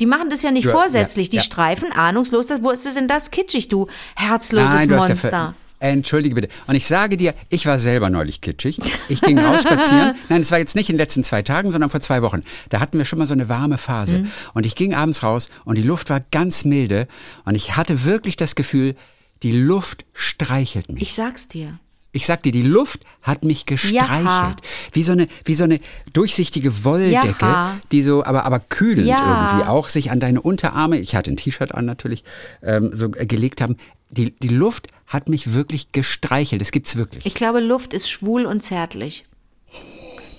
Die 0.00 0.04
machen 0.04 0.28
das 0.28 0.42
ja 0.42 0.50
nicht 0.50 0.66
Ja, 0.66 0.72
vorsätzlich. 0.72 1.28
ja, 1.28 1.30
Die 1.30 1.36
ja. 1.38 1.42
streifen 1.42 1.92
ahnungslos. 1.92 2.50
Wo 2.60 2.72
ist 2.72 2.84
das 2.84 2.92
denn 2.92 3.08
das 3.08 3.30
kitschig, 3.30 3.68
du 3.68 3.86
herzloses 4.14 4.86
du 4.86 4.98
hast 4.98 5.08
ja 5.08 5.14
Monster? 5.14 5.54
Entschuldige 5.78 6.34
bitte. 6.34 6.48
Und 6.66 6.74
ich 6.74 6.86
sage 6.86 7.16
dir, 7.16 7.32
ich 7.48 7.64
war 7.64 7.78
selber 7.78 8.10
neulich 8.10 8.42
kitschig. 8.42 8.78
Ich 9.08 9.22
ging 9.22 9.38
raus 9.38 9.62
spazieren. 9.62 10.14
Nein, 10.28 10.42
es 10.42 10.50
war 10.50 10.58
jetzt 10.58 10.76
nicht 10.76 10.90
in 10.90 10.96
den 10.96 11.00
letzten 11.00 11.24
zwei 11.24 11.40
Tagen, 11.40 11.70
sondern 11.70 11.88
vor 11.88 12.00
zwei 12.00 12.20
Wochen. 12.20 12.44
Da 12.68 12.80
hatten 12.80 12.98
wir 12.98 13.06
schon 13.06 13.18
mal 13.18 13.24
so 13.24 13.32
eine 13.32 13.48
warme 13.48 13.78
Phase. 13.78 14.18
Mhm. 14.18 14.30
Und 14.52 14.66
ich 14.66 14.74
ging 14.74 14.94
abends 14.94 15.22
raus 15.22 15.48
und 15.64 15.78
die 15.78 15.82
Luft 15.82 16.10
war 16.10 16.20
ganz 16.20 16.66
milde. 16.66 17.08
Und 17.46 17.54
ich 17.54 17.76
hatte 17.78 18.04
wirklich 18.04 18.36
das 18.36 18.56
Gefühl, 18.56 18.94
die 19.42 19.52
Luft 19.52 20.04
streichelt 20.12 20.92
mich. 20.92 21.02
Ich 21.02 21.14
sag's 21.14 21.48
dir. 21.48 21.78
Ich 22.16 22.24
sag 22.26 22.42
dir, 22.42 22.50
die 22.50 22.62
Luft 22.62 23.00
hat 23.22 23.44
mich 23.44 23.66
gestreichelt. 23.66 24.24
Ja. 24.24 24.56
Wie 24.92 25.02
so 25.02 25.12
eine, 25.12 25.28
wie 25.44 25.54
so 25.54 25.64
eine 25.64 25.80
durchsichtige 26.14 26.82
Wolldecke, 26.84 27.36
Ja. 27.44 27.78
die 27.92 28.00
so, 28.02 28.24
aber, 28.24 28.44
aber 28.46 28.58
kühlend 28.58 29.06
Ja. 29.06 29.50
irgendwie 29.52 29.68
auch 29.68 29.88
sich 29.90 30.10
an 30.10 30.18
deine 30.18 30.40
Unterarme, 30.40 30.98
ich 30.98 31.14
hatte 31.14 31.30
ein 31.30 31.36
T-Shirt 31.36 31.74
an 31.74 31.84
natürlich, 31.84 32.24
ähm, 32.62 32.90
so 32.94 33.12
äh, 33.14 33.26
gelegt 33.26 33.60
haben. 33.60 33.76
Die, 34.08 34.30
die 34.38 34.48
Luft 34.48 34.86
hat 35.06 35.28
mich 35.28 35.52
wirklich 35.52 35.92
gestreichelt. 35.92 36.60
Das 36.60 36.70
gibt's 36.70 36.96
wirklich. 36.96 37.26
Ich 37.26 37.34
glaube, 37.34 37.60
Luft 37.60 37.92
ist 37.92 38.08
schwul 38.10 38.46
und 38.46 38.62
zärtlich. 38.62 39.26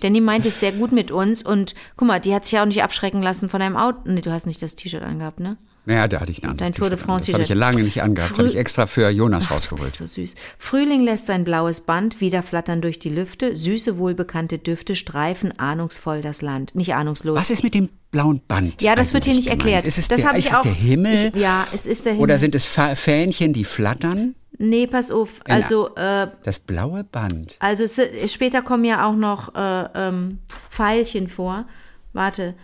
Denn 0.03 0.13
die 0.13 0.21
meint 0.21 0.45
es 0.45 0.59
sehr 0.59 0.71
gut 0.71 0.91
mit 0.91 1.11
uns 1.11 1.43
und 1.43 1.75
guck 1.95 2.07
mal, 2.07 2.19
die 2.19 2.33
hat 2.33 2.45
sich 2.45 2.53
ja 2.53 2.61
auch 2.63 2.67
nicht 2.67 2.81
abschrecken 2.83 3.21
lassen 3.21 3.49
von 3.49 3.59
deinem 3.59 3.77
Auto. 3.77 3.99
Nee, 4.05 4.21
du 4.21 4.31
hast 4.31 4.45
nicht 4.47 4.61
das 4.61 4.75
T-Shirt 4.75 5.03
angehabt, 5.03 5.39
ne? 5.39 5.57
Ja, 5.87 6.07
da 6.07 6.19
hatte 6.19 6.31
ich 6.31 6.43
ein 6.43 6.57
Dein 6.57 6.73
Tour 6.73 6.89
de 6.89 6.97
an. 6.99 7.05
France 7.05 7.25
Das 7.27 7.33
habe 7.33 7.43
ich 7.43 7.49
ja 7.49 7.55
lange 7.55 7.81
nicht 7.83 8.01
angehabt. 8.03 8.31
Früh- 8.31 8.37
Habe 8.39 8.49
ich 8.49 8.57
extra 8.57 8.85
für 8.87 9.09
Jonas 9.09 9.47
Du 9.47 9.53
rausgeholt. 9.53 9.85
so 9.89 10.05
süß. 10.05 10.35
Frühling 10.57 11.03
lässt 11.03 11.27
sein 11.27 11.43
blaues 11.43 11.81
Band 11.81 12.19
wieder 12.21 12.43
flattern 12.43 12.81
durch 12.81 12.99
die 12.99 13.09
Lüfte. 13.09 13.55
Süße, 13.55 13.97
wohlbekannte 13.97 14.57
Düfte 14.57 14.95
streifen 14.95 15.57
ahnungsvoll 15.59 16.21
das 16.21 16.41
Land. 16.41 16.75
Nicht 16.75 16.93
ahnungslos. 16.93 17.37
Was 17.37 17.49
ist 17.49 17.63
mit 17.63 17.73
dem 17.73 17.89
blauen 18.11 18.41
Band? 18.47 18.81
Ja, 18.81 18.95
das 18.95 19.13
wird 19.13 19.25
hier 19.25 19.33
nicht 19.35 19.47
erklärt. 19.47 19.85
Ist 19.85 19.97
es 19.97 20.07
das 20.07 20.21
der, 20.21 20.29
habe 20.29 20.39
ich 20.39 20.45
ist 20.47 20.53
auch. 20.55 20.59
es 20.59 20.63
der 20.63 20.73
Himmel? 20.73 21.31
Ich, 21.33 21.39
ja, 21.41 21.67
es 21.73 21.85
ist 21.85 22.05
der 22.05 22.13
Himmel. 22.13 22.23
Oder 22.23 22.39
sind 22.39 22.55
es 22.55 22.65
Fähnchen, 22.65 23.53
die 23.53 23.63
flattern? 23.63 24.35
nee, 24.59 24.87
pass 24.87 25.11
auf. 25.11 25.41
Also, 25.45 25.95
äh, 25.95 26.27
Das 26.43 26.57
blaue 26.59 27.03
Band. 27.03 27.55
also 27.59 27.83
es, 27.83 28.01
später 28.33 28.63
kommen 28.63 28.85
ja 28.85 29.07
auch 29.07 29.15
noch 29.15 29.53
äh, 29.53 29.85
ähm, 29.93 30.39
Pfeilchen 30.69 31.27
vor. 31.29 31.65
Warte. 32.13 32.55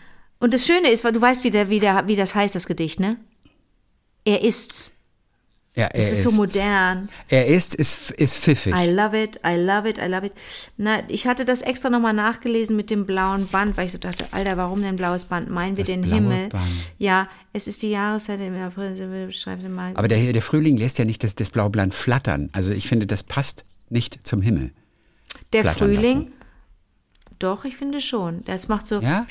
Und 0.43 0.53
das 0.53 0.67
Schöne 0.67 0.89
ist, 0.89 1.05
weil 1.05 1.13
du 1.13 1.21
weißt, 1.21 1.45
wie, 1.45 1.51
der, 1.51 1.69
wie, 1.69 1.79
der, 1.79 2.05
wie 2.05 2.17
das 2.17 2.35
heißt, 2.35 2.53
das 2.53 2.67
Gedicht, 2.67 2.99
ne? 2.99 3.15
Er 4.25 4.43
ist's. 4.43 4.91
Ja, 5.73 5.85
er 5.85 5.95
Es 5.95 6.11
ist 6.11 6.23
so 6.23 6.31
modern. 6.31 7.07
Er 7.29 7.47
ist, 7.47 7.73
ist, 7.73 8.11
ist 8.11 8.39
pfiffig. 8.39 8.73
I 8.75 8.91
love 8.91 9.17
it, 9.17 9.39
I 9.47 9.55
love 9.55 9.87
it, 9.89 9.99
I 9.99 10.07
love 10.07 10.25
it. 10.25 10.33
Na, 10.75 11.01
ich 11.07 11.27
hatte 11.27 11.45
das 11.45 11.61
extra 11.61 11.89
nochmal 11.89 12.11
nachgelesen 12.11 12.75
mit 12.75 12.89
dem 12.89 13.05
blauen 13.05 13.47
Band, 13.47 13.77
weil 13.77 13.85
ich 13.85 13.93
so 13.93 13.97
dachte, 13.97 14.27
Alter, 14.31 14.57
warum 14.57 14.81
denn 14.81 14.97
blaues 14.97 15.23
Band? 15.23 15.49
Meinen 15.49 15.77
wir 15.77 15.85
Das 15.85 15.93
den 15.93 16.03
Himmel? 16.03 16.49
Band. 16.49 16.65
Ja, 16.97 17.29
es 17.53 17.67
ist 17.67 17.81
die 17.81 17.91
Jahreszeit 17.91 18.41
im 18.41 18.61
April, 18.61 19.31
schreibt 19.31 19.67
mal. 19.69 19.93
Aber 19.95 20.09
der, 20.09 20.33
der 20.33 20.41
Frühling 20.41 20.75
lässt 20.75 20.99
ja 20.99 21.05
nicht 21.05 21.23
das, 21.23 21.35
das 21.35 21.51
blaue 21.51 21.69
Band 21.69 21.93
flattern. 21.93 22.49
Also 22.51 22.73
ich 22.73 22.89
finde, 22.89 23.07
das 23.07 23.23
passt 23.23 23.63
nicht 23.89 24.19
zum 24.27 24.41
Himmel. 24.41 24.73
der 25.53 25.63
Frühling, 25.63 26.23
lassen. 26.25 26.33
Doch, 27.43 27.65
ich 27.65 27.77
finde 27.77 28.01
schon. 28.01 28.43
Das 28.45 28.67
macht 28.67 28.87
so. 28.87 29.01
Ja? 29.01 29.27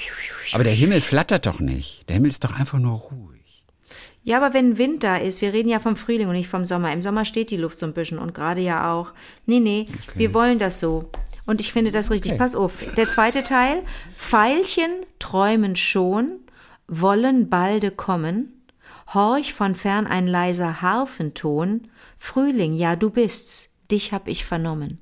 Aber 0.52 0.64
der 0.64 0.72
Himmel 0.72 1.00
flattert 1.00 1.46
doch 1.46 1.60
nicht. 1.60 2.08
Der 2.08 2.14
Himmel 2.14 2.30
ist 2.30 2.44
doch 2.44 2.52
einfach 2.52 2.78
nur 2.78 2.98
ruhig. 2.98 3.64
Ja, 4.24 4.36
aber 4.36 4.54
wenn 4.54 4.78
Wind 4.78 5.02
da 5.02 5.16
ist, 5.16 5.42
wir 5.42 5.52
reden 5.52 5.68
ja 5.68 5.80
vom 5.80 5.96
Frühling 5.96 6.28
und 6.28 6.34
nicht 6.34 6.48
vom 6.48 6.64
Sommer. 6.64 6.92
Im 6.92 7.02
Sommer 7.02 7.24
steht 7.24 7.50
die 7.50 7.56
Luft 7.56 7.78
so 7.78 7.86
ein 7.86 7.92
bisschen 7.92 8.18
und 8.18 8.34
gerade 8.34 8.60
ja 8.60 8.92
auch. 8.92 9.12
Nee, 9.46 9.58
nee, 9.58 9.86
wir 10.14 10.32
wollen 10.32 10.58
das 10.58 10.78
so. 10.78 11.10
Und 11.44 11.60
ich 11.60 11.72
finde 11.72 11.90
das 11.90 12.10
richtig. 12.10 12.32
Okay. 12.32 12.38
Pass 12.38 12.54
auf. 12.54 12.94
Der 12.96 13.08
zweite 13.08 13.42
Teil. 13.42 13.82
Veilchen 14.16 14.90
träumen 15.18 15.74
schon, 15.74 16.38
wollen 16.86 17.48
balde 17.48 17.90
kommen. 17.90 18.62
Horch 19.12 19.52
von 19.54 19.74
fern 19.74 20.06
ein 20.06 20.28
leiser 20.28 20.82
Harfenton. 20.82 21.88
Frühling, 22.16 22.74
ja, 22.74 22.94
du 22.94 23.10
bist's. 23.10 23.80
Dich 23.90 24.12
hab 24.12 24.28
ich 24.28 24.44
vernommen. 24.44 25.00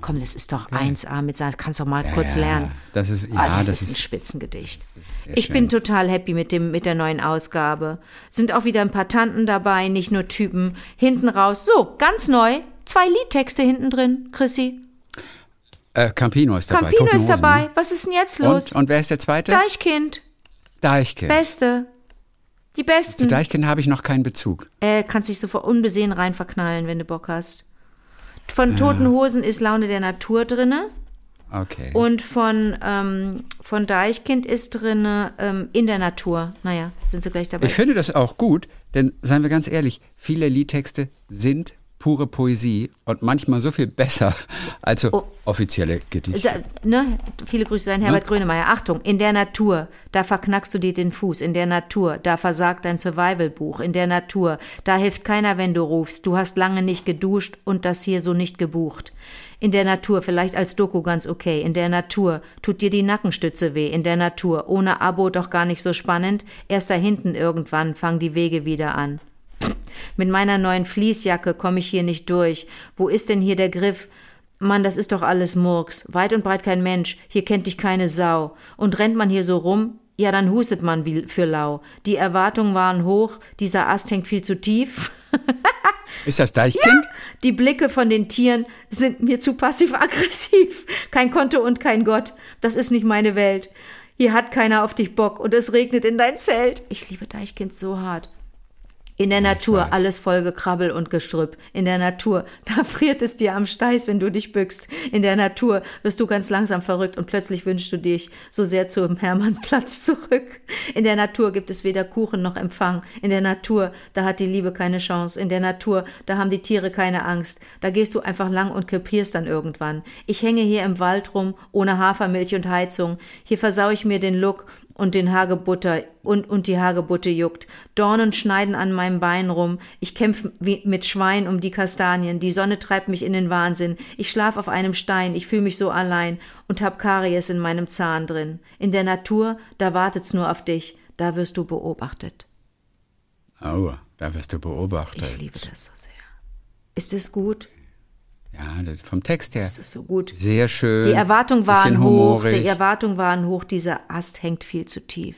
Komm, 0.00 0.20
das 0.20 0.34
ist 0.34 0.52
doch 0.52 0.70
1A 0.70 1.22
mit 1.22 1.36
seiner, 1.36 1.52
kannst 1.56 1.80
doch 1.80 1.84
mal 1.86 2.04
kurz 2.14 2.34
ja, 2.34 2.40
lernen. 2.40 2.72
das 2.92 3.10
ist- 3.10 3.26
ja, 3.28 3.34
ah, 3.34 3.46
das, 3.48 3.66
das 3.66 3.82
ist 3.82 3.88
ein 3.88 3.92
ist- 3.92 3.98
Spitzengedicht. 4.00 4.82
sehr 5.24 5.36
Ich 5.36 5.46
schön. 5.46 5.54
bin 5.54 5.68
total 5.68 6.08
happy 6.08 6.34
mit 6.34 6.52
dem, 6.52 6.70
mit 6.70 6.86
der 6.86 6.94
neuen 6.94 7.20
Ausgabe. 7.20 7.98
Sind 8.30 8.52
auch 8.52 8.64
wieder 8.64 8.80
ein 8.80 8.90
paar 8.92 9.08
Tanten 9.08 9.44
dabei, 9.46 9.88
nicht 9.88 10.12
nur 10.12 10.28
Typen. 10.28 10.76
Hinten 10.96 11.28
raus, 11.28 11.66
so, 11.66 11.96
ganz 11.98 12.28
neu, 12.28 12.60
zwei 12.84 13.06
Liedtexte 13.08 13.62
hinten 13.62 13.90
drin, 13.90 14.28
Chrissy. 14.32 14.80
Äh, 15.94 16.10
Campino 16.12 16.56
ist 16.56 16.70
dabei. 16.70 16.82
Campino 16.82 17.04
Toten 17.06 17.16
ist 17.16 17.22
Hosen, 17.22 17.40
dabei. 17.42 17.60
ne? 17.62 17.70
Was 17.74 17.90
ist 17.90 18.06
denn 18.06 18.12
jetzt 18.12 18.38
los? 18.38 18.70
Und, 18.72 18.82
und 18.82 18.88
wer 18.88 19.00
ist 19.00 19.10
der 19.10 19.18
zweite? 19.18 19.50
Deichkind, 19.50 20.22
Deichkind. 20.80 21.28
Beste. 21.28 21.86
Die 22.76 22.82
Zu 22.82 22.86
Besten. 22.86 23.28
Deichkind 23.28 23.66
habe 23.66 23.80
ich 23.80 23.88
noch 23.88 24.04
keinen 24.04 24.22
Bezug. 24.22 24.70
Äh, 24.78 25.02
kannst 25.02 25.28
dich 25.28 25.40
sofort 25.40 25.64
unbesehen 25.64 26.12
rein 26.12 26.34
verknallen, 26.34 26.86
wenn 26.86 27.00
du 27.00 27.04
Bock 27.04 27.26
hast. 27.26 27.64
Von 28.52 28.76
Toten 28.76 29.06
Hosen 29.08 29.44
ist 29.44 29.60
Laune 29.60 29.88
der 29.88 30.00
Natur 30.00 30.44
drinne. 30.44 30.88
Okay. 31.50 31.90
Und 31.94 32.20
von, 32.20 32.76
ähm, 32.82 33.44
von 33.62 33.86
Deichkind 33.86 34.44
ist 34.44 34.70
drinne 34.70 35.32
ähm, 35.38 35.68
in 35.72 35.86
der 35.86 35.98
Natur. 35.98 36.52
Naja, 36.62 36.92
sind 37.06 37.22
sie 37.22 37.30
gleich 37.30 37.48
dabei. 37.48 37.66
Ich 37.66 37.74
finde 37.74 37.94
das 37.94 38.14
auch 38.14 38.36
gut, 38.36 38.68
denn 38.94 39.12
seien 39.22 39.42
wir 39.42 39.48
ganz 39.48 39.66
ehrlich, 39.68 40.00
viele 40.16 40.48
Liedtexte 40.48 41.08
sind 41.28 41.74
pure 41.98 42.26
Poesie 42.26 42.90
und 43.04 43.22
manchmal 43.22 43.60
so 43.60 43.70
viel 43.70 43.86
besser 43.88 44.34
als 44.82 45.00
so 45.00 45.08
Oh. 45.12 45.24
offizielle 45.44 46.00
Gedichte. 46.10 46.62
Ne? 46.84 47.18
Viele 47.46 47.64
Grüße 47.64 47.92
an 47.92 48.02
Herbert 48.02 48.26
Grönemeyer. 48.26 48.68
Achtung, 48.68 49.00
in 49.00 49.18
der 49.18 49.32
Natur, 49.32 49.88
da 50.12 50.22
verknackst 50.22 50.72
du 50.74 50.78
dir 50.78 50.92
den 50.94 51.10
Fuß. 51.12 51.40
In 51.40 51.54
der 51.54 51.66
Natur, 51.66 52.18
da 52.22 52.36
versagt 52.36 52.84
dein 52.84 52.98
Survival-Buch. 52.98 53.80
In 53.80 53.92
der 53.92 54.06
Natur, 54.06 54.58
da 54.84 54.96
hilft 54.96 55.24
keiner, 55.24 55.58
wenn 55.58 55.74
du 55.74 55.82
rufst. 55.82 56.24
Du 56.26 56.36
hast 56.36 56.56
lange 56.56 56.82
nicht 56.82 57.04
geduscht 57.04 57.58
und 57.64 57.84
das 57.84 58.02
hier 58.02 58.20
so 58.20 58.32
nicht 58.32 58.58
gebucht. 58.58 59.12
In 59.60 59.72
der 59.72 59.84
Natur, 59.84 60.22
vielleicht 60.22 60.54
als 60.54 60.76
Doku 60.76 61.02
ganz 61.02 61.26
okay. 61.26 61.62
In 61.62 61.74
der 61.74 61.88
Natur, 61.88 62.42
tut 62.62 62.80
dir 62.80 62.90
die 62.90 63.02
Nackenstütze 63.02 63.74
weh. 63.74 63.88
In 63.88 64.04
der 64.04 64.16
Natur, 64.16 64.68
ohne 64.68 65.00
Abo 65.00 65.30
doch 65.30 65.50
gar 65.50 65.64
nicht 65.64 65.82
so 65.82 65.92
spannend. 65.92 66.44
Erst 66.68 66.90
da 66.90 66.94
hinten 66.94 67.34
irgendwann 67.34 67.96
fangen 67.96 68.20
die 68.20 68.36
Wege 68.36 68.64
wieder 68.64 68.94
an. 68.96 69.18
Mit 70.16 70.28
meiner 70.28 70.58
neuen 70.58 70.84
Fließjacke 70.84 71.54
komme 71.54 71.78
ich 71.78 71.88
hier 71.88 72.02
nicht 72.02 72.28
durch. 72.30 72.66
Wo 72.96 73.08
ist 73.08 73.28
denn 73.28 73.40
hier 73.40 73.56
der 73.56 73.68
Griff? 73.68 74.08
Mann, 74.58 74.82
das 74.82 74.96
ist 74.96 75.12
doch 75.12 75.22
alles 75.22 75.54
Murks. 75.54 76.04
Weit 76.08 76.32
und 76.32 76.42
breit 76.42 76.64
kein 76.64 76.82
Mensch. 76.82 77.16
Hier 77.28 77.44
kennt 77.44 77.66
dich 77.66 77.78
keine 77.78 78.08
Sau. 78.08 78.56
Und 78.76 78.98
rennt 78.98 79.16
man 79.16 79.30
hier 79.30 79.44
so 79.44 79.56
rum? 79.56 80.00
Ja, 80.16 80.32
dann 80.32 80.50
hustet 80.50 80.82
man 80.82 81.04
wie 81.04 81.26
für 81.28 81.44
lau. 81.44 81.80
Die 82.04 82.16
Erwartungen 82.16 82.74
waren 82.74 83.04
hoch. 83.04 83.38
Dieser 83.60 83.88
Ast 83.88 84.10
hängt 84.10 84.26
viel 84.26 84.42
zu 84.42 84.60
tief. 84.60 85.12
Ist 86.26 86.40
das 86.40 86.52
Deichkind? 86.52 87.06
Die 87.44 87.52
Blicke 87.52 87.88
von 87.88 88.10
den 88.10 88.28
Tieren 88.28 88.66
sind 88.90 89.22
mir 89.22 89.38
zu 89.38 89.54
passiv-aggressiv. 89.54 90.86
Kein 91.12 91.30
Konto 91.30 91.60
und 91.60 91.78
kein 91.78 92.04
Gott. 92.04 92.32
Das 92.60 92.74
ist 92.74 92.90
nicht 92.90 93.04
meine 93.04 93.36
Welt. 93.36 93.70
Hier 94.16 94.32
hat 94.32 94.50
keiner 94.50 94.84
auf 94.84 94.94
dich 94.94 95.14
Bock 95.14 95.38
und 95.38 95.54
es 95.54 95.72
regnet 95.72 96.04
in 96.04 96.18
dein 96.18 96.36
Zelt. 96.36 96.82
Ich 96.88 97.08
liebe 97.08 97.28
Deichkind 97.28 97.72
so 97.72 98.00
hart. 98.00 98.28
In 99.20 99.30
der 99.30 99.40
Natur 99.40 99.78
weiß. 99.78 99.92
alles 99.92 100.16
voll 100.16 100.44
Gekrabbel 100.44 100.92
und 100.92 101.10
Gestrüpp. 101.10 101.56
In 101.72 101.84
der 101.84 101.98
Natur, 101.98 102.44
da 102.64 102.84
friert 102.84 103.20
es 103.20 103.36
dir 103.36 103.56
am 103.56 103.66
Steiß, 103.66 104.06
wenn 104.06 104.20
du 104.20 104.30
dich 104.30 104.52
bückst. 104.52 104.86
In 105.10 105.22
der 105.22 105.34
Natur 105.34 105.82
wirst 106.04 106.20
du 106.20 106.28
ganz 106.28 106.50
langsam 106.50 106.82
verrückt 106.82 107.18
und 107.18 107.26
plötzlich 107.26 107.66
wünschst 107.66 107.92
du 107.92 107.96
dich 107.98 108.30
so 108.52 108.64
sehr 108.64 108.86
zum 108.86 109.16
Hermannsplatz 109.16 110.02
zurück. 110.04 110.60
In 110.94 111.02
der 111.02 111.16
Natur 111.16 111.50
gibt 111.50 111.68
es 111.68 111.82
weder 111.82 112.04
Kuchen 112.04 112.42
noch 112.42 112.56
Empfang. 112.56 113.02
In 113.20 113.30
der 113.30 113.40
Natur, 113.40 113.90
da 114.14 114.22
hat 114.22 114.38
die 114.38 114.46
Liebe 114.46 114.72
keine 114.72 114.98
Chance. 114.98 115.40
In 115.40 115.48
der 115.48 115.58
Natur, 115.58 116.04
da 116.26 116.38
haben 116.38 116.50
die 116.50 116.62
Tiere 116.62 116.92
keine 116.92 117.24
Angst. 117.24 117.60
Da 117.80 117.90
gehst 117.90 118.14
du 118.14 118.20
einfach 118.20 118.48
lang 118.48 118.70
und 118.70 118.86
krepierst 118.86 119.34
dann 119.34 119.48
irgendwann. 119.48 120.04
Ich 120.26 120.42
hänge 120.42 120.62
hier 120.62 120.84
im 120.84 121.00
Wald 121.00 121.34
rum, 121.34 121.54
ohne 121.72 121.98
Hafermilch 121.98 122.54
und 122.54 122.68
Heizung. 122.68 123.18
Hier 123.42 123.58
versau 123.58 123.90
ich 123.90 124.04
mir 124.04 124.20
den 124.20 124.38
Look 124.38 124.66
und 124.98 125.14
den 125.14 125.32
Hagebutter 125.32 126.02
und, 126.22 126.50
und 126.50 126.66
die 126.66 126.78
Hagebutte 126.78 127.30
juckt. 127.30 127.66
Dornen 127.94 128.34
schneiden 128.34 128.74
an 128.74 128.92
meinem 128.92 129.20
Bein 129.20 129.48
rum. 129.48 129.78
Ich 130.00 130.14
kämpfe 130.14 130.52
wie 130.60 130.82
mit 130.84 131.06
Schwein 131.06 131.48
um 131.48 131.60
die 131.60 131.70
Kastanien. 131.70 132.40
Die 132.40 132.50
Sonne 132.50 132.78
treibt 132.78 133.08
mich 133.08 133.22
in 133.22 133.32
den 133.32 133.48
Wahnsinn. 133.48 133.96
Ich 134.16 134.28
schlaf 134.28 134.56
auf 134.56 134.68
einem 134.68 134.94
Stein. 134.94 135.34
Ich 135.36 135.46
fühle 135.46 135.62
mich 135.62 135.78
so 135.78 135.90
allein 135.90 136.38
und 136.66 136.82
hab 136.82 136.98
Karies 136.98 137.48
in 137.48 137.60
meinem 137.60 137.86
Zahn 137.86 138.26
drin. 138.26 138.58
In 138.78 138.92
der 138.92 139.04
Natur, 139.04 139.56
da 139.78 139.94
wartet's 139.94 140.34
nur 140.34 140.50
auf 140.50 140.64
dich. 140.64 140.98
Da 141.16 141.36
wirst 141.36 141.56
du 141.56 141.64
beobachtet. 141.64 142.46
Oh, 143.62 143.92
da 144.18 144.34
wirst 144.34 144.52
du 144.52 144.58
beobachtet. 144.58 145.22
Ich 145.22 145.38
liebe 145.38 145.58
das 145.58 145.86
so 145.86 145.92
sehr. 145.94 146.12
Ist 146.96 147.12
es 147.12 147.30
gut? 147.30 147.68
Ja, 148.58 148.82
das, 148.82 149.02
vom 149.02 149.22
Text 149.22 149.54
her. 149.54 149.62
Es 149.62 149.78
ist 149.78 149.92
so 149.92 150.02
gut. 150.02 150.32
Sehr 150.36 150.66
schön. 150.68 151.06
Die 151.06 151.12
Erwartungen 151.12 151.66
waren 151.66 152.02
hoch. 152.02 152.42
Die 152.44 152.66
Erwartungen 152.66 153.16
waren 153.16 153.46
hoch. 153.46 153.64
Dieser 153.64 154.00
Ast 154.08 154.42
hängt 154.42 154.64
viel 154.64 154.86
zu 154.86 155.00
tief. 155.06 155.36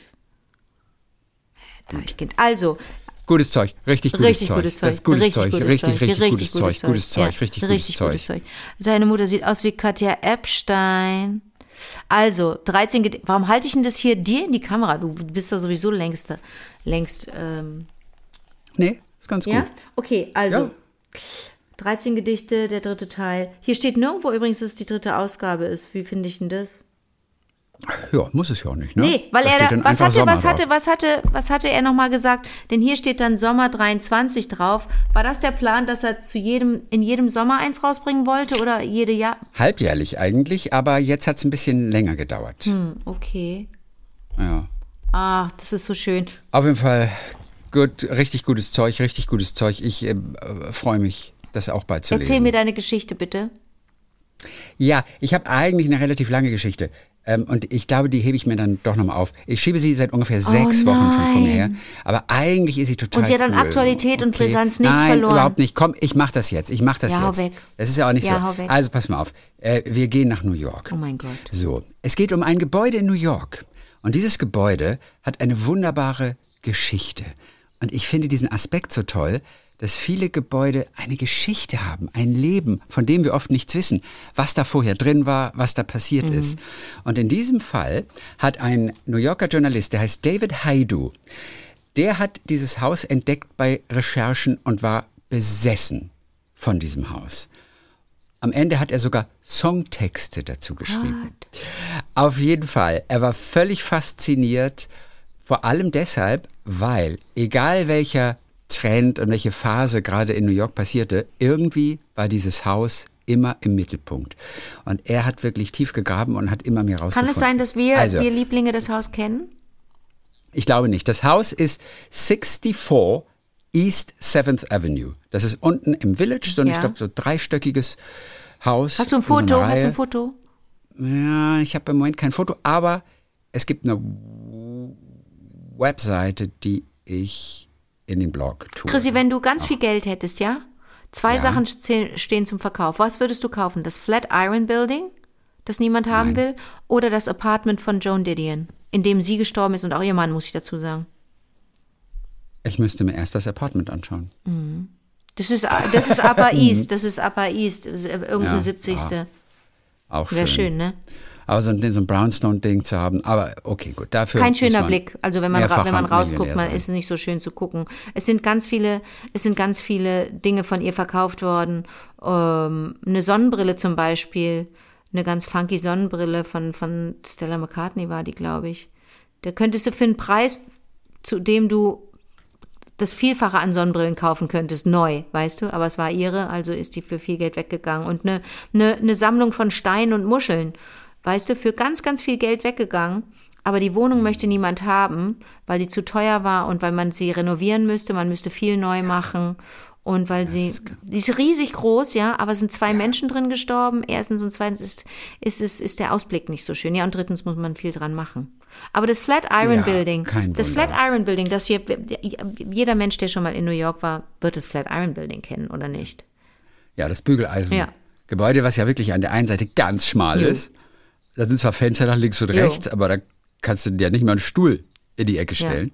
Deichkind. 1.90 2.32
Also, 2.36 2.78
Gutes 3.26 3.52
Zeug, 3.52 3.74
richtig 3.86 4.10
gutes 4.12 4.26
richtig 4.26 4.48
Zeug. 4.48 4.56
gutes 4.56 4.78
Zeug. 4.78 4.90
Das 4.90 5.04
gutes 5.04 5.22
richtig 5.22 5.34
Zeug, 5.34 5.50
gutes 5.52 5.68
richtig, 5.68 5.80
Zeug. 5.90 6.00
richtig, 6.00 6.30
gutes 6.30 6.50
Zeug, 6.52 6.82
gutes 6.90 7.10
Zeug, 7.10 7.22
Ja, 7.34 7.40
richtig, 7.40 7.62
richtig 7.68 7.98
gutes 7.98 7.98
gutes 7.98 8.24
Zeug. 8.26 8.42
Deine 8.80 9.06
Mutter 9.06 9.24
sieht 9.26 9.44
aus 9.44 9.62
wie 9.62 9.70
Katja 9.70 10.18
Epstein. 10.22 11.40
Also, 12.08 12.58
13 12.64 13.04
Gedichte. 13.04 13.26
Warum 13.28 13.46
halte 13.46 13.68
ich 13.68 13.74
denn 13.74 13.84
das 13.84 13.96
hier 13.96 14.16
dir 14.16 14.44
in 14.46 14.52
die 14.52 14.60
Kamera? 14.60 14.98
Du 14.98 15.14
bist 15.14 15.52
doch 15.52 15.60
sowieso 15.60 15.90
längst, 15.92 16.34
längst, 16.84 17.30
ähm, 17.32 17.86
Nee, 18.76 18.98
ist 19.20 19.28
ganz 19.28 19.46
ja? 19.46 19.60
gut. 19.60 19.70
Okay, 19.94 20.30
also. 20.34 20.58
Ja. 20.58 20.70
13 21.80 22.14
Gedichte, 22.16 22.68
der 22.68 22.80
dritte 22.80 23.08
Teil. 23.08 23.50
Hier 23.60 23.74
steht 23.74 23.96
nirgendwo 23.96 24.30
übrigens, 24.32 24.58
dass 24.60 24.70
es 24.70 24.76
die 24.76 24.86
dritte 24.86 25.16
Ausgabe 25.16 25.64
ist. 25.64 25.92
Wie 25.94 26.04
finde 26.04 26.28
ich 26.28 26.38
denn 26.38 26.48
das? 26.48 26.84
Ja, 28.12 28.28
muss 28.32 28.50
es 28.50 28.62
ja 28.62 28.70
auch 28.70 28.76
nicht, 28.76 28.94
ne? 28.94 29.02
Nee, 29.02 29.24
weil 29.32 29.44
Da 29.44 29.50
er 29.56 29.68
da, 29.68 29.84
was 29.84 30.00
hatte, 30.00 30.12
Sommer 30.12 30.32
was 30.32 30.44
hatte, 30.44 30.68
was 30.68 30.86
hatte, 30.86 31.22
was 31.32 31.48
hatte 31.48 31.70
er 31.70 31.80
nochmal 31.80 32.10
gesagt? 32.10 32.46
Denn 32.70 32.82
hier 32.82 32.96
steht 32.96 33.20
dann 33.20 33.38
Sommer 33.38 33.70
23 33.70 34.48
drauf. 34.48 34.86
War 35.14 35.22
das 35.22 35.40
der 35.40 35.52
Plan, 35.52 35.86
dass 35.86 36.04
er 36.04 36.20
zu 36.20 36.36
jedem, 36.36 36.82
in 36.90 37.02
jedem 37.02 37.30
Sommer 37.30 37.58
eins 37.58 37.82
rausbringen 37.82 38.26
wollte 38.26 38.60
oder 38.60 38.82
jede 38.82 39.12
Jahr? 39.12 39.38
Halbjährlich 39.58 40.18
eigentlich, 40.18 40.74
aber 40.74 40.98
jetzt 40.98 41.26
hat 41.26 41.38
es 41.38 41.44
ein 41.44 41.50
bisschen 41.50 41.90
länger 41.90 42.16
gedauert. 42.16 42.64
Hm, 42.64 42.96
okay. 43.06 43.68
Ja. 44.38 44.68
Ah, 45.12 45.48
das 45.56 45.72
ist 45.72 45.86
so 45.86 45.94
schön. 45.94 46.26
Auf 46.50 46.64
jeden 46.64 46.76
Fall 46.76 47.10
gut, 47.70 48.04
richtig 48.04 48.44
gutes 48.44 48.72
Zeug, 48.72 49.00
richtig 49.00 49.26
gutes 49.26 49.54
Zeug. 49.54 49.80
Ich 49.80 50.04
äh, 50.04 50.10
äh, 50.10 50.72
freue 50.72 50.98
mich, 50.98 51.32
das 51.52 51.68
auch 51.68 51.84
bald 51.84 52.04
zu 52.04 52.14
Erzähl 52.14 52.34
lesen. 52.34 52.42
mir 52.44 52.52
deine 52.52 52.72
Geschichte 52.72 53.14
bitte. 53.14 53.50
Ja, 54.78 55.04
ich 55.20 55.34
habe 55.34 55.48
eigentlich 55.48 55.86
eine 55.86 56.00
relativ 56.00 56.30
lange 56.30 56.50
Geschichte. 56.50 56.90
Ähm, 57.26 57.44
und 57.44 57.70
ich 57.70 57.86
glaube, 57.86 58.08
die 58.08 58.20
hebe 58.20 58.34
ich 58.36 58.46
mir 58.46 58.56
dann 58.56 58.80
doch 58.82 58.96
nochmal 58.96 59.16
auf. 59.16 59.34
Ich 59.46 59.60
schiebe 59.60 59.78
sie 59.78 59.92
seit 59.92 60.14
ungefähr 60.14 60.40
sechs 60.40 60.86
Wochen 60.86 61.12
schon 61.12 61.32
vor 61.32 61.40
mir 61.42 61.52
her. 61.52 61.70
Aber 62.02 62.24
eigentlich 62.28 62.78
ist 62.78 62.88
sie 62.88 62.96
total 62.96 63.18
Oh 63.18 63.20
Und 63.20 63.26
sie 63.26 63.34
hat 63.34 63.42
an 63.42 63.52
cool. 63.52 63.58
Aktualität 63.58 64.22
und 64.22 64.34
Brisanz 64.34 64.80
nichts 64.80 64.94
Nein, 64.94 65.08
verloren. 65.08 65.32
überhaupt 65.32 65.58
nicht. 65.58 65.74
Komm, 65.74 65.94
ich 66.00 66.14
mach 66.14 66.30
das 66.30 66.50
jetzt. 66.50 66.70
Ich 66.70 66.80
mach 66.80 66.96
das 66.98 67.12
Ja, 67.12 67.20
hau 67.20 67.26
jetzt. 67.28 67.38
weg. 67.40 67.52
Das 67.76 67.90
ist 67.90 67.98
ja 67.98 68.08
auch 68.08 68.14
nicht 68.14 68.26
Ja, 68.26 68.54
so. 68.56 68.62
hau. 68.62 68.68
Also 68.68 68.88
pass 68.88 69.10
mal 69.10 69.20
auf. 69.20 69.34
Äh, 69.58 69.82
wir 69.84 70.08
gehen 70.08 70.28
nach 70.28 70.42
New 70.42 70.54
York. 70.54 70.90
Oh 70.94 70.96
mein 70.96 71.18
Gott. 71.18 71.30
So, 71.50 71.82
es 72.00 72.16
geht 72.16 72.32
um 72.32 72.42
ein 72.42 72.58
Gebäude 72.58 72.96
in 72.96 73.06
New 73.06 73.12
York. 73.12 73.66
Und 74.02 74.14
dieses 74.14 74.38
Gebäude 74.38 74.98
hat 75.22 75.42
eine 75.42 75.66
wunderbare 75.66 76.36
Geschichte. 76.62 77.24
Und 77.80 77.92
ich 77.92 78.08
finde 78.08 78.28
diesen 78.28 78.50
Aspekt 78.50 78.94
so 78.94 79.02
toll, 79.02 79.42
dass 79.80 79.96
viele 79.96 80.28
Gebäude 80.28 80.86
eine 80.94 81.16
Geschichte 81.16 81.86
haben, 81.86 82.10
ein 82.12 82.34
Leben, 82.34 82.82
von 82.86 83.06
dem 83.06 83.24
wir 83.24 83.32
oft 83.32 83.50
nichts 83.50 83.74
wissen, 83.74 84.02
was 84.34 84.52
da 84.52 84.64
vorher 84.64 84.94
drin 84.94 85.24
war, 85.24 85.52
was 85.54 85.72
da 85.72 85.82
passiert 85.82 86.28
ist. 86.28 86.58
Und 87.02 87.16
in 87.16 87.30
diesem 87.30 87.60
Fall 87.60 88.04
hat 88.36 88.60
ein 88.60 88.92
New 89.06 89.16
Yorker 89.16 89.48
Journalist, 89.48 89.94
der 89.94 90.00
heißt 90.00 90.24
David 90.24 90.66
Haidu, 90.66 91.12
der 91.96 92.18
hat 92.18 92.42
dieses 92.44 92.82
Haus 92.82 93.04
entdeckt 93.04 93.56
bei 93.56 93.80
Recherchen 93.90 94.58
und 94.64 94.82
war 94.82 95.06
besessen 95.30 96.10
von 96.54 96.78
diesem 96.78 97.08
Haus. 97.08 97.48
Am 98.40 98.52
Ende 98.52 98.80
hat 98.80 98.92
er 98.92 98.98
sogar 98.98 99.28
Songtexte 99.42 100.44
dazu 100.44 100.74
geschrieben. 100.74 101.32
Auf 102.14 102.38
jeden 102.38 102.66
Fall, 102.66 103.02
er 103.08 103.22
war 103.22 103.32
völlig 103.32 103.82
fasziniert, 103.82 104.90
vor 105.42 105.64
allem 105.64 105.90
deshalb, 105.90 106.48
weil 106.64 107.18
egal 107.34 107.88
welcher 107.88 108.36
Trend 108.70 109.18
und 109.18 109.28
welche 109.30 109.52
Phase 109.52 110.00
gerade 110.02 110.32
in 110.32 110.46
New 110.46 110.52
York 110.52 110.74
passierte, 110.74 111.26
irgendwie 111.38 111.98
war 112.14 112.28
dieses 112.28 112.64
Haus 112.64 113.04
immer 113.26 113.56
im 113.60 113.74
Mittelpunkt. 113.74 114.36
Und 114.84 115.02
er 115.04 115.24
hat 115.26 115.42
wirklich 115.42 115.70
tief 115.72 115.92
gegraben 115.92 116.36
und 116.36 116.50
hat 116.50 116.62
immer 116.62 116.82
mehr 116.82 116.96
Kann 116.96 117.04
rausgefunden. 117.06 117.30
es 117.34 117.38
sein, 117.38 117.58
dass 117.58 117.76
wir, 117.76 117.98
also, 117.98 118.18
wir 118.20 118.30
Lieblinge 118.30 118.72
das 118.72 118.88
Haus 118.88 119.12
kennen? 119.12 119.48
ich 120.52 120.66
glaube 120.66 120.88
nicht. 120.88 121.06
Das 121.06 121.22
Haus 121.22 121.52
ist 121.52 121.80
64 122.10 122.74
East 123.72 124.14
7th 124.20 124.72
Avenue. 124.72 125.14
Das 125.30 125.44
ist 125.44 125.62
unten 125.62 125.94
im 125.94 126.16
Village, 126.16 126.50
so 126.52 126.62
ein, 126.62 126.66
Ja. 126.66 126.72
ich 126.74 126.80
glaube, 126.80 126.96
so 126.98 127.08
dreistöckiges 127.14 127.96
Haus. 128.64 128.98
Hast 128.98 129.12
du 129.12 129.16
ein 129.16 129.22
in 129.22 129.28
so 129.28 129.34
Foto? 129.34 129.62
Hast 129.62 129.82
du 129.82 129.86
ein 129.86 129.94
Foto? 129.94 130.34
Ja, 130.98 131.60
ich 131.60 131.76
habe 131.76 131.92
im 131.92 131.98
Moment 131.98 132.16
kein 132.16 132.32
Foto, 132.32 132.56
aber 132.64 133.04
es 133.52 133.64
gibt 133.64 133.88
eine 133.88 134.00
Webseite, 135.78 136.48
die 136.48 136.84
ich 137.04 137.69
in 138.10 138.20
den 138.20 138.32
Blog 138.32 138.66
tue. 138.74 138.90
Chrissy, 138.90 139.14
wenn 139.14 139.30
du 139.30 139.40
ganz 139.40 139.64
viel 139.64 139.78
Geld 139.78 140.04
hättest, 140.06 140.40
ja? 140.40 140.60
Zwei 141.12 141.38
Sachen 141.38 141.66
ste- 141.66 142.16
stehen 142.18 142.46
zum 142.46 142.58
Verkauf. 142.60 142.98
Was 142.98 143.18
würdest 143.20 143.42
du 143.42 143.48
kaufen? 143.48 143.82
Das 143.82 143.98
Flatiron 143.98 144.66
Building, 144.66 145.10
das 145.64 145.80
niemand 145.80 146.08
haben 146.08 146.36
will, 146.36 146.54
oder 146.88 147.10
das 147.10 147.26
Apartment 147.28 147.80
von 147.80 147.98
Joan 148.00 148.22
Didion, 148.24 148.68
in 148.92 149.02
dem 149.02 149.20
sie 149.22 149.36
gestorben 149.36 149.74
ist 149.74 149.84
und 149.84 149.92
auch 149.92 150.02
ihr 150.02 150.14
Mann, 150.14 150.30
muss 150.32 150.44
ich 150.46 150.52
dazu 150.52 150.78
sagen. 150.78 151.06
Ich 152.62 152.78
müsste 152.78 153.04
mir 153.04 153.14
erst 153.14 153.34
das 153.34 153.46
Apartment 153.46 153.90
anschauen. 153.90 154.30
Das 155.36 155.50
ist, 155.50 155.64
das 155.92 156.10
ist 156.10 156.22
Upper 156.22 156.52
East, 156.54 156.92
das 156.92 157.04
ist 157.04 157.18
Upper 157.18 157.48
East, 157.48 157.86
das 157.86 158.00
ist 158.00 158.06
irgendeine 158.06 158.56
Ja, 158.56 158.60
70. 158.60 158.98
Auch 160.08 160.28
schön. 160.28 160.36
Wäre 160.38 160.46
schön, 160.46 160.76
ne? 160.76 160.92
Aber 161.46 161.62
so 161.62 161.70
ein, 161.70 161.92
so 161.92 162.00
ein 162.00 162.06
Brownstone-Ding 162.06 162.84
zu 162.84 162.96
haben, 162.96 163.24
aber 163.24 163.54
okay, 163.64 163.92
gut. 163.92 164.08
Dafür 164.10 164.40
Kein 164.40 164.54
schöner 164.54 164.82
Blick. 164.84 165.16
Also 165.22 165.42
wenn 165.42 165.52
man, 165.52 165.68
wenn 165.68 165.92
man 165.92 166.04
rausguckt, 166.04 166.54
man 166.54 166.70
ist 166.70 166.84
es 166.84 166.88
nicht 166.88 167.06
so 167.06 167.16
schön 167.16 167.40
zu 167.40 167.50
gucken. 167.50 167.86
Es 168.14 168.26
sind 168.26 168.42
ganz 168.42 168.66
viele, 168.66 169.02
es 169.32 169.42
sind 169.42 169.56
ganz 169.56 169.80
viele 169.80 170.30
Dinge 170.30 170.64
von 170.64 170.80
ihr 170.80 170.92
verkauft 170.92 171.42
worden. 171.42 171.84
Ähm, 172.22 172.96
eine 173.04 173.22
Sonnenbrille 173.22 173.76
zum 173.76 173.96
Beispiel, 173.96 174.68
eine 175.12 175.24
ganz 175.24 175.46
funky 175.46 175.78
Sonnenbrille 175.78 176.44
von, 176.44 176.72
von 176.72 177.16
Stella 177.26 177.58
McCartney 177.58 178.08
war 178.08 178.22
die, 178.22 178.32
glaube 178.32 178.68
ich. 178.68 178.90
Da 179.42 179.52
könntest 179.52 179.86
du 179.86 179.92
für 179.92 180.04
einen 180.04 180.16
Preis, 180.16 180.58
zu 181.22 181.40
dem 181.40 181.68
du 181.68 182.10
das 183.00 183.12
Vielfache 183.12 183.58
an 183.58 183.72
Sonnenbrillen 183.72 184.14
kaufen 184.14 184.48
könntest, 184.48 184.86
neu, 184.86 185.22
weißt 185.32 185.62
du, 185.62 185.72
aber 185.72 185.86
es 185.86 185.96
war 185.96 186.10
ihre, 186.10 186.50
also 186.50 186.72
ist 186.72 186.96
die 186.96 187.02
für 187.02 187.18
viel 187.18 187.38
Geld 187.38 187.56
weggegangen. 187.56 188.06
Und 188.06 188.26
eine, 188.26 188.42
eine, 188.74 188.96
eine 188.96 189.14
Sammlung 189.14 189.52
von 189.52 189.70
Steinen 189.70 190.12
und 190.12 190.24
Muscheln, 190.24 190.74
weißt 191.24 191.48
du, 191.48 191.56
für 191.56 191.72
ganz, 191.72 192.02
ganz 192.02 192.22
viel 192.22 192.36
Geld 192.36 192.64
weggegangen. 192.64 193.22
Aber 193.62 193.78
die 193.78 193.94
Wohnung 193.94 194.22
möchte 194.22 194.46
niemand 194.46 194.82
haben, 194.82 195.36
weil 195.66 195.78
die 195.78 195.86
zu 195.86 196.02
teuer 196.02 196.44
war 196.44 196.66
und 196.66 196.80
weil 196.80 196.92
man 196.92 197.12
sie 197.12 197.30
renovieren 197.30 197.86
müsste, 197.86 198.14
man 198.14 198.28
müsste 198.28 198.48
viel 198.48 198.76
neu 198.76 199.02
machen. 199.02 199.56
Und 200.02 200.30
weil 200.30 200.48
sie, 200.48 200.72
die 201.02 201.18
ist 201.18 201.36
riesig 201.36 201.74
groß, 201.74 202.14
ja, 202.14 202.38
aber 202.40 202.52
es 202.52 202.58
sind 202.58 202.72
zwei 202.72 202.94
Menschen 202.94 203.28
drin 203.28 203.50
gestorben. 203.50 204.02
Erstens 204.02 204.42
und 204.42 204.50
zweitens 204.50 204.80
ist, 204.80 205.04
ist, 205.42 205.60
ist, 205.60 205.80
ist 205.80 206.00
der 206.00 206.14
Ausblick 206.14 206.48
nicht 206.48 206.64
so 206.64 206.74
schön. 206.74 206.94
Ja, 206.94 207.04
und 207.04 207.14
drittens 207.14 207.44
muss 207.44 207.56
man 207.56 207.76
viel 207.76 207.92
dran 207.92 208.14
machen. 208.14 208.58
Aber 208.94 209.06
das 209.06 209.20
Flatiron 209.22 209.76
Ja, 209.76 209.82
Building, 209.82 210.24
das 210.24 210.34
Wunder. 210.70 210.88
Flatiron 210.88 211.24
Building, 211.26 211.48
das 211.50 211.68
wir, 211.68 211.82
jeder 212.70 212.94
Mensch, 212.94 213.18
der 213.18 213.28
schon 213.28 213.42
mal 213.42 213.54
in 213.54 213.66
New 213.66 213.72
York 213.72 214.02
war, 214.02 214.22
wird 214.40 214.56
das 214.56 214.66
Flatiron 214.66 215.12
Building 215.12 215.42
kennen, 215.42 215.68
oder 215.68 215.86
nicht? 215.86 216.24
Ja, 216.96 217.08
das 217.08 217.20
Bügeleisen. 217.20 217.76
Ja. 217.76 217.88
Gebäude, 218.26 218.62
was 218.62 218.76
ja 218.76 218.86
wirklich 218.86 219.12
an 219.12 219.20
der 219.20 219.32
einen 219.32 219.48
Seite 219.48 219.66
ganz 219.66 220.06
schmal 220.06 220.40
Jo. 220.40 220.48
ist. 220.48 220.72
Da 221.36 221.46
sind 221.46 221.58
zwar 221.58 221.72
Fenster 221.72 222.06
nach 222.06 222.16
links 222.16 222.40
und 222.42 222.48
Jo. 222.54 222.62
rechts, 222.64 222.88
aber 222.88 223.08
da 223.08 223.16
kannst 223.62 223.86
du 223.86 223.90
dir 223.90 224.10
nicht 224.10 224.24
mal 224.24 224.32
einen 224.32 224.40
Stuhl 224.40 224.84
in 225.16 225.26
die 225.26 225.38
Ecke 225.38 225.54
Ja. 225.54 225.68
stellen. 225.68 225.92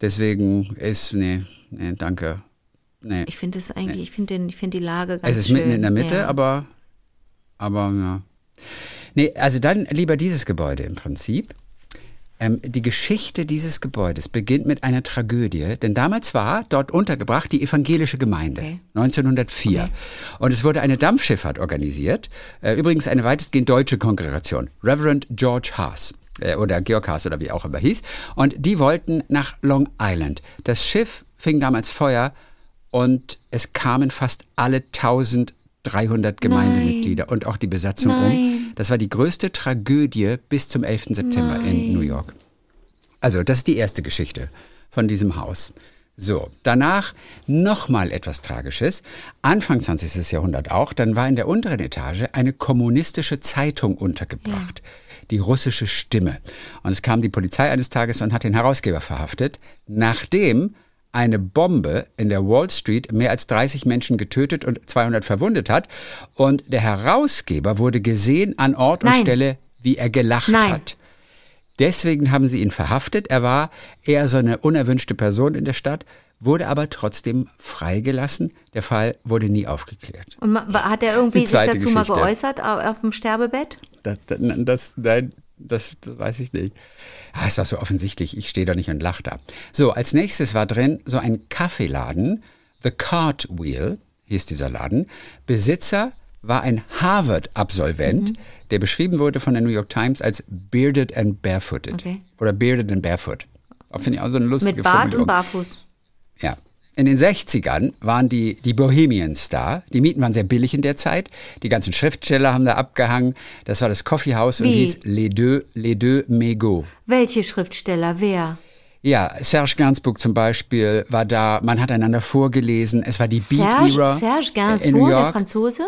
Deswegen 0.00 0.74
ist, 0.76 1.12
nee, 1.12 1.42
nee, 1.70 1.92
danke. 1.96 2.42
Nee. 3.00 3.24
Ich 3.28 3.36
finde 3.36 3.58
es 3.58 3.70
eigentlich, 3.70 4.00
ich 4.02 4.10
finde 4.10 4.34
den, 4.34 4.48
ich 4.48 4.56
finde 4.56 4.78
die 4.78 4.84
Lage 4.84 5.18
ganz 5.18 5.30
Es 5.32 5.36
ist 5.42 5.46
schön. 5.48 5.56
mitten 5.56 5.70
in 5.72 5.82
der 5.82 5.90
Mitte, 5.90 6.14
ja. 6.16 6.26
aber, 6.26 6.66
aber 7.58 7.92
ja. 7.94 8.22
Nee, 9.14 9.32
also 9.36 9.58
dann 9.58 9.86
lieber 9.90 10.16
dieses 10.16 10.44
Gebäude 10.46 10.82
im 10.84 10.94
Prinzip. 10.94 11.54
Ähm, 12.40 12.60
die 12.64 12.82
Geschichte 12.82 13.46
dieses 13.46 13.80
Gebäudes 13.80 14.28
beginnt 14.28 14.66
mit 14.66 14.82
einer 14.82 15.02
Tragödie, 15.02 15.76
denn 15.80 15.94
damals 15.94 16.34
war 16.34 16.64
dort 16.68 16.90
untergebracht 16.90 17.52
die 17.52 17.62
evangelische 17.62 18.18
Gemeinde, 18.18 18.60
Okay. 18.60 18.80
1904. 18.94 19.88
Und 20.40 20.52
es 20.52 20.64
wurde 20.64 20.80
eine 20.80 20.96
Dampfschifffahrt 20.98 21.58
organisiert, 21.58 22.28
äh, 22.60 22.74
übrigens 22.74 23.06
eine 23.06 23.22
weitestgehend 23.24 23.68
deutsche 23.68 23.98
Kongregation, 23.98 24.68
Reverend 24.82 25.26
George 25.30 25.72
Haas 25.76 26.14
äh, 26.40 26.56
oder 26.56 26.80
Georg 26.80 27.06
Haas 27.06 27.24
oder 27.26 27.40
wie 27.40 27.50
auch 27.52 27.64
immer 27.64 27.78
hieß. 27.78 28.02
Und 28.34 28.54
die 28.58 28.78
wollten 28.80 29.22
nach 29.28 29.54
Long 29.62 29.88
Island. 30.02 30.42
Das 30.64 30.84
Schiff 30.84 31.24
fing 31.36 31.60
damals 31.60 31.90
Feuer 31.90 32.32
und 32.90 33.38
es 33.50 33.72
kamen 33.72 34.10
fast 34.10 34.44
alle 34.56 34.78
1300 34.78 36.40
Gemeindemitglieder 36.40 37.28
und 37.28 37.46
auch 37.46 37.56
die 37.56 37.66
Besatzung 37.68 38.12
um. 38.12 38.63
Das 38.74 38.90
war 38.90 38.98
die 38.98 39.08
größte 39.08 39.52
Tragödie 39.52 40.36
bis 40.48 40.68
zum 40.68 40.84
11. 40.84 41.06
September 41.10 41.60
in 41.60 41.92
New 41.92 42.00
York. 42.00 42.34
Also, 43.20 43.42
das 43.42 43.58
ist 43.58 43.66
die 43.66 43.76
erste 43.76 44.02
Geschichte 44.02 44.48
von 44.90 45.08
diesem 45.08 45.36
Haus. 45.36 45.72
So, 46.16 46.50
danach 46.62 47.12
nochmal 47.46 48.12
etwas 48.12 48.40
Tragisches. 48.40 49.02
Anfang 49.42 49.80
20. 49.80 50.30
Jahrhundert 50.30 50.70
auch, 50.70 50.92
dann 50.92 51.16
war 51.16 51.28
in 51.28 51.34
der 51.34 51.48
unteren 51.48 51.80
Etage 51.80 52.24
eine 52.32 52.52
kommunistische 52.52 53.40
Zeitung 53.40 53.96
untergebracht. 53.96 54.82
Die 55.30 55.38
russische 55.38 55.86
Stimme. 55.86 56.38
Und 56.82 56.92
es 56.92 57.02
kam 57.02 57.20
die 57.20 57.30
Polizei 57.30 57.70
eines 57.70 57.90
Tages 57.90 58.20
und 58.20 58.32
hat 58.32 58.44
den 58.44 58.54
Herausgeber 58.54 59.00
verhaftet, 59.00 59.58
nachdem 59.86 60.74
eine 61.14 61.38
Bombe 61.38 62.06
in 62.16 62.28
der 62.28 62.46
Wall 62.46 62.68
Street 62.70 63.12
mehr 63.12 63.30
als 63.30 63.46
30 63.46 63.86
Menschen 63.86 64.18
getötet 64.18 64.64
und 64.64 64.80
200 64.88 65.24
verwundet 65.24 65.70
hat. 65.70 65.88
Und 66.34 66.64
der 66.66 66.80
Herausgeber 66.80 67.78
wurde 67.78 68.00
gesehen 68.00 68.58
an 68.58 68.74
Ort 68.74 69.04
und 69.04 69.10
Nein. 69.10 69.20
Stelle, 69.20 69.58
wie 69.80 69.96
er 69.96 70.10
gelacht 70.10 70.48
Nein. 70.48 70.72
hat. 70.72 70.96
Deswegen 71.78 72.30
haben 72.30 72.46
sie 72.48 72.62
ihn 72.62 72.70
verhaftet. 72.70 73.28
Er 73.28 73.42
war 73.42 73.70
eher 74.04 74.28
so 74.28 74.36
eine 74.38 74.58
unerwünschte 74.58 75.14
Person 75.14 75.54
in 75.54 75.64
der 75.64 75.72
Stadt, 75.72 76.04
wurde 76.40 76.68
aber 76.68 76.88
trotzdem 76.90 77.48
freigelassen. 77.58 78.52
Der 78.74 78.82
Fall 78.82 79.16
wurde 79.24 79.48
nie 79.48 79.66
aufgeklärt. 79.66 80.36
Und 80.40 80.56
hat 80.56 81.02
er 81.02 81.16
irgendwie 81.16 81.46
sich 81.46 81.50
dazu 81.58 81.90
mal 81.90 82.02
Geschichte. 82.02 82.20
geäußert 82.20 82.60
au- 82.62 82.78
auf 82.90 83.00
dem 83.00 83.12
Sterbebett? 83.12 83.76
Das, 84.02 84.18
das, 84.26 84.38
das, 84.58 84.92
nein, 84.96 85.32
das, 85.56 85.96
weiß 86.04 86.40
ich 86.40 86.52
nicht. 86.52 86.74
Ah, 87.32 87.46
ist 87.46 87.58
doch 87.58 87.66
so 87.66 87.78
offensichtlich. 87.78 88.36
Ich 88.36 88.48
stehe 88.48 88.66
da 88.66 88.74
nicht 88.74 88.90
und 88.90 89.00
lache 89.02 89.22
da. 89.22 89.38
So, 89.72 89.92
als 89.92 90.12
nächstes 90.12 90.54
war 90.54 90.66
drin 90.66 91.00
so 91.04 91.18
ein 91.18 91.48
Kaffeeladen. 91.48 92.42
The 92.82 92.90
Cartwheel 92.90 93.98
hieß 94.26 94.46
dieser 94.46 94.68
Laden. 94.68 95.06
Besitzer 95.46 96.12
war 96.42 96.62
ein 96.62 96.82
Harvard-Absolvent, 97.00 98.30
Mhm. 98.30 98.36
der 98.70 98.78
beschrieben 98.78 99.18
wurde 99.18 99.40
von 99.40 99.54
der 99.54 99.62
New 99.62 99.70
York 99.70 99.88
Times 99.88 100.20
als 100.22 100.44
bearded 100.48 101.16
and 101.16 101.40
barefooted. 101.42 101.94
Okay. 101.94 102.18
Oder 102.38 102.52
bearded 102.52 102.90
and 102.92 103.02
barefoot. 103.02 103.46
Finde 103.98 104.14
ich 104.18 104.20
auch 104.20 104.30
so 104.30 104.36
eine 104.36 104.46
lustige 104.46 104.76
Mit 104.76 104.84
Bart 104.84 105.14
und 105.14 105.26
Barfuß. 105.26 105.82
Ja. 106.40 106.56
In 106.96 107.06
den 107.06 107.16
60ern 107.18 107.92
waren 108.00 108.28
die, 108.28 108.54
die 108.64 108.72
Bohemians 108.72 109.48
da. 109.48 109.82
Die 109.92 110.00
Mieten 110.00 110.20
waren 110.20 110.32
sehr 110.32 110.44
billig 110.44 110.74
in 110.74 110.82
der 110.82 110.96
Zeit. 110.96 111.28
Die 111.62 111.68
ganzen 111.68 111.92
Schriftsteller 111.92 112.54
haben 112.54 112.64
da 112.64 112.74
abgehangen. 112.74 113.34
Das 113.64 113.80
war 113.80 113.88
das 113.88 114.04
Coffeehouse 114.04 114.60
und 114.60 114.68
hieß 114.68 115.00
Les 115.02 115.28
Deux, 115.30 115.64
Les 115.74 115.96
Deux 115.98 116.24
Mégots. 116.28 116.84
Welche 117.06 117.42
Schriftsteller? 117.42 118.16
Wer? 118.20 118.58
Ja, 119.02 119.34
Serge 119.40 119.74
Gainsbourg 119.76 120.18
zum 120.20 120.34
Beispiel 120.34 121.04
war 121.08 121.24
da. 121.24 121.60
Man 121.62 121.80
hat 121.80 121.90
einander 121.90 122.20
vorgelesen. 122.20 123.02
Es 123.02 123.18
war 123.20 123.28
die 123.28 123.40
Beat-Era. 123.40 124.08
Serge 124.08 124.48
in 124.84 124.94
New 124.94 125.00
Gainsbourg, 125.06 125.08
der. 125.10 125.32
Franzose? 125.32 125.82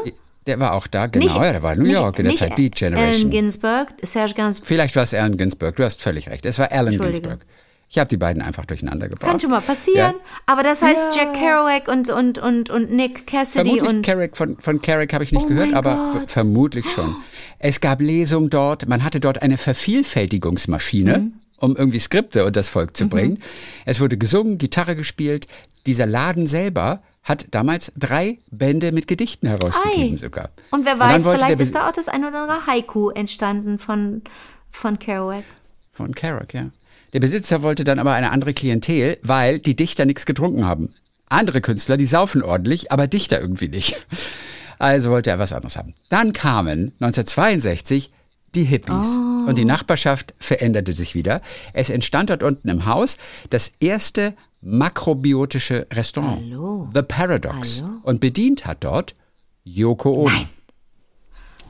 Der 0.47 0.61
war 0.61 0.75
auch 0.75 0.87
da, 0.87 1.07
genau. 1.07 1.27
ja, 1.43 1.53
der 1.53 1.63
war 1.63 1.73
in 1.73 1.79
New 1.81 1.85
nicht- 1.87 1.95
York 1.95 2.19
in 2.19 2.25
der 2.25 2.31
nicht 2.33 2.39
Zeit 2.41 2.55
Beat 2.57 2.81
Allen 2.83 2.95
Generation. 2.95 3.31
Ginsberg, 3.31 3.89
Serge 4.03 4.35
Gainsbourg. 4.35 4.67
Vielleicht 4.69 4.95
war 4.97 5.03
es 5.03 5.15
Allen 5.15 5.37
Ginsberg. 5.37 5.75
Du 5.77 5.83
hast 5.85 6.01
völlig 6.03 6.29
recht. 6.29 6.45
Es 6.47 6.59
war 6.59 6.71
Allen. 6.71 6.99
Ginsberg. 6.99 7.41
Ich 7.89 7.99
habe 7.99 8.09
die 8.09 8.17
beiden 8.17 8.43
einfach 8.43 8.67
durcheinander 8.67 9.09
gebracht. 9.09 9.31
Kann 9.31 9.39
schon 9.39 9.51
mal 9.51 9.61
passieren. 9.61 10.15
Ja. 10.19 10.25
Aber 10.47 10.63
das 10.65 10.83
heißt 10.83 11.17
Jack 11.17 11.35
Kerouac 11.35 11.87
und, 11.89 12.11
und, 12.11 12.39
und, 12.39 12.69
und 12.69 12.91
Nick 12.91 13.27
Cassidy 13.29 13.65
Vermutlich 13.71 13.91
und. 13.99 14.03
Carrick, 14.05 14.37
von, 14.37 14.57
von 14.59 14.83
Carrick 14.83 15.13
habe 15.15 15.23
ich 15.23 15.31
nicht 15.33 15.45
Oh 15.45 15.49
gehört, 15.49 15.73
aber 15.73 16.11
Gott. 16.15 16.31
vermutlich 16.31 16.85
schon. 16.91 17.15
Es 17.61 17.81
gab 17.81 18.01
Lesungen 18.01 18.51
dort, 18.51 18.89
man 18.89 19.05
hatte 19.05 19.21
dort 19.21 19.41
eine 19.41 19.57
Vervielfältigungsmaschine, 19.57 21.19
Mhm. 21.19 21.33
um 21.59 21.77
irgendwie 21.77 21.99
Skripte 22.01 22.45
und 22.45 22.57
das 22.57 22.69
Volk 22.69 22.97
zu 22.97 23.09
bringen. 23.09 23.39
Es 23.85 24.01
wurde 24.01 24.17
gesungen, 24.19 24.59
Gitarre 24.59 24.97
gespielt. 24.97 25.47
Dieser 25.87 26.07
Laden 26.07 26.47
selber 26.47 27.03
hat 27.23 27.47
damals 27.53 27.93
drei 27.97 28.39
Bände 28.51 28.93
mit 28.93 29.07
Gedichten 29.07 29.47
herausgegeben 29.49 30.15
Ei. 30.15 30.17
sogar. 30.17 30.51
Und 30.71 30.85
wer 30.85 30.95
Und 30.95 31.01
weiß, 31.01 31.25
wollte 31.25 31.39
vielleicht 31.41 31.61
ist 31.61 31.75
da 31.75 31.89
auch 31.89 31.93
das 31.93 32.09
ein 32.09 32.25
oder 32.25 32.43
andere 32.43 32.67
Haiku 32.67 33.11
entstanden 33.11 33.79
von, 33.79 34.23
von 34.71 34.99
Kerouac. 34.99 35.45
Von 35.93 36.15
Carrick, 36.15 36.55
ja. 36.55 36.67
Der 37.17 37.21
Besitzer 37.21 37.63
wollte 37.63 37.83
dann 37.83 37.99
aber 37.99 38.13
eine 38.13 38.31
andere 38.31 38.53
Klientel, 38.53 39.17
weil 39.23 39.59
die 39.59 39.75
Dichter 39.75 40.05
nichts 40.05 40.27
getrunken 40.27 40.67
haben. 40.67 40.93
Andere 41.31 41.63
Künstler, 41.63 41.97
die 41.97 42.05
saufen 42.05 42.43
ordentlich, 42.43 42.93
aber 42.93 43.07
Dichter 43.07 43.41
irgendwie 43.41 43.69
nicht. 43.69 43.97
Also 44.79 45.09
wollte 45.09 45.31
er 45.31 45.39
was 45.39 45.55
anderes 45.55 45.79
haben. 45.79 45.95
Dann 46.11 46.35
kamen 46.35 46.93
1962 47.01 48.11
die 48.55 48.65
Hippies. 48.65 49.19
Oh. 49.19 49.49
Und 49.49 49.57
die 49.57 49.65
Nachbarschaft 49.65 50.35
veränderte 50.39 50.93
sich 50.93 51.15
wieder. 51.15 51.41
Es 51.73 51.89
entstand 51.89 52.29
dort 52.29 52.43
unten 52.43 52.69
im 52.69 52.85
Haus 52.85 53.17
das 53.49 53.73
erste 53.81 54.35
makrobiotische 54.61 55.87
Restaurant. 55.91 56.43
Hallo. 56.43 56.91
The 56.93 57.01
Paradox. 57.01 57.81
Hallo. 57.81 57.95
Und 58.03 58.21
bedient 58.21 58.67
hat 58.67 58.85
dort 58.85 59.15
Yoko 59.65 60.13
Ono. 60.25 60.29
Nein. 60.29 60.49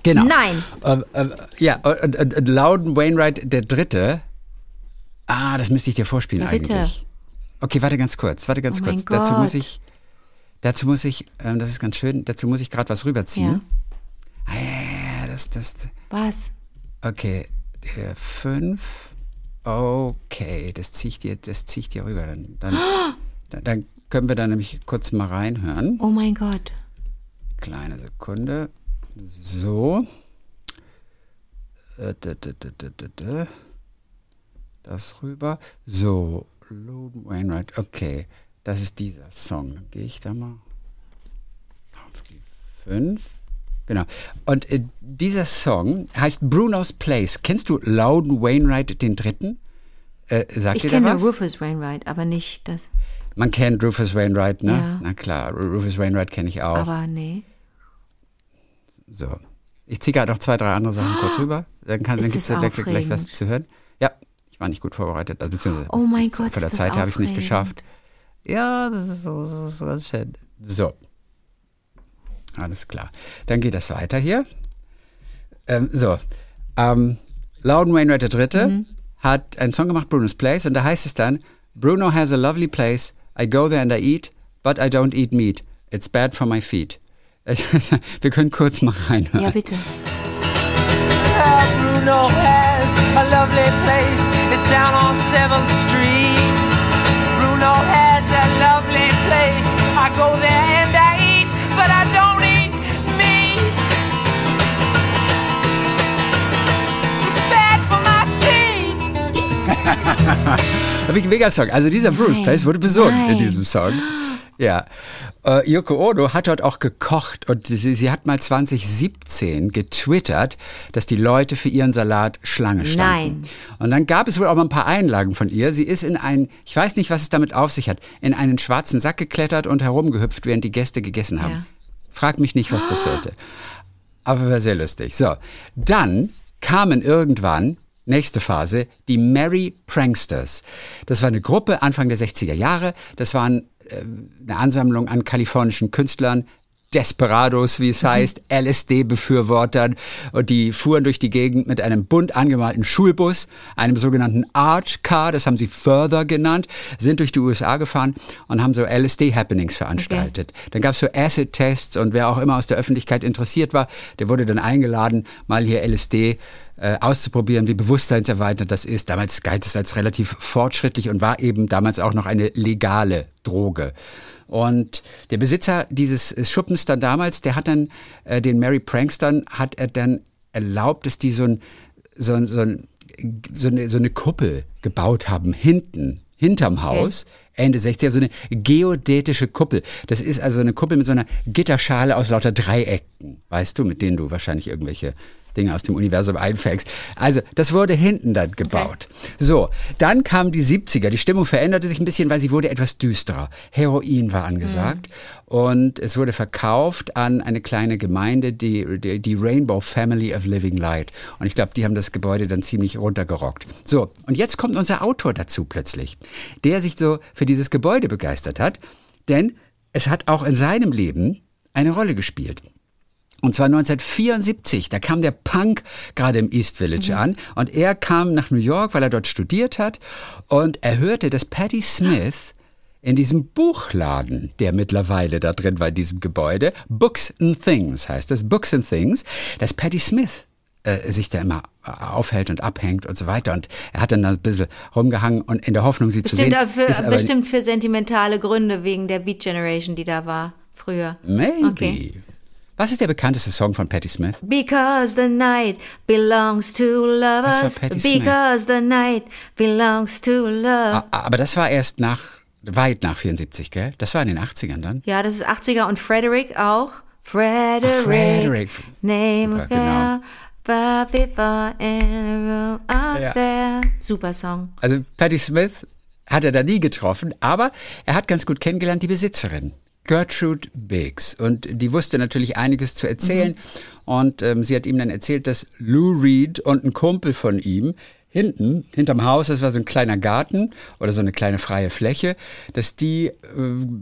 Genau. 0.02 0.24
Nein. 0.24 0.64
Äh, 0.82 1.20
äh, 1.22 1.28
ja, 1.58 1.76
und, 1.76 2.16
und, 2.16 2.34
und 2.34 2.48
Loudon 2.48 2.96
Wainwright 2.96 3.42
der 3.44 3.62
Dritte. 3.62 4.22
Ah, 5.26 5.58
das 5.58 5.70
müsste 5.70 5.90
ich 5.90 5.96
dir 5.96 6.06
vorspielen 6.06 6.44
Ja, 6.44 6.50
eigentlich. 6.50 7.06
Okay, 7.60 7.82
warte 7.82 7.96
ganz 7.96 8.16
kurz, 8.16 8.48
warte 8.48 8.62
ganz 8.62 8.80
Oh 8.80 8.84
kurz. 8.84 9.04
Dazu 9.04 9.32
muss 9.34 9.54
ich, 9.54 9.80
dazu 10.60 10.86
muss 10.86 11.04
ich, 11.04 11.24
ähm, 11.38 11.58
das 11.58 11.70
ist 11.70 11.80
ganz 11.80 11.96
schön, 11.96 12.24
dazu 12.24 12.46
muss 12.46 12.60
ich 12.60 12.70
gerade 12.70 12.88
was 12.90 13.04
rüberziehen. 13.04 13.62
Ah, 14.44 14.54
ja, 14.54 14.60
ja, 14.60 15.20
ja, 15.20 15.26
das, 15.26 15.50
das, 15.50 15.74
Was? 16.10 16.52
okay, 17.02 17.48
der 17.96 18.14
fünf, 18.14 19.10
okay, 19.64 20.72
das 20.72 20.92
ziehe 20.92 21.08
ich 21.08 21.18
dir, 21.18 21.36
das 21.36 21.64
ziehe 21.66 21.82
ich 21.82 21.88
dir 21.88 22.04
rüber. 22.04 22.26
Dann, 22.26 22.56
dann, 22.60 22.78
dann, 23.50 23.64
dann 23.64 23.84
können 24.10 24.28
wir 24.28 24.36
da 24.36 24.46
nämlich 24.46 24.80
kurz 24.86 25.12
mal 25.12 25.26
reinhören. 25.26 25.98
Oh 26.00 26.10
mein 26.10 26.34
Gott. 26.34 26.72
Kleine 27.56 27.98
Sekunde. 27.98 28.70
So. 29.16 30.06
Äh, 31.96 32.14
da, 32.20 32.34
da, 32.34 32.52
da. 33.16 33.46
Das 34.86 35.22
rüber. 35.22 35.58
So. 35.84 36.46
Logan 36.70 37.24
Wainwright. 37.24 37.76
Okay. 37.76 38.26
Das 38.64 38.80
ist 38.80 38.98
dieser 38.98 39.30
Song. 39.30 39.78
Gehe 39.90 40.04
ich 40.04 40.20
da 40.20 40.32
mal 40.32 40.54
auf 41.92 42.22
die 42.28 42.40
5. 42.84 43.22
Genau. 43.86 44.04
Und 44.44 44.70
äh, 44.70 44.82
dieser 45.00 45.44
Song 45.44 46.06
heißt 46.16 46.48
Bruno's 46.48 46.92
Place. 46.92 47.42
Kennst 47.42 47.68
du 47.68 47.78
Loudon 47.82 48.40
Wainwright 48.40 49.00
den 49.02 49.16
Dritten? 49.16 49.58
Äh, 50.28 50.46
sagt 50.58 50.76
Ich 50.76 50.82
dir 50.82 50.90
kenne? 50.90 51.14
Rufus 51.14 51.60
Wainwright, 51.60 52.06
aber 52.06 52.24
nicht 52.24 52.66
das. 52.68 52.88
Man 53.36 53.50
kennt 53.50 53.82
Rufus 53.84 54.14
Wainwright, 54.14 54.62
ne? 54.62 54.72
Ja. 54.72 55.00
Na 55.02 55.14
klar, 55.14 55.52
Rufus 55.52 55.98
Wainwright 55.98 56.30
kenne 56.30 56.48
ich 56.48 56.62
auch. 56.62 56.76
Aber 56.78 57.06
nee. 57.06 57.42
So. 59.08 59.28
Ich 59.86 60.00
ziehe 60.00 60.12
gerade 60.12 60.32
noch 60.32 60.38
zwei, 60.38 60.56
drei 60.56 60.74
andere 60.74 60.92
Sachen 60.92 61.16
kurz 61.20 61.38
rüber. 61.38 61.64
Dann, 61.82 62.02
kann, 62.02 62.18
dann 62.18 62.26
gibt 62.26 62.36
es 62.36 62.46
da 62.46 62.68
gleich, 62.68 63.08
was 63.08 63.26
zu 63.28 63.46
hören. 63.46 63.66
Ich 64.56 64.60
war 64.60 64.70
nicht 64.70 64.80
gut 64.80 64.94
vorbereitet. 64.94 65.42
Also, 65.42 65.50
beziehungsweise 65.50 65.90
Oh 65.92 65.98
mein 66.06 66.30
Gott, 66.30 66.50
Von 66.50 66.62
der 66.62 66.72
Zeit 66.72 66.94
her 66.94 67.00
habe 67.00 67.10
ich 67.10 67.16
es 67.16 67.20
nicht 67.20 67.34
geschafft. 67.34 67.84
Ja, 68.42 68.88
das 68.88 69.06
ist 69.06 69.22
so, 69.22 69.42
das 69.42 69.52
ist 69.52 69.78
so 69.78 69.84
ganz 69.84 70.08
schön. 70.08 70.32
So. 70.62 70.94
Alles 72.56 72.88
klar. 72.88 73.10
Dann 73.48 73.60
geht 73.60 73.74
das 73.74 73.90
weiter 73.90 74.16
hier. 74.16 74.46
Ähm, 75.66 75.90
so. 75.92 76.18
Ähm, 76.78 77.18
Loudon 77.62 77.92
Wainwright 77.92 78.22
III. 78.22 78.66
Mhm. 78.66 78.86
hat 79.18 79.58
einen 79.58 79.72
Song 79.74 79.88
gemacht, 79.88 80.08
Bruno's 80.08 80.32
Place, 80.34 80.64
und 80.64 80.72
da 80.72 80.84
heißt 80.84 81.04
es 81.04 81.12
dann, 81.12 81.40
Bruno 81.74 82.14
has 82.14 82.32
a 82.32 82.36
lovely 82.36 82.66
place, 82.68 83.12
I 83.38 83.46
go 83.46 83.68
there 83.68 83.82
and 83.82 83.92
I 83.92 83.98
eat, 83.98 84.30
but 84.62 84.78
I 84.78 84.88
don't 84.88 85.14
eat 85.14 85.32
meat. 85.32 85.62
It's 85.90 86.08
bad 86.08 86.34
for 86.34 86.46
my 86.46 86.62
feet. 86.62 86.98
Wir 88.20 88.30
können 88.30 88.50
kurz 88.50 88.80
mal 88.80 88.94
reinhören. 89.08 89.42
Ja, 89.44 89.50
bitte. 89.50 89.74
Bruno 91.78 92.28
has 92.28 92.94
a 93.16 93.22
lovely 93.24 93.70
place. 93.84 94.35
It's 94.56 94.70
down 94.70 94.94
on 94.94 95.18
7th 95.18 95.68
Street. 95.84 96.40
Bruno 97.36 97.74
has 97.92 98.24
a 98.24 98.46
lovely 98.64 99.10
place. 99.28 99.68
I 100.00 100.08
go 100.16 100.32
there 100.40 100.64
and 100.80 100.96
I 100.96 101.12
eat, 101.20 101.48
but 101.76 101.90
I 101.92 102.08
don't 102.16 102.40
eat 102.40 102.72
meat. 103.20 103.76
It's 107.28 107.44
bad 107.52 107.84
for 107.84 108.00
my 108.00 108.24
feet. 108.40 108.96
Wirklich 111.06 111.26
mega 111.26 111.50
Song. 111.50 111.68
Also 111.70 111.90
dieser 111.90 112.10
Bruce 112.12 112.42
Place 112.42 112.64
wurde 112.64 112.78
besungen 112.78 113.12
in 113.12 113.26
nein. 113.26 113.38
diesem 113.38 113.62
Song. 113.62 113.92
Ja. 114.56 114.86
Äh, 115.46 115.70
Yoko 115.70 116.10
Ono 116.10 116.34
hat 116.34 116.48
dort 116.48 116.60
auch 116.60 116.80
gekocht 116.80 117.48
und 117.48 117.68
sie, 117.68 117.94
sie 117.94 118.10
hat 118.10 118.26
mal 118.26 118.40
2017 118.40 119.70
getwittert, 119.70 120.58
dass 120.90 121.06
die 121.06 121.14
Leute 121.16 121.54
für 121.54 121.68
ihren 121.68 121.92
Salat 121.92 122.40
Schlange 122.42 122.84
standen. 122.84 123.42
Nein. 123.42 123.42
Und 123.78 123.90
dann 123.90 124.06
gab 124.06 124.26
es 124.26 124.40
wohl 124.40 124.48
auch 124.48 124.56
mal 124.56 124.62
ein 124.62 124.68
paar 124.68 124.86
Einlagen 124.86 125.36
von 125.36 125.48
ihr. 125.48 125.72
Sie 125.72 125.84
ist 125.84 126.02
in 126.02 126.16
einen, 126.16 126.48
ich 126.64 126.74
weiß 126.74 126.96
nicht, 126.96 127.10
was 127.10 127.22
es 127.22 127.28
damit 127.28 127.54
auf 127.54 127.70
sich 127.70 127.88
hat, 127.88 128.00
in 128.20 128.34
einen 128.34 128.58
schwarzen 128.58 128.98
Sack 128.98 129.18
geklettert 129.18 129.68
und 129.68 129.82
herumgehüpft, 129.82 130.46
während 130.46 130.64
die 130.64 130.72
Gäste 130.72 131.00
gegessen 131.00 131.40
haben. 131.42 131.52
Ja. 131.52 131.66
Frag 132.10 132.38
mich 132.38 132.56
nicht, 132.56 132.72
was 132.72 132.88
das 132.88 133.04
sollte. 133.04 133.32
Aber 134.24 134.50
war 134.50 134.60
sehr 134.60 134.74
lustig. 134.74 135.14
So, 135.14 135.34
dann 135.76 136.30
kamen 136.60 137.02
irgendwann, 137.02 137.76
nächste 138.06 138.40
Phase, 138.40 138.86
die 139.08 139.18
Merry 139.18 139.74
Pranksters. 139.86 140.62
Das 141.06 141.22
war 141.22 141.28
eine 141.28 141.40
Gruppe 141.40 141.82
Anfang 141.82 142.08
der 142.08 142.18
60er 142.18 142.54
Jahre. 142.54 142.94
Das 143.16 143.34
waren 143.34 143.68
äh, 143.88 144.02
eine 144.42 144.56
Ansammlung 144.56 145.08
an 145.08 145.24
kalifornischen 145.24 145.90
Künstlern, 145.90 146.44
Desperados, 146.94 147.80
wie 147.80 147.90
es 147.90 148.04
heißt, 148.04 148.42
LSD-Befürwortern. 148.48 149.96
Und 150.32 150.50
die 150.50 150.72
fuhren 150.72 151.04
durch 151.04 151.18
die 151.18 151.30
Gegend 151.30 151.66
mit 151.66 151.80
einem 151.80 152.06
bunt 152.06 152.36
angemalten 152.36 152.84
Schulbus, 152.84 153.48
einem 153.74 153.96
sogenannten 153.96 154.44
Arch 154.52 155.02
Car, 155.02 155.32
das 155.32 155.46
haben 155.46 155.56
sie 155.56 155.66
Further 155.66 156.24
genannt, 156.24 156.68
sind 156.98 157.20
durch 157.20 157.32
die 157.32 157.40
USA 157.40 157.76
gefahren 157.76 158.14
und 158.46 158.62
haben 158.62 158.72
so 158.72 158.84
LSD-Happenings 158.84 159.76
veranstaltet. 159.76 160.52
Dann 160.70 160.80
gab 160.80 160.92
es 160.92 161.00
so 161.00 161.08
Acid-Tests 161.12 161.96
und 161.96 162.14
wer 162.14 162.28
auch 162.28 162.38
immer 162.38 162.56
aus 162.56 162.66
der 162.66 162.78
Öffentlichkeit 162.78 163.24
interessiert 163.24 163.74
war, 163.74 163.88
der 164.18 164.28
wurde 164.28 164.46
dann 164.46 164.58
eingeladen, 164.58 165.24
mal 165.48 165.64
hier 165.64 165.86
LSD 165.86 166.38
äh, 166.78 166.98
auszuprobieren, 167.00 167.66
wie 167.66 167.74
bewusstseinserweiternd 167.74 168.70
das 168.70 168.84
ist. 168.84 169.10
Damals 169.10 169.42
galt 169.42 169.66
es 169.66 169.76
als 169.76 169.96
relativ 169.96 170.36
fortschrittlich 170.38 171.08
und 171.08 171.20
war 171.20 171.40
eben 171.40 171.68
damals 171.68 171.98
auch 171.98 172.14
noch 172.14 172.26
eine 172.26 172.48
legale 172.54 173.26
Droge. 173.42 173.92
Und 174.46 175.02
der 175.30 175.38
Besitzer 175.38 175.86
dieses 175.90 176.50
Schuppens 176.50 176.84
dann 176.84 177.00
damals, 177.00 177.40
der 177.40 177.56
hat 177.56 177.68
dann 177.68 177.88
äh, 178.24 178.40
den 178.40 178.58
Mary 178.58 178.80
Prankstern, 178.80 179.44
hat 179.50 179.76
er 179.76 179.88
dann 179.88 180.20
erlaubt, 180.52 181.06
dass 181.06 181.18
die 181.18 181.32
so 181.32 181.44
ein, 181.44 181.62
so 182.16 182.34
ein, 182.34 182.46
so 182.46 182.60
ein 182.60 182.88
so 183.54 183.68
eine, 183.68 183.88
so 183.88 183.98
eine 183.98 184.10
Kuppel 184.10 184.64
gebaut 184.82 185.28
haben, 185.28 185.52
hinten, 185.52 186.20
hinterm 186.36 186.82
Haus. 186.82 187.26
Ende 187.54 187.78
60er, 187.78 188.10
so 188.10 188.18
eine 188.18 188.28
geodätische 188.50 189.48
Kuppel. 189.48 189.82
Das 190.08 190.20
ist 190.20 190.40
also 190.40 190.60
eine 190.60 190.74
Kuppel 190.74 190.98
mit 190.98 191.06
so 191.06 191.12
einer 191.12 191.24
Gitterschale 191.46 192.16
aus 192.16 192.28
lauter 192.28 192.52
Dreiecken, 192.52 193.40
weißt 193.48 193.78
du, 193.78 193.84
mit 193.84 194.02
denen 194.02 194.18
du 194.18 194.30
wahrscheinlich 194.30 194.68
irgendwelche 194.68 195.14
Dinge 195.56 195.74
aus 195.74 195.82
dem 195.82 195.94
Universum 195.94 196.36
einfängst. 196.36 196.88
Also, 197.14 197.40
das 197.54 197.72
wurde 197.72 197.94
hinten 197.94 198.34
dann 198.34 198.52
gebaut. 198.52 199.08
So, 199.38 199.68
dann 199.98 200.24
kamen 200.24 200.52
die 200.52 200.62
70er. 200.62 201.10
Die 201.10 201.18
Stimmung 201.18 201.46
veränderte 201.46 201.88
sich 201.88 201.98
ein 201.98 202.04
bisschen, 202.04 202.30
weil 202.30 202.40
sie 202.40 202.50
wurde 202.50 202.70
etwas 202.70 202.98
düsterer. 202.98 203.50
Heroin 203.70 204.32
war 204.32 204.44
angesagt 204.44 205.08
und 205.46 205.98
es 206.00 206.16
wurde 206.16 206.32
verkauft 206.32 207.16
an 207.16 207.40
eine 207.40 207.60
kleine 207.60 207.98
Gemeinde, 207.98 208.52
die, 208.52 208.98
die, 208.98 209.20
die 209.20 209.34
Rainbow 209.34 209.80
Family 209.80 210.34
of 210.34 210.44
Living 210.44 210.76
Light. 210.76 211.12
Und 211.38 211.46
ich 211.46 211.54
glaube, 211.54 211.72
die 211.74 211.84
haben 211.84 211.94
das 211.94 212.12
Gebäude 212.12 212.48
dann 212.48 212.62
ziemlich 212.62 212.98
runtergerockt. 212.98 213.66
So, 213.84 214.10
und 214.26 214.36
jetzt 214.36 214.58
kommt 214.58 214.76
unser 214.76 215.02
Autor 215.02 215.34
dazu 215.34 215.64
plötzlich, 215.64 216.18
der 216.64 216.82
sich 216.82 216.96
so 216.98 217.18
für 217.32 217.46
dieses 217.46 217.70
Gebäude 217.70 218.08
begeistert 218.08 218.60
hat, 218.60 218.80
denn 219.28 219.54
es 219.92 220.08
hat 220.08 220.24
auch 220.26 220.42
in 220.42 220.56
seinem 220.56 220.92
Leben 220.92 221.42
eine 221.72 221.92
Rolle 221.92 222.14
gespielt. 222.14 222.62
Und 223.42 223.54
zwar 223.54 223.66
1974, 223.66 224.88
da 224.88 224.98
kam 224.98 225.22
der 225.22 225.30
Punk 225.30 225.82
gerade 226.14 226.38
im 226.38 226.50
East 226.50 226.78
Village 226.78 227.16
an 227.16 227.36
und 227.54 227.74
er 227.74 227.94
kam 227.94 228.34
nach 228.34 228.50
New 228.50 228.58
York, 228.58 228.94
weil 228.94 229.02
er 229.02 229.10
dort 229.10 229.26
studiert 229.26 229.78
hat 229.78 230.00
und 230.48 230.82
er 230.82 230.98
hörte, 230.98 231.30
dass 231.30 231.44
Patti 231.44 231.82
Smith 231.82 232.54
in 233.02 233.14
diesem 233.14 233.46
Buchladen, 233.46 234.52
der 234.58 234.72
mittlerweile 234.72 235.38
da 235.38 235.52
drin 235.52 235.78
war 235.78 235.88
in 235.88 235.94
diesem 235.94 236.18
Gebäude, 236.20 236.72
Books 236.88 237.32
and 237.40 237.62
Things 237.62 238.08
heißt 238.08 238.30
das, 238.30 238.48
Books 238.48 238.74
and 238.74 238.88
Things, 238.88 239.24
dass 239.58 239.74
Patti 239.74 240.00
Smith 240.00 240.44
äh, 240.82 241.12
sich 241.12 241.28
da 241.28 241.40
immer 241.40 241.62
äh, 241.84 241.90
aufhält 241.90 242.48
und 242.50 242.62
abhängt 242.62 243.06
und 243.06 243.16
so 243.16 243.26
weiter. 243.26 243.52
Und 243.52 243.68
er 243.92 244.00
hat 244.00 244.12
dann 244.12 244.22
da 244.22 244.30
ein 244.30 244.38
bisschen 244.38 244.66
rumgehangen 244.94 245.42
und 245.42 245.66
in 245.66 245.74
der 245.74 245.84
Hoffnung, 245.84 246.10
sie 246.10 246.22
zu 246.22 246.36
Bestimmt, 246.36 246.52
sehen. 246.52 246.66
dafür, 246.66 246.88
ist 246.88 247.08
bestimmt 247.08 247.46
für 247.46 247.62
sentimentale 247.62 248.38
Gründe 248.38 248.82
wegen 248.82 249.08
der 249.08 249.20
Beat 249.20 249.40
Generation, 249.40 249.94
die 249.94 250.04
da 250.04 250.26
war 250.26 250.54
früher. 250.74 251.16
Maybe. 251.24 251.66
Okay. 251.66 252.14
Was 252.78 252.92
ist 252.92 253.00
der 253.00 253.06
bekannteste 253.06 253.50
Song 253.52 253.72
von 253.72 253.88
Patti 253.88 254.08
Smith? 254.08 254.36
Because 254.42 255.14
the 255.14 255.28
night 255.28 255.78
belongs 256.06 256.74
to 256.74 256.84
lovers. 257.06 257.60
Das 257.62 257.82
war 257.82 257.88
Patti 257.88 258.00
Smith. 258.00 258.18
Because 258.18 258.66
the 258.66 258.82
night 258.82 259.24
belongs 259.56 260.20
to 260.20 260.46
love. 260.46 261.04
Aber 261.10 261.38
das 261.38 261.56
war 261.56 261.70
erst 261.70 262.00
nach, 262.00 262.20
weit 262.62 263.02
nach 263.02 263.16
74, 263.16 263.70
gell? 263.70 263.94
Das 263.96 264.14
war 264.14 264.20
in 264.20 264.28
den 264.28 264.38
80ern 264.38 264.82
dann. 264.82 265.02
Ja, 265.06 265.22
das 265.22 265.36
ist 265.36 265.48
80er 265.48 265.88
und 265.88 265.98
Frederick 265.98 266.58
auch. 266.58 266.90
Frederick. 267.22 267.90
Ach, 267.98 268.04
Frederick. 268.04 268.70
Name 269.00 269.62
Super, 269.62 270.20
up 270.66 271.12
Ja. 273.18 273.80
Super 273.98 274.34
Song. 274.34 274.72
Also 274.82 275.02
Patti 275.16 275.38
Smith 275.38 275.86
hat 276.26 276.44
er 276.44 276.52
da 276.52 276.62
nie 276.62 276.80
getroffen, 276.80 277.34
aber 277.40 277.72
er 278.04 278.14
hat 278.14 278.28
ganz 278.28 278.44
gut 278.44 278.60
kennengelernt 278.60 279.02
die 279.02 279.06
Besitzerin. 279.06 279.72
Gertrude 280.06 280.68
Biggs. 280.74 281.34
Und 281.34 281.68
die 281.70 281.92
wusste 281.92 282.18
natürlich 282.18 282.56
einiges 282.56 282.94
zu 282.94 283.08
erzählen. 283.08 283.54
Und 284.04 284.42
ähm, 284.42 284.62
sie 284.62 284.76
hat 284.76 284.86
ihm 284.86 284.98
dann 284.98 285.10
erzählt, 285.10 285.46
dass 285.46 285.66
Lou 285.78 286.12
Reed 286.20 286.60
und 286.60 286.84
ein 286.84 286.92
Kumpel 286.92 287.32
von 287.32 287.58
ihm 287.58 287.94
hinten, 288.36 288.84
hinterm 288.94 289.24
Haus, 289.24 289.46
das 289.46 289.62
war 289.62 289.72
so 289.72 289.78
ein 289.78 289.86
kleiner 289.86 290.18
Garten 290.18 290.72
oder 291.00 291.10
so 291.12 291.22
eine 291.22 291.32
kleine 291.32 291.58
freie 291.58 291.88
Fläche, 291.88 292.36
dass 292.74 292.94
die 292.94 293.28
äh, 293.28 293.32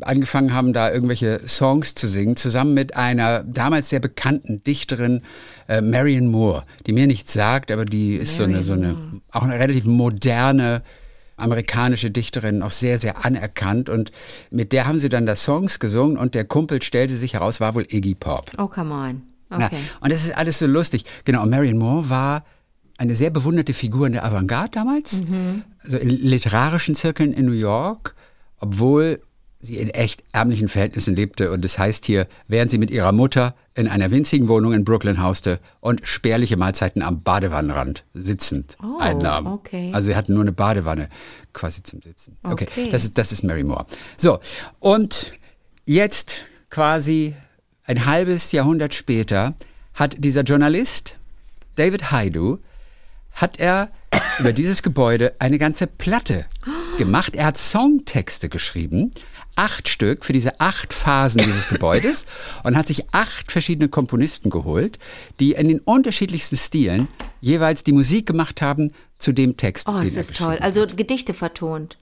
angefangen 0.01 0.53
haben, 0.53 0.73
da 0.73 0.91
irgendwelche 0.93 1.43
Songs 1.47 1.95
zu 1.95 2.09
singen, 2.09 2.35
zusammen 2.35 2.75
mit 2.75 2.97
einer 2.97 3.45
damals 3.45 3.91
sehr 3.91 4.01
bekannten 4.01 4.65
Dichterin, 4.65 5.23
äh, 5.69 5.81
Marion 5.81 6.27
Moore, 6.27 6.65
die 6.87 6.93
mir 6.93 7.07
nichts 7.07 7.33
sagt, 7.33 7.71
aber 7.71 7.85
die 7.85 8.17
ist 8.17 8.37
so 8.37 8.43
eine, 8.43 8.65
so 8.65 8.73
eine, 8.73 8.97
auch 9.31 9.45
eine 9.45 9.57
relativ 9.57 9.85
moderne, 9.85 10.83
amerikanische 11.37 12.11
Dichterin, 12.11 12.63
auch 12.63 12.71
sehr, 12.71 12.99
sehr 12.99 13.25
anerkannt. 13.25 13.89
Und 13.89 14.13
mit 14.51 14.73
der 14.73 14.87
haben 14.87 14.99
sie 14.99 15.09
dann 15.09 15.27
da 15.27 15.37
Songs 15.37 15.79
gesungen 15.79 16.17
und 16.17 16.35
der 16.35 16.45
Kumpel 16.45 16.83
stellte 16.83 17.17
sich 17.17 17.35
heraus, 17.35 17.61
war 17.61 17.75
wohl 17.75 17.87
Iggy 17.89 18.15
Pop. 18.15 18.51
Oh, 18.59 18.67
come 18.67 18.95
on. 18.95 19.23
Okay. 19.51 19.77
und 20.01 20.11
das 20.11 20.25
ist 20.25 20.37
alles 20.37 20.59
so 20.59 20.67
lustig. 20.67 21.05
Genau, 21.25 21.43
und 21.43 21.51
Marion 21.51 21.79
Moore 21.79 22.09
war 22.11 22.45
eine 22.97 23.15
sehr 23.15 23.31
bewunderte 23.31 23.73
Figur 23.73 24.07
in 24.07 24.13
der 24.13 24.25
Avantgarde 24.25 24.71
damals, 24.73 25.23
also 25.83 25.99
in 25.99 26.11
literarischen 26.11 26.95
Zirkeln 26.95 27.33
in 27.33 27.47
New 27.47 27.53
York, 27.53 28.15
obwohl 28.59 29.21
sie 29.65 29.77
in 29.79 29.89
echt 29.91 30.23
ärmlichen 30.33 30.69
Verhältnissen 30.69 31.17
lebte. 31.17 31.51
Und 31.51 31.65
das 31.65 31.79
heißt 31.79 32.05
hier, 32.05 32.27
während 32.49 32.71
sie 32.71 32.79
mit 32.79 32.91
ihrer 32.91 33.13
Mutter 33.13 33.55
in 33.75 33.89
einer 33.89 34.11
winzigen 34.11 34.47
Wohnung 34.49 34.73
in 34.73 34.85
Brooklyn 34.85 35.21
hauste 35.23 35.59
und 35.81 36.01
spärliche 36.07 36.57
Mahlzeiten 36.57 37.03
am 37.03 37.23
Badewannenrand 37.23 38.05
sitzend 38.15 38.77
Oh, 38.83 38.99
einnahm. 39.01 39.47
okay. 39.47 39.91
Also 39.93 40.07
sie 40.07 40.17
hatten 40.17 40.35
nur 40.35 40.43
eine 40.43 40.53
Badewanne 40.53 41.09
quasi 41.53 41.83
zum 41.83 42.01
Sitzen. 42.03 42.37
Okay, 42.45 42.67
Okay. 42.71 42.89
das 42.93 43.05
ist, 43.05 43.19
das 43.19 43.33
ist 43.33 43.43
Mary 43.43 43.65
Moore. 43.65 43.87
So, 44.17 44.39
und 44.79 45.33
jetzt 45.87 46.45
quasi 46.71 47.35
ein 47.85 48.07
halbes 48.07 48.53
Jahrhundert 48.53 48.95
später 48.95 49.55
hat 49.95 50.17
dieser 50.19 50.43
Journalist, 50.43 51.17
David 51.77 52.11
Haidu, 52.13 52.59
hat 53.33 53.59
er 53.59 53.91
über 54.39 54.53
dieses 54.53 54.83
Gebäude 54.83 55.35
eine 55.41 55.59
ganze 55.59 55.87
Platte 55.87 56.47
gemacht. 56.99 57.35
Er 57.37 57.47
hat 57.47 57.59
Songtexte 57.59 58.49
geschrieben, 58.49 59.11
acht 59.57 59.89
Stück 59.89 60.25
für 60.25 60.33
diese 60.33 60.61
acht 60.61 60.93
Phasen 60.93 61.43
dieses 61.45 61.69
Gebäudes 61.71 62.27
und 62.63 62.77
hat 62.77 62.87
sich 62.87 63.05
acht 63.13 63.51
verschiedene 63.53 63.89
Komponisten 63.89 64.51
geholt, 64.51 64.99
die 65.41 65.53
in 65.53 65.69
den 65.69 65.81
unterschiedlichsten 65.81 66.57
Stilen 66.57 67.09
jeweils 67.41 67.85
die 67.85 67.93
Musik 67.93 68.27
gemacht 68.27 68.63
haben 68.63 68.93
zu 69.19 69.33
dem 69.33 69.57
Text, 69.57 69.89
Oh, 69.89 69.97
er 69.97 70.05
ist 70.05 70.37
toll. 70.37 70.59
Also 70.61 70.87
Gedichte 70.87 71.35
vertont. 71.35 71.97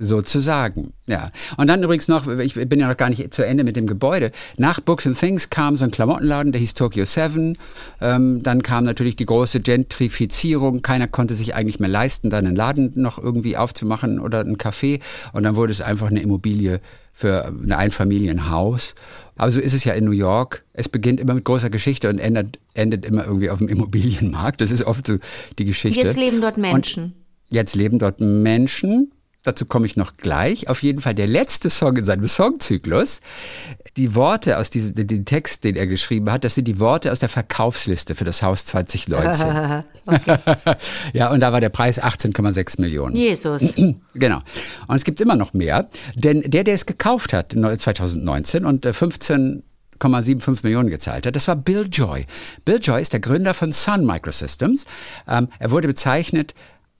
Sozusagen, 0.00 0.92
ja. 1.06 1.30
Und 1.56 1.66
dann 1.66 1.82
übrigens 1.82 2.06
noch, 2.06 2.28
ich 2.28 2.54
bin 2.54 2.78
ja 2.78 2.86
noch 2.86 2.96
gar 2.96 3.10
nicht 3.10 3.34
zu 3.34 3.44
Ende 3.44 3.64
mit 3.64 3.74
dem 3.74 3.88
Gebäude. 3.88 4.30
Nach 4.56 4.78
Books 4.78 5.08
and 5.08 5.18
Things 5.18 5.50
kam 5.50 5.74
so 5.74 5.84
ein 5.84 5.90
Klamottenladen, 5.90 6.52
der 6.52 6.60
hieß 6.60 6.74
Tokyo 6.74 7.04
Seven. 7.04 7.58
Ähm, 8.00 8.44
dann 8.44 8.62
kam 8.62 8.84
natürlich 8.84 9.16
die 9.16 9.26
große 9.26 9.58
Gentrifizierung. 9.58 10.82
Keiner 10.82 11.08
konnte 11.08 11.34
sich 11.34 11.56
eigentlich 11.56 11.80
mehr 11.80 11.88
leisten, 11.88 12.30
da 12.30 12.38
einen 12.38 12.54
Laden 12.54 12.92
noch 12.94 13.18
irgendwie 13.18 13.56
aufzumachen 13.56 14.20
oder 14.20 14.40
ein 14.40 14.56
Café. 14.56 15.00
Und 15.32 15.42
dann 15.42 15.56
wurde 15.56 15.72
es 15.72 15.80
einfach 15.80 16.10
eine 16.10 16.20
Immobilie 16.20 16.80
für 17.12 17.46
ein 17.46 17.72
Einfamilienhaus. 17.72 18.94
Aber 19.34 19.50
so 19.50 19.58
ist 19.58 19.74
es 19.74 19.82
ja 19.82 19.94
in 19.94 20.04
New 20.04 20.12
York. 20.12 20.64
Es 20.74 20.88
beginnt 20.88 21.18
immer 21.18 21.34
mit 21.34 21.44
großer 21.44 21.70
Geschichte 21.70 22.08
und 22.08 22.20
endet, 22.20 22.60
endet 22.74 23.04
immer 23.04 23.24
irgendwie 23.24 23.50
auf 23.50 23.58
dem 23.58 23.66
Immobilienmarkt. 23.68 24.60
Das 24.60 24.70
ist 24.70 24.84
oft 24.84 25.08
so 25.08 25.16
die 25.58 25.64
Geschichte. 25.64 26.00
Jetzt 26.00 26.16
leben 26.16 26.40
dort 26.40 26.56
Und 26.56 26.62
Menschen. 26.62 27.14
Jetzt 27.50 27.74
leben 27.74 27.98
dort 27.98 28.20
Menschen. 28.20 29.10
Dazu 29.44 29.66
komme 29.66 29.86
ich 29.86 29.96
noch 29.96 30.16
gleich. 30.16 30.68
Auf 30.68 30.82
jeden 30.82 31.00
Fall 31.00 31.14
der 31.14 31.28
letzte 31.28 31.70
Song 31.70 31.96
in 31.96 32.04
seinem 32.04 32.26
Songzyklus. 32.26 33.20
Die 33.96 34.14
Worte 34.14 34.58
aus 34.58 34.68
diesem, 34.68 34.94
den 34.94 35.24
Text, 35.24 35.62
den 35.62 35.76
er 35.76 35.86
geschrieben 35.86 36.30
hat, 36.30 36.44
das 36.44 36.56
sind 36.56 36.66
die 36.66 36.80
Worte 36.80 37.12
aus 37.12 37.20
der 37.20 37.28
Verkaufsliste 37.28 38.14
für 38.14 38.24
das 38.24 38.42
Haus 38.42 38.64
2019. 38.66 39.48
ja, 41.12 41.30
und 41.30 41.40
da 41.40 41.52
war 41.52 41.60
der 41.60 41.68
Preis 41.68 42.02
18,6 42.02 42.80
Millionen. 42.80 43.14
Jesus. 43.16 43.62
Genau. 44.14 44.40
Und 44.88 44.96
es 44.96 45.04
gibt 45.04 45.20
immer 45.20 45.36
noch 45.36 45.52
mehr, 45.52 45.88
denn 46.16 46.42
der, 46.42 46.64
der 46.64 46.74
es 46.74 46.86
gekauft 46.86 47.32
hat 47.32 47.52
2019 47.52 48.64
und 48.64 48.84
äh, 48.84 48.90
15,75 48.90 50.58
Millionen 50.64 50.90
gezahlt 50.90 51.24
hat, 51.24 51.36
das 51.36 51.46
war 51.46 51.54
Bill 51.54 51.88
Joy. 51.88 52.26
Bill 52.64 52.80
Joy 52.82 53.00
ist 53.00 53.12
der 53.12 53.20
Gründer 53.20 53.54
von 53.54 53.70
Sun 53.70 54.04
Microsystems. 54.04 54.86
Ähm, 55.28 55.48
er 55.60 55.70
wurde 55.70 55.86
bezeichnet 55.86 56.54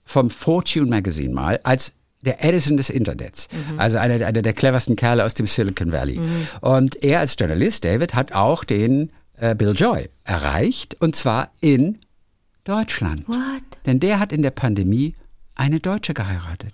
vom 0.05 0.29
Fortune 0.29 0.85
Magazine 0.85 1.33
mal 1.33 1.59
als 1.63 1.93
der 2.21 2.43
Edison 2.43 2.77
des 2.77 2.89
Internets. 2.89 3.47
Also 3.77 3.97
einer, 3.97 4.25
einer 4.25 4.41
der 4.41 4.53
cleversten 4.53 4.95
Kerle 4.95 5.23
aus 5.23 5.33
dem 5.35 5.47
Silicon 5.47 5.91
Valley. 5.91 6.19
Und 6.61 7.01
er 7.01 7.19
als 7.19 7.35
Journalist, 7.39 7.85
David, 7.85 8.13
hat 8.13 8.33
auch 8.33 8.63
den 8.63 9.11
äh, 9.37 9.55
Bill 9.55 9.73
Joy 9.75 10.09
erreicht 10.25 10.97
und 10.99 11.15
zwar 11.15 11.51
in 11.61 11.99
Deutschland. 12.65 13.27
What? 13.27 13.37
Denn 13.85 13.99
der 13.99 14.19
hat 14.19 14.31
in 14.33 14.41
der 14.41 14.51
Pandemie 14.51 15.15
eine 15.55 15.79
Deutsche 15.79 16.13
geheiratet. 16.13 16.71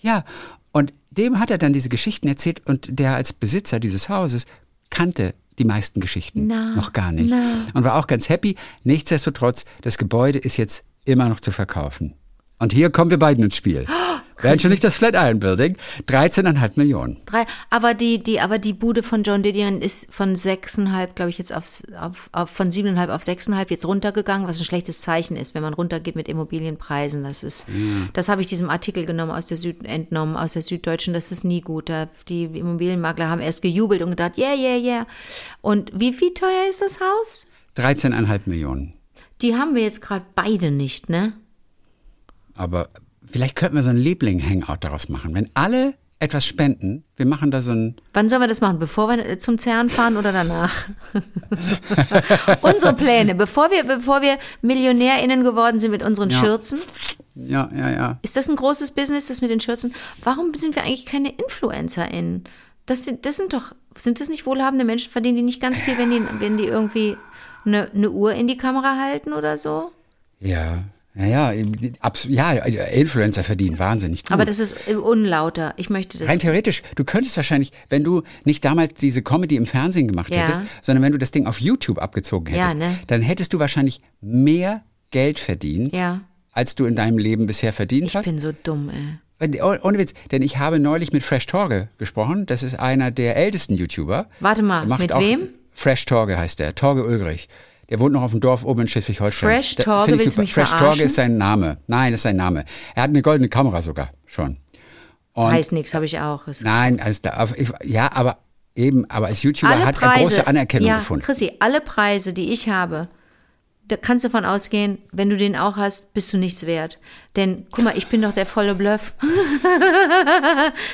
Ja, 0.00 0.24
und 0.72 0.92
dem 1.10 1.38
hat 1.38 1.50
er 1.50 1.58
dann 1.58 1.72
diese 1.72 1.88
Geschichten 1.88 2.28
erzählt 2.28 2.62
und 2.66 2.88
der 2.98 3.14
als 3.16 3.32
Besitzer 3.32 3.80
dieses 3.80 4.08
Hauses 4.08 4.46
kannte 4.90 5.34
die 5.58 5.64
meisten 5.64 6.00
Geschichten 6.00 6.46
Na, 6.46 6.74
noch 6.74 6.92
gar 6.92 7.12
nicht. 7.12 7.30
na. 7.30 7.66
Und 7.72 7.84
war 7.84 7.96
auch 7.96 8.06
ganz 8.06 8.28
happy. 8.28 8.56
Nichtsdestotrotz, 8.84 9.64
das 9.80 9.96
Gebäude 9.98 10.38
ist 10.38 10.58
jetzt 10.58 10.84
immer 11.04 11.28
noch 11.28 11.40
zu 11.40 11.50
verkaufen. 11.50 12.12
Und 12.58 12.72
hier 12.72 12.90
kommen 12.90 13.10
wir 13.10 13.18
beiden 13.18 13.44
ins 13.44 13.56
Spiel. 13.56 13.86
Wären 14.40 14.58
schon 14.58 14.70
nicht 14.70 14.84
das 14.84 14.96
Flatiron 14.96 15.40
Building, 15.40 15.76
13,5 16.08 16.72
Millionen. 16.76 17.16
Drei, 17.24 17.46
aber 17.70 17.94
die, 17.94 18.22
die, 18.22 18.40
aber 18.40 18.58
die 18.58 18.74
Bude 18.74 19.02
von 19.02 19.22
John 19.22 19.42
Didion 19.42 19.80
ist 19.80 20.06
von 20.10 20.36
sechseinhalb, 20.36 21.16
glaube 21.16 21.30
ich, 21.30 21.38
jetzt 21.38 21.54
auf, 21.54 21.82
auf, 21.98 22.28
auf 22.32 22.50
von 22.50 22.70
siebeneinhalb 22.70 23.10
auf 23.10 23.22
sechseinhalb 23.22 23.70
jetzt 23.70 23.86
runtergegangen, 23.86 24.46
was 24.46 24.60
ein 24.60 24.64
schlechtes 24.64 25.00
Zeichen 25.00 25.36
ist, 25.36 25.54
wenn 25.54 25.62
man 25.62 25.72
runtergeht 25.72 26.16
mit 26.16 26.28
Immobilienpreisen. 26.28 27.22
Das 27.22 27.42
ist, 27.42 27.66
das 28.12 28.28
habe 28.28 28.42
ich 28.42 28.46
diesem 28.46 28.68
Artikel 28.68 29.06
genommen 29.06 29.32
aus 29.32 29.46
der 29.46 29.56
Süd, 29.56 29.84
entnommen 29.86 30.36
aus 30.36 30.52
der 30.52 30.62
Süddeutschen. 30.62 31.14
Das 31.14 31.32
ist 31.32 31.44
nie 31.44 31.62
gut. 31.62 31.90
Die 32.28 32.44
Immobilienmakler 32.44 33.28
haben 33.28 33.40
erst 33.40 33.62
gejubelt 33.62 34.02
und 34.02 34.10
gedacht, 34.10 34.36
yeah, 34.36 34.54
yeah, 34.54 34.76
yeah. 34.76 35.06
Und 35.62 35.92
wie, 35.94 36.18
wie 36.20 36.34
teuer 36.34 36.68
ist 36.68 36.82
das 36.82 36.98
Haus? 37.00 37.46
13,5 37.76 38.40
Millionen. 38.46 38.94
Die 39.40 39.54
haben 39.54 39.74
wir 39.74 39.82
jetzt 39.82 40.00
gerade 40.00 40.24
beide 40.34 40.70
nicht, 40.70 41.08
ne? 41.08 41.34
Aber 42.54 42.88
vielleicht 43.30 43.56
könnten 43.56 43.76
wir 43.76 43.82
so 43.82 43.90
ein 43.90 43.96
Liebling-Hangout 43.96 44.78
daraus 44.80 45.08
machen. 45.08 45.34
Wenn 45.34 45.48
alle 45.54 45.94
etwas 46.18 46.46
spenden, 46.46 47.04
wir 47.16 47.26
machen 47.26 47.50
da 47.50 47.60
so 47.60 47.72
ein. 47.72 47.96
Wann 48.14 48.28
sollen 48.28 48.40
wir 48.40 48.48
das 48.48 48.60
machen? 48.60 48.78
Bevor 48.78 49.08
wir 49.08 49.38
zum 49.38 49.58
CERN 49.58 49.90
fahren 49.90 50.16
oder 50.16 50.32
danach? 50.32 50.86
Unsere 52.62 52.94
Pläne, 52.94 53.34
bevor 53.34 53.70
wir, 53.70 53.84
bevor 53.84 54.22
wir 54.22 54.38
MillionärInnen 54.62 55.44
geworden 55.44 55.78
sind 55.78 55.90
mit 55.90 56.02
unseren 56.02 56.30
Ja. 56.30 56.38
Schürzen. 56.38 56.80
Ja, 57.34 57.68
ja, 57.76 57.90
ja. 57.90 58.18
Ist 58.22 58.36
das 58.36 58.48
ein 58.48 58.56
großes 58.56 58.92
Business, 58.92 59.28
das 59.28 59.42
mit 59.42 59.50
den 59.50 59.60
Schürzen? 59.60 59.94
Warum 60.24 60.54
sind 60.54 60.74
wir 60.74 60.84
eigentlich 60.84 61.04
keine 61.04 61.30
InfluencerInnen? 61.30 62.44
Das 62.86 63.04
sind, 63.04 63.26
das 63.26 63.36
sind 63.36 63.52
doch, 63.52 63.74
sind 63.94 64.20
das 64.20 64.30
nicht 64.30 64.46
wohlhabende 64.46 64.86
Menschen, 64.86 65.12
verdienen 65.12 65.36
die 65.36 65.42
nicht 65.42 65.60
ganz 65.60 65.80
viel, 65.80 65.98
wenn 65.98 66.10
die, 66.10 66.22
wenn 66.38 66.56
die 66.56 66.64
irgendwie 66.64 67.18
eine, 67.66 67.90
eine 67.94 68.10
Uhr 68.10 68.32
in 68.32 68.46
die 68.46 68.56
Kamera 68.56 68.96
halten 68.98 69.34
oder 69.34 69.58
so? 69.58 69.90
Ja. 70.40 70.76
Ja, 71.18 71.52
ja, 72.28 72.66
ja, 72.66 72.84
Influencer 72.84 73.42
verdienen 73.42 73.78
wahnsinnig 73.78 74.24
gut. 74.24 74.32
Aber 74.32 74.44
das 74.44 74.58
ist 74.58 74.76
äh, 74.88 74.94
unlauter. 74.96 75.72
Ich 75.76 75.88
möchte 75.88 76.18
das. 76.18 76.28
Rein 76.28 76.38
theoretisch, 76.38 76.82
du 76.94 77.04
könntest 77.04 77.36
wahrscheinlich, 77.36 77.72
wenn 77.88 78.04
du 78.04 78.22
nicht 78.44 78.64
damals 78.64 78.94
diese 79.00 79.22
Comedy 79.22 79.56
im 79.56 79.66
Fernsehen 79.66 80.08
gemacht 80.08 80.30
Ja. 80.34 80.42
hättest, 80.46 80.60
sondern 80.82 81.02
wenn 81.02 81.12
du 81.12 81.18
das 81.18 81.30
Ding 81.30 81.46
auf 81.46 81.60
YouTube 81.60 81.98
abgezogen 81.98 82.54
Ja, 82.54 82.64
hättest, 82.64 82.78
ne? 82.78 82.98
dann 83.06 83.22
hättest 83.22 83.52
du 83.54 83.58
wahrscheinlich 83.58 84.00
mehr 84.20 84.82
Geld 85.10 85.38
verdient, 85.38 85.92
Ja. 85.94 86.20
als 86.52 86.74
du 86.74 86.84
in 86.84 86.94
deinem 86.96 87.16
Leben 87.18 87.46
bisher 87.46 87.72
verdient 87.72 88.08
Ich 88.08 88.16
hast. 88.16 88.26
bin 88.26 88.38
so 88.38 88.52
dumm, 88.62 88.90
ey. 88.90 89.60
Oh- 89.62 89.76
Ohne 89.82 89.98
Witz, 89.98 90.14
denn 90.32 90.42
ich 90.42 90.58
habe 90.58 90.78
neulich 90.78 91.12
mit 91.12 91.22
Fresh 91.22 91.46
Torge 91.46 91.88
gesprochen. 91.98 92.46
Das 92.46 92.62
ist 92.62 92.78
einer 92.78 93.10
der 93.10 93.36
ältesten 93.36 93.74
YouTuber. 93.74 94.28
Warte 94.40 94.62
mal, 94.62 94.86
mit 94.98 95.12
auch- 95.12 95.20
wem? 95.20 95.48
Fresh 95.72 96.06
Torge 96.06 96.38
heißt 96.38 96.58
der, 96.58 96.74
Torge 96.74 97.04
Ulrich. 97.04 97.48
Der 97.88 98.00
wohnt 98.00 98.12
noch 98.12 98.22
auf 98.22 98.32
dem 98.32 98.40
Dorf 98.40 98.64
oben 98.64 98.82
in 98.82 98.88
Schleswig-Holstein. 98.88 99.48
Fresh 99.48 99.74
Torge, 99.76 100.18
willst 100.18 100.36
du 100.36 100.40
mich 100.40 100.52
Fresh 100.52 100.70
verarschen? 100.70 100.88
Torge 100.88 101.02
ist 101.04 101.14
sein 101.14 101.36
Name. 101.38 101.78
Nein, 101.86 102.12
ist 102.12 102.22
sein 102.22 102.36
Name. 102.36 102.64
Er 102.94 103.04
hat 103.04 103.10
eine 103.10 103.22
goldene 103.22 103.48
Kamera 103.48 103.80
sogar 103.82 104.10
schon. 104.26 104.56
Und 105.32 105.52
Heißt 105.52 105.72
nix, 105.72 105.94
habe 105.94 106.04
ich 106.06 106.18
auch. 106.18 106.48
Ist 106.48 106.64
Nein, 106.64 106.98
als 107.00 107.22
da, 107.22 107.46
ja, 107.84 108.10
aber 108.12 108.38
eben, 108.74 109.08
aber 109.10 109.26
als 109.26 109.42
YouTuber 109.42 109.84
hat 109.84 110.02
er 110.02 110.18
große 110.18 110.46
Anerkennung 110.46 110.88
ja, 110.88 110.98
gefunden. 110.98 111.24
Chrissy, 111.24 111.52
alle 111.60 111.80
Preise, 111.80 112.32
die 112.32 112.52
ich 112.52 112.68
habe, 112.68 113.08
da 113.88 113.96
kannst 113.96 114.24
du 114.24 114.28
davon 114.28 114.44
ausgehen, 114.44 114.98
wenn 115.12 115.30
du 115.30 115.36
den 115.36 115.54
auch 115.54 115.76
hast, 115.76 116.12
bist 116.14 116.32
du 116.32 116.38
nichts 116.38 116.66
wert. 116.66 116.98
Denn, 117.36 117.66
guck 117.70 117.84
mal, 117.84 117.96
ich 117.96 118.08
bin 118.08 118.22
doch 118.22 118.32
der 118.32 118.46
volle 118.46 118.74
Bluff. 118.74 119.14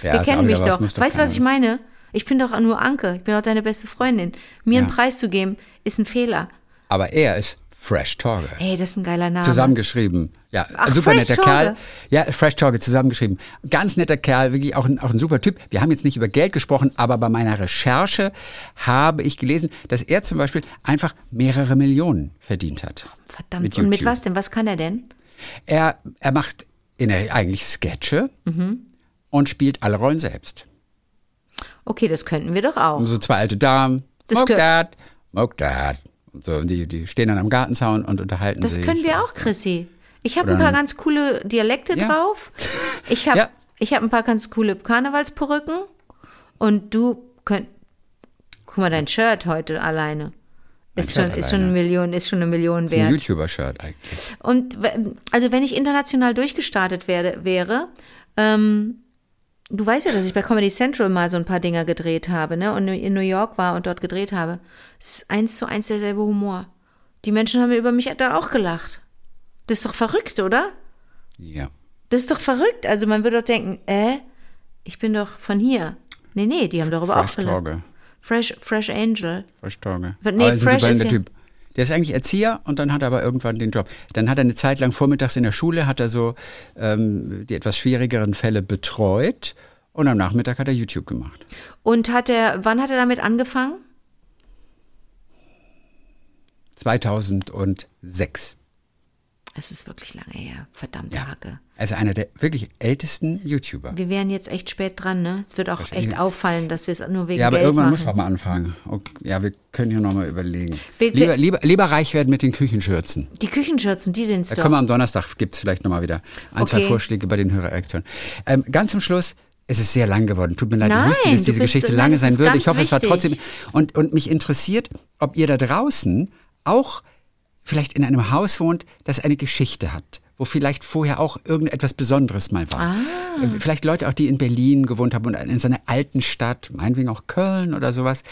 Ja, 0.02 0.14
Wir 0.14 0.22
kennen 0.22 0.46
mich 0.46 0.58
doch. 0.58 0.80
muss 0.80 0.98
Weißt 0.98 1.16
du, 1.16 1.22
was 1.22 1.32
ich 1.32 1.40
meine? 1.40 1.78
Ich 2.12 2.24
bin 2.24 2.38
doch 2.38 2.58
nur 2.60 2.80
Anke. 2.80 3.14
Ich 3.16 3.22
bin 3.22 3.34
doch 3.34 3.42
deine 3.42 3.62
beste 3.62 3.86
Freundin. 3.86 4.32
Mir 4.64 4.78
einen 4.80 4.88
Ja. 4.88 4.94
Preis 4.94 5.18
zu 5.18 5.28
geben, 5.28 5.56
ist 5.84 5.98
ein 5.98 6.06
Fehler. 6.06 6.48
Aber 6.92 7.10
er 7.14 7.36
ist 7.38 7.58
Fresh 7.70 8.18
Torge. 8.18 8.48
Ey, 8.58 8.76
das 8.76 8.90
ist 8.90 8.96
ein 8.98 9.02
geiler 9.02 9.30
Name. 9.30 9.46
Zusammengeschrieben. 9.46 10.30
Ja, 10.50 10.66
Ach, 10.76 10.88
super 10.92 11.12
Fresh 11.14 11.30
netter 11.30 11.42
Torge. 11.42 11.50
Kerl. 11.64 11.76
Ja, 12.10 12.24
Fresh 12.24 12.56
Torge 12.56 12.80
zusammengeschrieben. 12.80 13.38
Ganz 13.70 13.96
netter 13.96 14.18
Kerl, 14.18 14.52
wirklich 14.52 14.76
auch 14.76 14.84
ein, 14.84 14.98
auch 14.98 15.10
ein 15.10 15.18
super 15.18 15.40
Typ. 15.40 15.58
Wir 15.70 15.80
haben 15.80 15.90
jetzt 15.90 16.04
nicht 16.04 16.18
über 16.18 16.28
Geld 16.28 16.52
gesprochen, 16.52 16.92
aber 16.96 17.16
bei 17.16 17.30
meiner 17.30 17.58
Recherche 17.58 18.30
habe 18.76 19.22
ich 19.22 19.38
gelesen, 19.38 19.70
dass 19.88 20.02
er 20.02 20.22
zum 20.22 20.36
Beispiel 20.36 20.60
einfach 20.82 21.14
mehrere 21.30 21.74
Millionen 21.74 22.32
verdient 22.38 22.84
hat. 22.84 23.06
Verdammt. 23.26 23.62
Mit 23.62 23.78
Und 23.78 23.88
mit 23.88 24.04
was 24.04 24.20
denn? 24.20 24.36
Was 24.36 24.50
kann 24.50 24.66
er 24.66 24.76
denn? 24.76 25.08
Er, 25.64 25.96
er 26.20 26.32
macht 26.32 26.66
in 26.98 27.08
der, 27.08 27.34
eigentlich 27.34 27.64
Sketche 27.64 28.28
Mhm. 28.44 28.80
und 29.30 29.48
spielt 29.48 29.82
alle 29.82 29.96
Rollen 29.96 30.18
selbst. 30.18 30.66
Okay, 31.86 32.06
das 32.06 32.26
könnten 32.26 32.52
wir 32.54 32.60
doch 32.60 32.76
auch. 32.76 33.02
So 33.06 33.16
zwei 33.16 33.36
alte 33.36 33.56
Damen. 33.56 34.04
Das 34.26 34.38
Smoke 34.38 34.54
gehört- 34.54 34.96
so, 36.40 36.62
die, 36.64 36.86
die 36.86 37.06
stehen 37.06 37.28
dann 37.28 37.38
am 37.38 37.48
Gartenzaun 37.50 38.04
und 38.04 38.20
unterhalten 38.20 38.60
Das 38.60 38.74
sich. 38.74 38.84
können 38.84 39.02
wir 39.04 39.22
auch, 39.22 39.34
Chrissy. 39.34 39.86
Ich 40.22 40.38
habe 40.38 40.52
ein 40.52 40.58
paar 40.58 40.72
ganz 40.72 40.96
coole 40.96 41.40
Dialekte 41.44 41.94
Ja. 41.94 42.08
drauf. 42.08 42.52
Ich 43.08 43.28
habe 43.28 43.38
Ja. 43.38 43.50
ich 43.78 43.92
hab 43.92 44.02
ein 44.02 44.10
paar 44.10 44.22
ganz 44.22 44.50
coole 44.50 44.76
Karnevalsperücken. 44.76 45.80
Und 46.58 46.94
du 46.94 47.24
könnt. 47.44 47.66
Guck 48.66 48.78
mal, 48.78 48.90
dein 48.90 49.06
Shirt 49.08 49.46
heute 49.46 49.82
alleine. 49.82 50.32
Ist 50.94 51.12
Shirt 51.14 51.30
schon, 51.32 51.38
ist 51.38 51.50
schon 51.50 51.58
alleine. 51.60 51.72
eine 51.72 51.82
Million, 51.82 52.12
ist 52.12 52.28
schon 52.28 52.38
eine 52.40 52.46
Million 52.50 52.84
Das 52.84 52.92
ist 52.92 52.98
ein 52.98 53.04
wert. 53.10 53.12
YouTuber-Shirt 53.22 53.80
eigentlich. 53.80 54.36
Und 54.40 54.76
also 55.32 55.50
wenn 55.52 55.62
ich 55.62 55.74
international 55.74 56.34
durchgestartet 56.34 57.08
werde, 57.08 57.44
wäre, 57.44 57.88
ähm, 58.36 58.96
du 59.72 59.84
weißt 59.84 60.06
ja, 60.06 60.12
dass 60.12 60.26
ich 60.26 60.34
bei 60.34 60.42
Comedy 60.42 60.68
Central 60.68 61.08
mal 61.08 61.28
so 61.30 61.36
ein 61.36 61.44
paar 61.44 61.58
Dinger 61.60 61.84
gedreht 61.84 62.28
habe, 62.28 62.56
ne? 62.56 62.72
Und 62.74 62.86
in 62.88 63.14
New 63.14 63.20
York 63.20 63.58
war 63.58 63.74
und 63.74 63.86
dort 63.86 64.00
gedreht 64.00 64.32
habe. 64.32 64.60
Es 65.00 65.16
ist 65.22 65.30
eins 65.30 65.56
zu 65.56 65.66
eins 65.66 65.88
derselbe 65.88 66.20
Humor. 66.20 66.66
Die 67.24 67.32
Menschen 67.32 67.60
haben 67.60 67.72
über 67.72 67.92
mich 67.92 68.12
da 68.18 68.36
auch 68.36 68.50
gelacht. 68.50 69.00
Das 69.66 69.78
ist 69.78 69.86
doch 69.86 69.94
verrückt, 69.94 70.38
oder? 70.40 70.70
Ja. 71.38 71.68
Das 72.10 72.20
ist 72.20 72.30
doch 72.30 72.40
verrückt. 72.40 72.86
Also 72.86 73.06
man 73.06 73.24
würde 73.24 73.38
doch 73.38 73.44
denken, 73.44 73.80
äh, 73.86 74.18
ich 74.84 74.98
bin 74.98 75.14
doch 75.14 75.28
von 75.28 75.58
hier. 75.58 75.96
Nee, 76.34 76.46
nee, 76.46 76.68
die 76.68 76.80
haben 76.82 76.90
darüber 76.90 77.14
Fresh 77.14 77.30
auch 77.32 77.36
gelacht. 77.36 77.52
Torge. 77.54 77.82
Fresh, 78.20 78.54
Fresh 78.60 78.90
Angel. 78.90 79.44
Fresh 79.60 79.78
Torge. 79.80 80.16
Nee, 80.22 80.50
ein 80.50 80.58
Fresh 80.58 80.82
ist 80.84 81.02
ja- 81.04 81.10
Typ. 81.10 81.30
Der 81.76 81.84
ist 81.84 81.92
eigentlich 81.92 82.14
Erzieher 82.14 82.60
und 82.64 82.78
dann 82.78 82.92
hat 82.92 83.02
er 83.02 83.06
aber 83.06 83.22
irgendwann 83.22 83.58
den 83.58 83.70
Job. 83.70 83.88
Dann 84.12 84.28
hat 84.28 84.38
er 84.38 84.42
eine 84.42 84.54
Zeit 84.54 84.80
lang 84.80 84.92
vormittags 84.92 85.36
in 85.36 85.42
der 85.42 85.52
Schule, 85.52 85.86
hat 85.86 86.00
er 86.00 86.08
so 86.08 86.34
ähm, 86.76 87.46
die 87.46 87.54
etwas 87.54 87.76
schwierigeren 87.76 88.34
Fälle 88.34 88.62
betreut 88.62 89.54
und 89.92 90.08
am 90.08 90.16
Nachmittag 90.16 90.58
hat 90.58 90.68
er 90.68 90.74
YouTube 90.74 91.06
gemacht. 91.06 91.44
Und 91.82 92.12
hat 92.12 92.28
er, 92.28 92.64
wann 92.64 92.80
hat 92.80 92.90
er 92.90 92.96
damit 92.96 93.20
angefangen? 93.20 93.76
2006. 96.76 98.56
Es 99.54 99.70
ist 99.70 99.86
wirklich 99.86 100.14
lange 100.14 100.32
her. 100.32 100.66
Verdammte 100.72 101.16
Ja. 101.16 101.26
Hacke. 101.26 101.58
Ist 101.78 101.92
einer 101.92 102.14
der 102.14 102.28
wirklich 102.38 102.70
ältesten 102.78 103.40
YouTuber. 103.44 103.92
Wir 103.96 104.08
wären 104.08 104.30
jetzt 104.30 104.48
echt 104.48 104.70
spät 104.70 104.94
dran, 104.96 105.20
ne? 105.22 105.44
Es 105.46 105.58
wird 105.58 105.68
auch 105.68 105.80
echt 105.92 106.18
auffallen, 106.18 106.68
dass 106.70 106.86
wir 106.86 106.92
es 106.92 107.06
nur 107.08 107.28
wegen 107.28 107.40
Ja, 107.40 107.48
aber 107.48 107.56
Geld 107.58 107.66
irgendwann 107.66 107.86
machen. 107.90 107.90
muss 107.92 108.04
man 108.06 108.16
mal 108.16 108.24
anfangen. 108.26 108.76
Okay, 108.88 109.12
ja, 109.22 109.42
wir 109.42 109.52
können 109.72 109.90
hier 109.90 110.00
nochmal 110.00 110.28
überlegen. 110.28 110.78
Wir- 110.98 111.12
Lieber, 111.12 111.36
lieber, 111.36 111.58
lieber 111.62 111.84
reich 111.84 112.14
werden 112.14 112.30
mit 112.30 112.40
den 112.42 112.52
Küchenschürzen. 112.52 113.28
Die 113.42 113.48
Küchenschürzen, 113.48 114.12
die 114.14 114.24
sind's 114.24 114.50
Da 114.50 114.54
doch. 114.56 114.62
können 114.62 114.74
wir 114.74 114.78
am 114.78 114.86
Donnerstag, 114.86 115.36
gibt 115.36 115.54
es 115.54 115.60
vielleicht 115.60 115.84
nochmal 115.84 116.02
wieder 116.02 116.22
ein, 116.54 116.66
zwei 116.66 116.78
Okay. 116.78 116.86
Vorschläge 116.88 117.26
bei 117.26 117.36
den 117.36 117.50
Hörerreaktionen. 117.52 118.06
Ähm, 118.46 118.64
ganz 118.70 118.92
zum 118.92 119.00
Schluss, 119.00 119.34
es 119.66 119.78
ist 119.80 119.92
sehr 119.92 120.06
lang 120.06 120.26
geworden. 120.26 120.56
Tut 120.56 120.70
mir 120.70 120.76
leid, 120.78 120.90
Nein, 120.90 121.02
ich 121.04 121.10
wusste, 121.10 121.30
dass 121.30 121.36
diese 121.44 121.52
bist- 121.58 121.60
Geschichte 121.72 121.92
lange 121.92 122.16
sein 122.16 122.38
würde. 122.38 122.56
Ich 122.56 122.66
hoffe, 122.68 122.80
es 122.80 122.90
war 122.92 123.02
wichtig. 123.02 123.08
trotzdem. 123.10 123.38
Und, 123.72 123.96
und 123.96 124.14
mich 124.14 124.30
interessiert, 124.30 124.88
ob 125.18 125.36
ihr 125.36 125.46
da 125.46 125.56
draußen 125.58 126.30
auch 126.64 127.02
vielleicht 127.64 127.92
in 127.94 128.04
einem 128.04 128.30
Haus 128.30 128.60
wohnt, 128.60 128.84
das 129.04 129.20
eine 129.20 129.36
Geschichte 129.36 129.92
hat, 129.92 130.20
wo 130.38 130.44
vielleicht 130.44 130.84
vorher 130.84 131.20
auch 131.20 131.36
irgendetwas 131.44 131.94
Besonderes 131.94 132.50
mal 132.52 132.70
war. 132.72 132.80
Ah. 132.80 132.96
Äh, 133.42 133.48
Vielleicht 133.58 133.84
Leute 133.84 134.08
auch, 134.08 134.12
die 134.12 134.28
in 134.28 134.38
Berlin 134.38 134.86
gewohnt 134.86 135.14
haben 135.14 135.24
und 135.26 135.34
in 135.34 135.58
so 135.58 135.68
einer 135.68 135.80
alten 135.86 136.20
Stadt, 136.22 136.70
meinetwegen 136.74 137.08
auch 137.08 137.22
Köln 137.26 137.72
oder 137.74 137.92
sowas. 137.92 138.22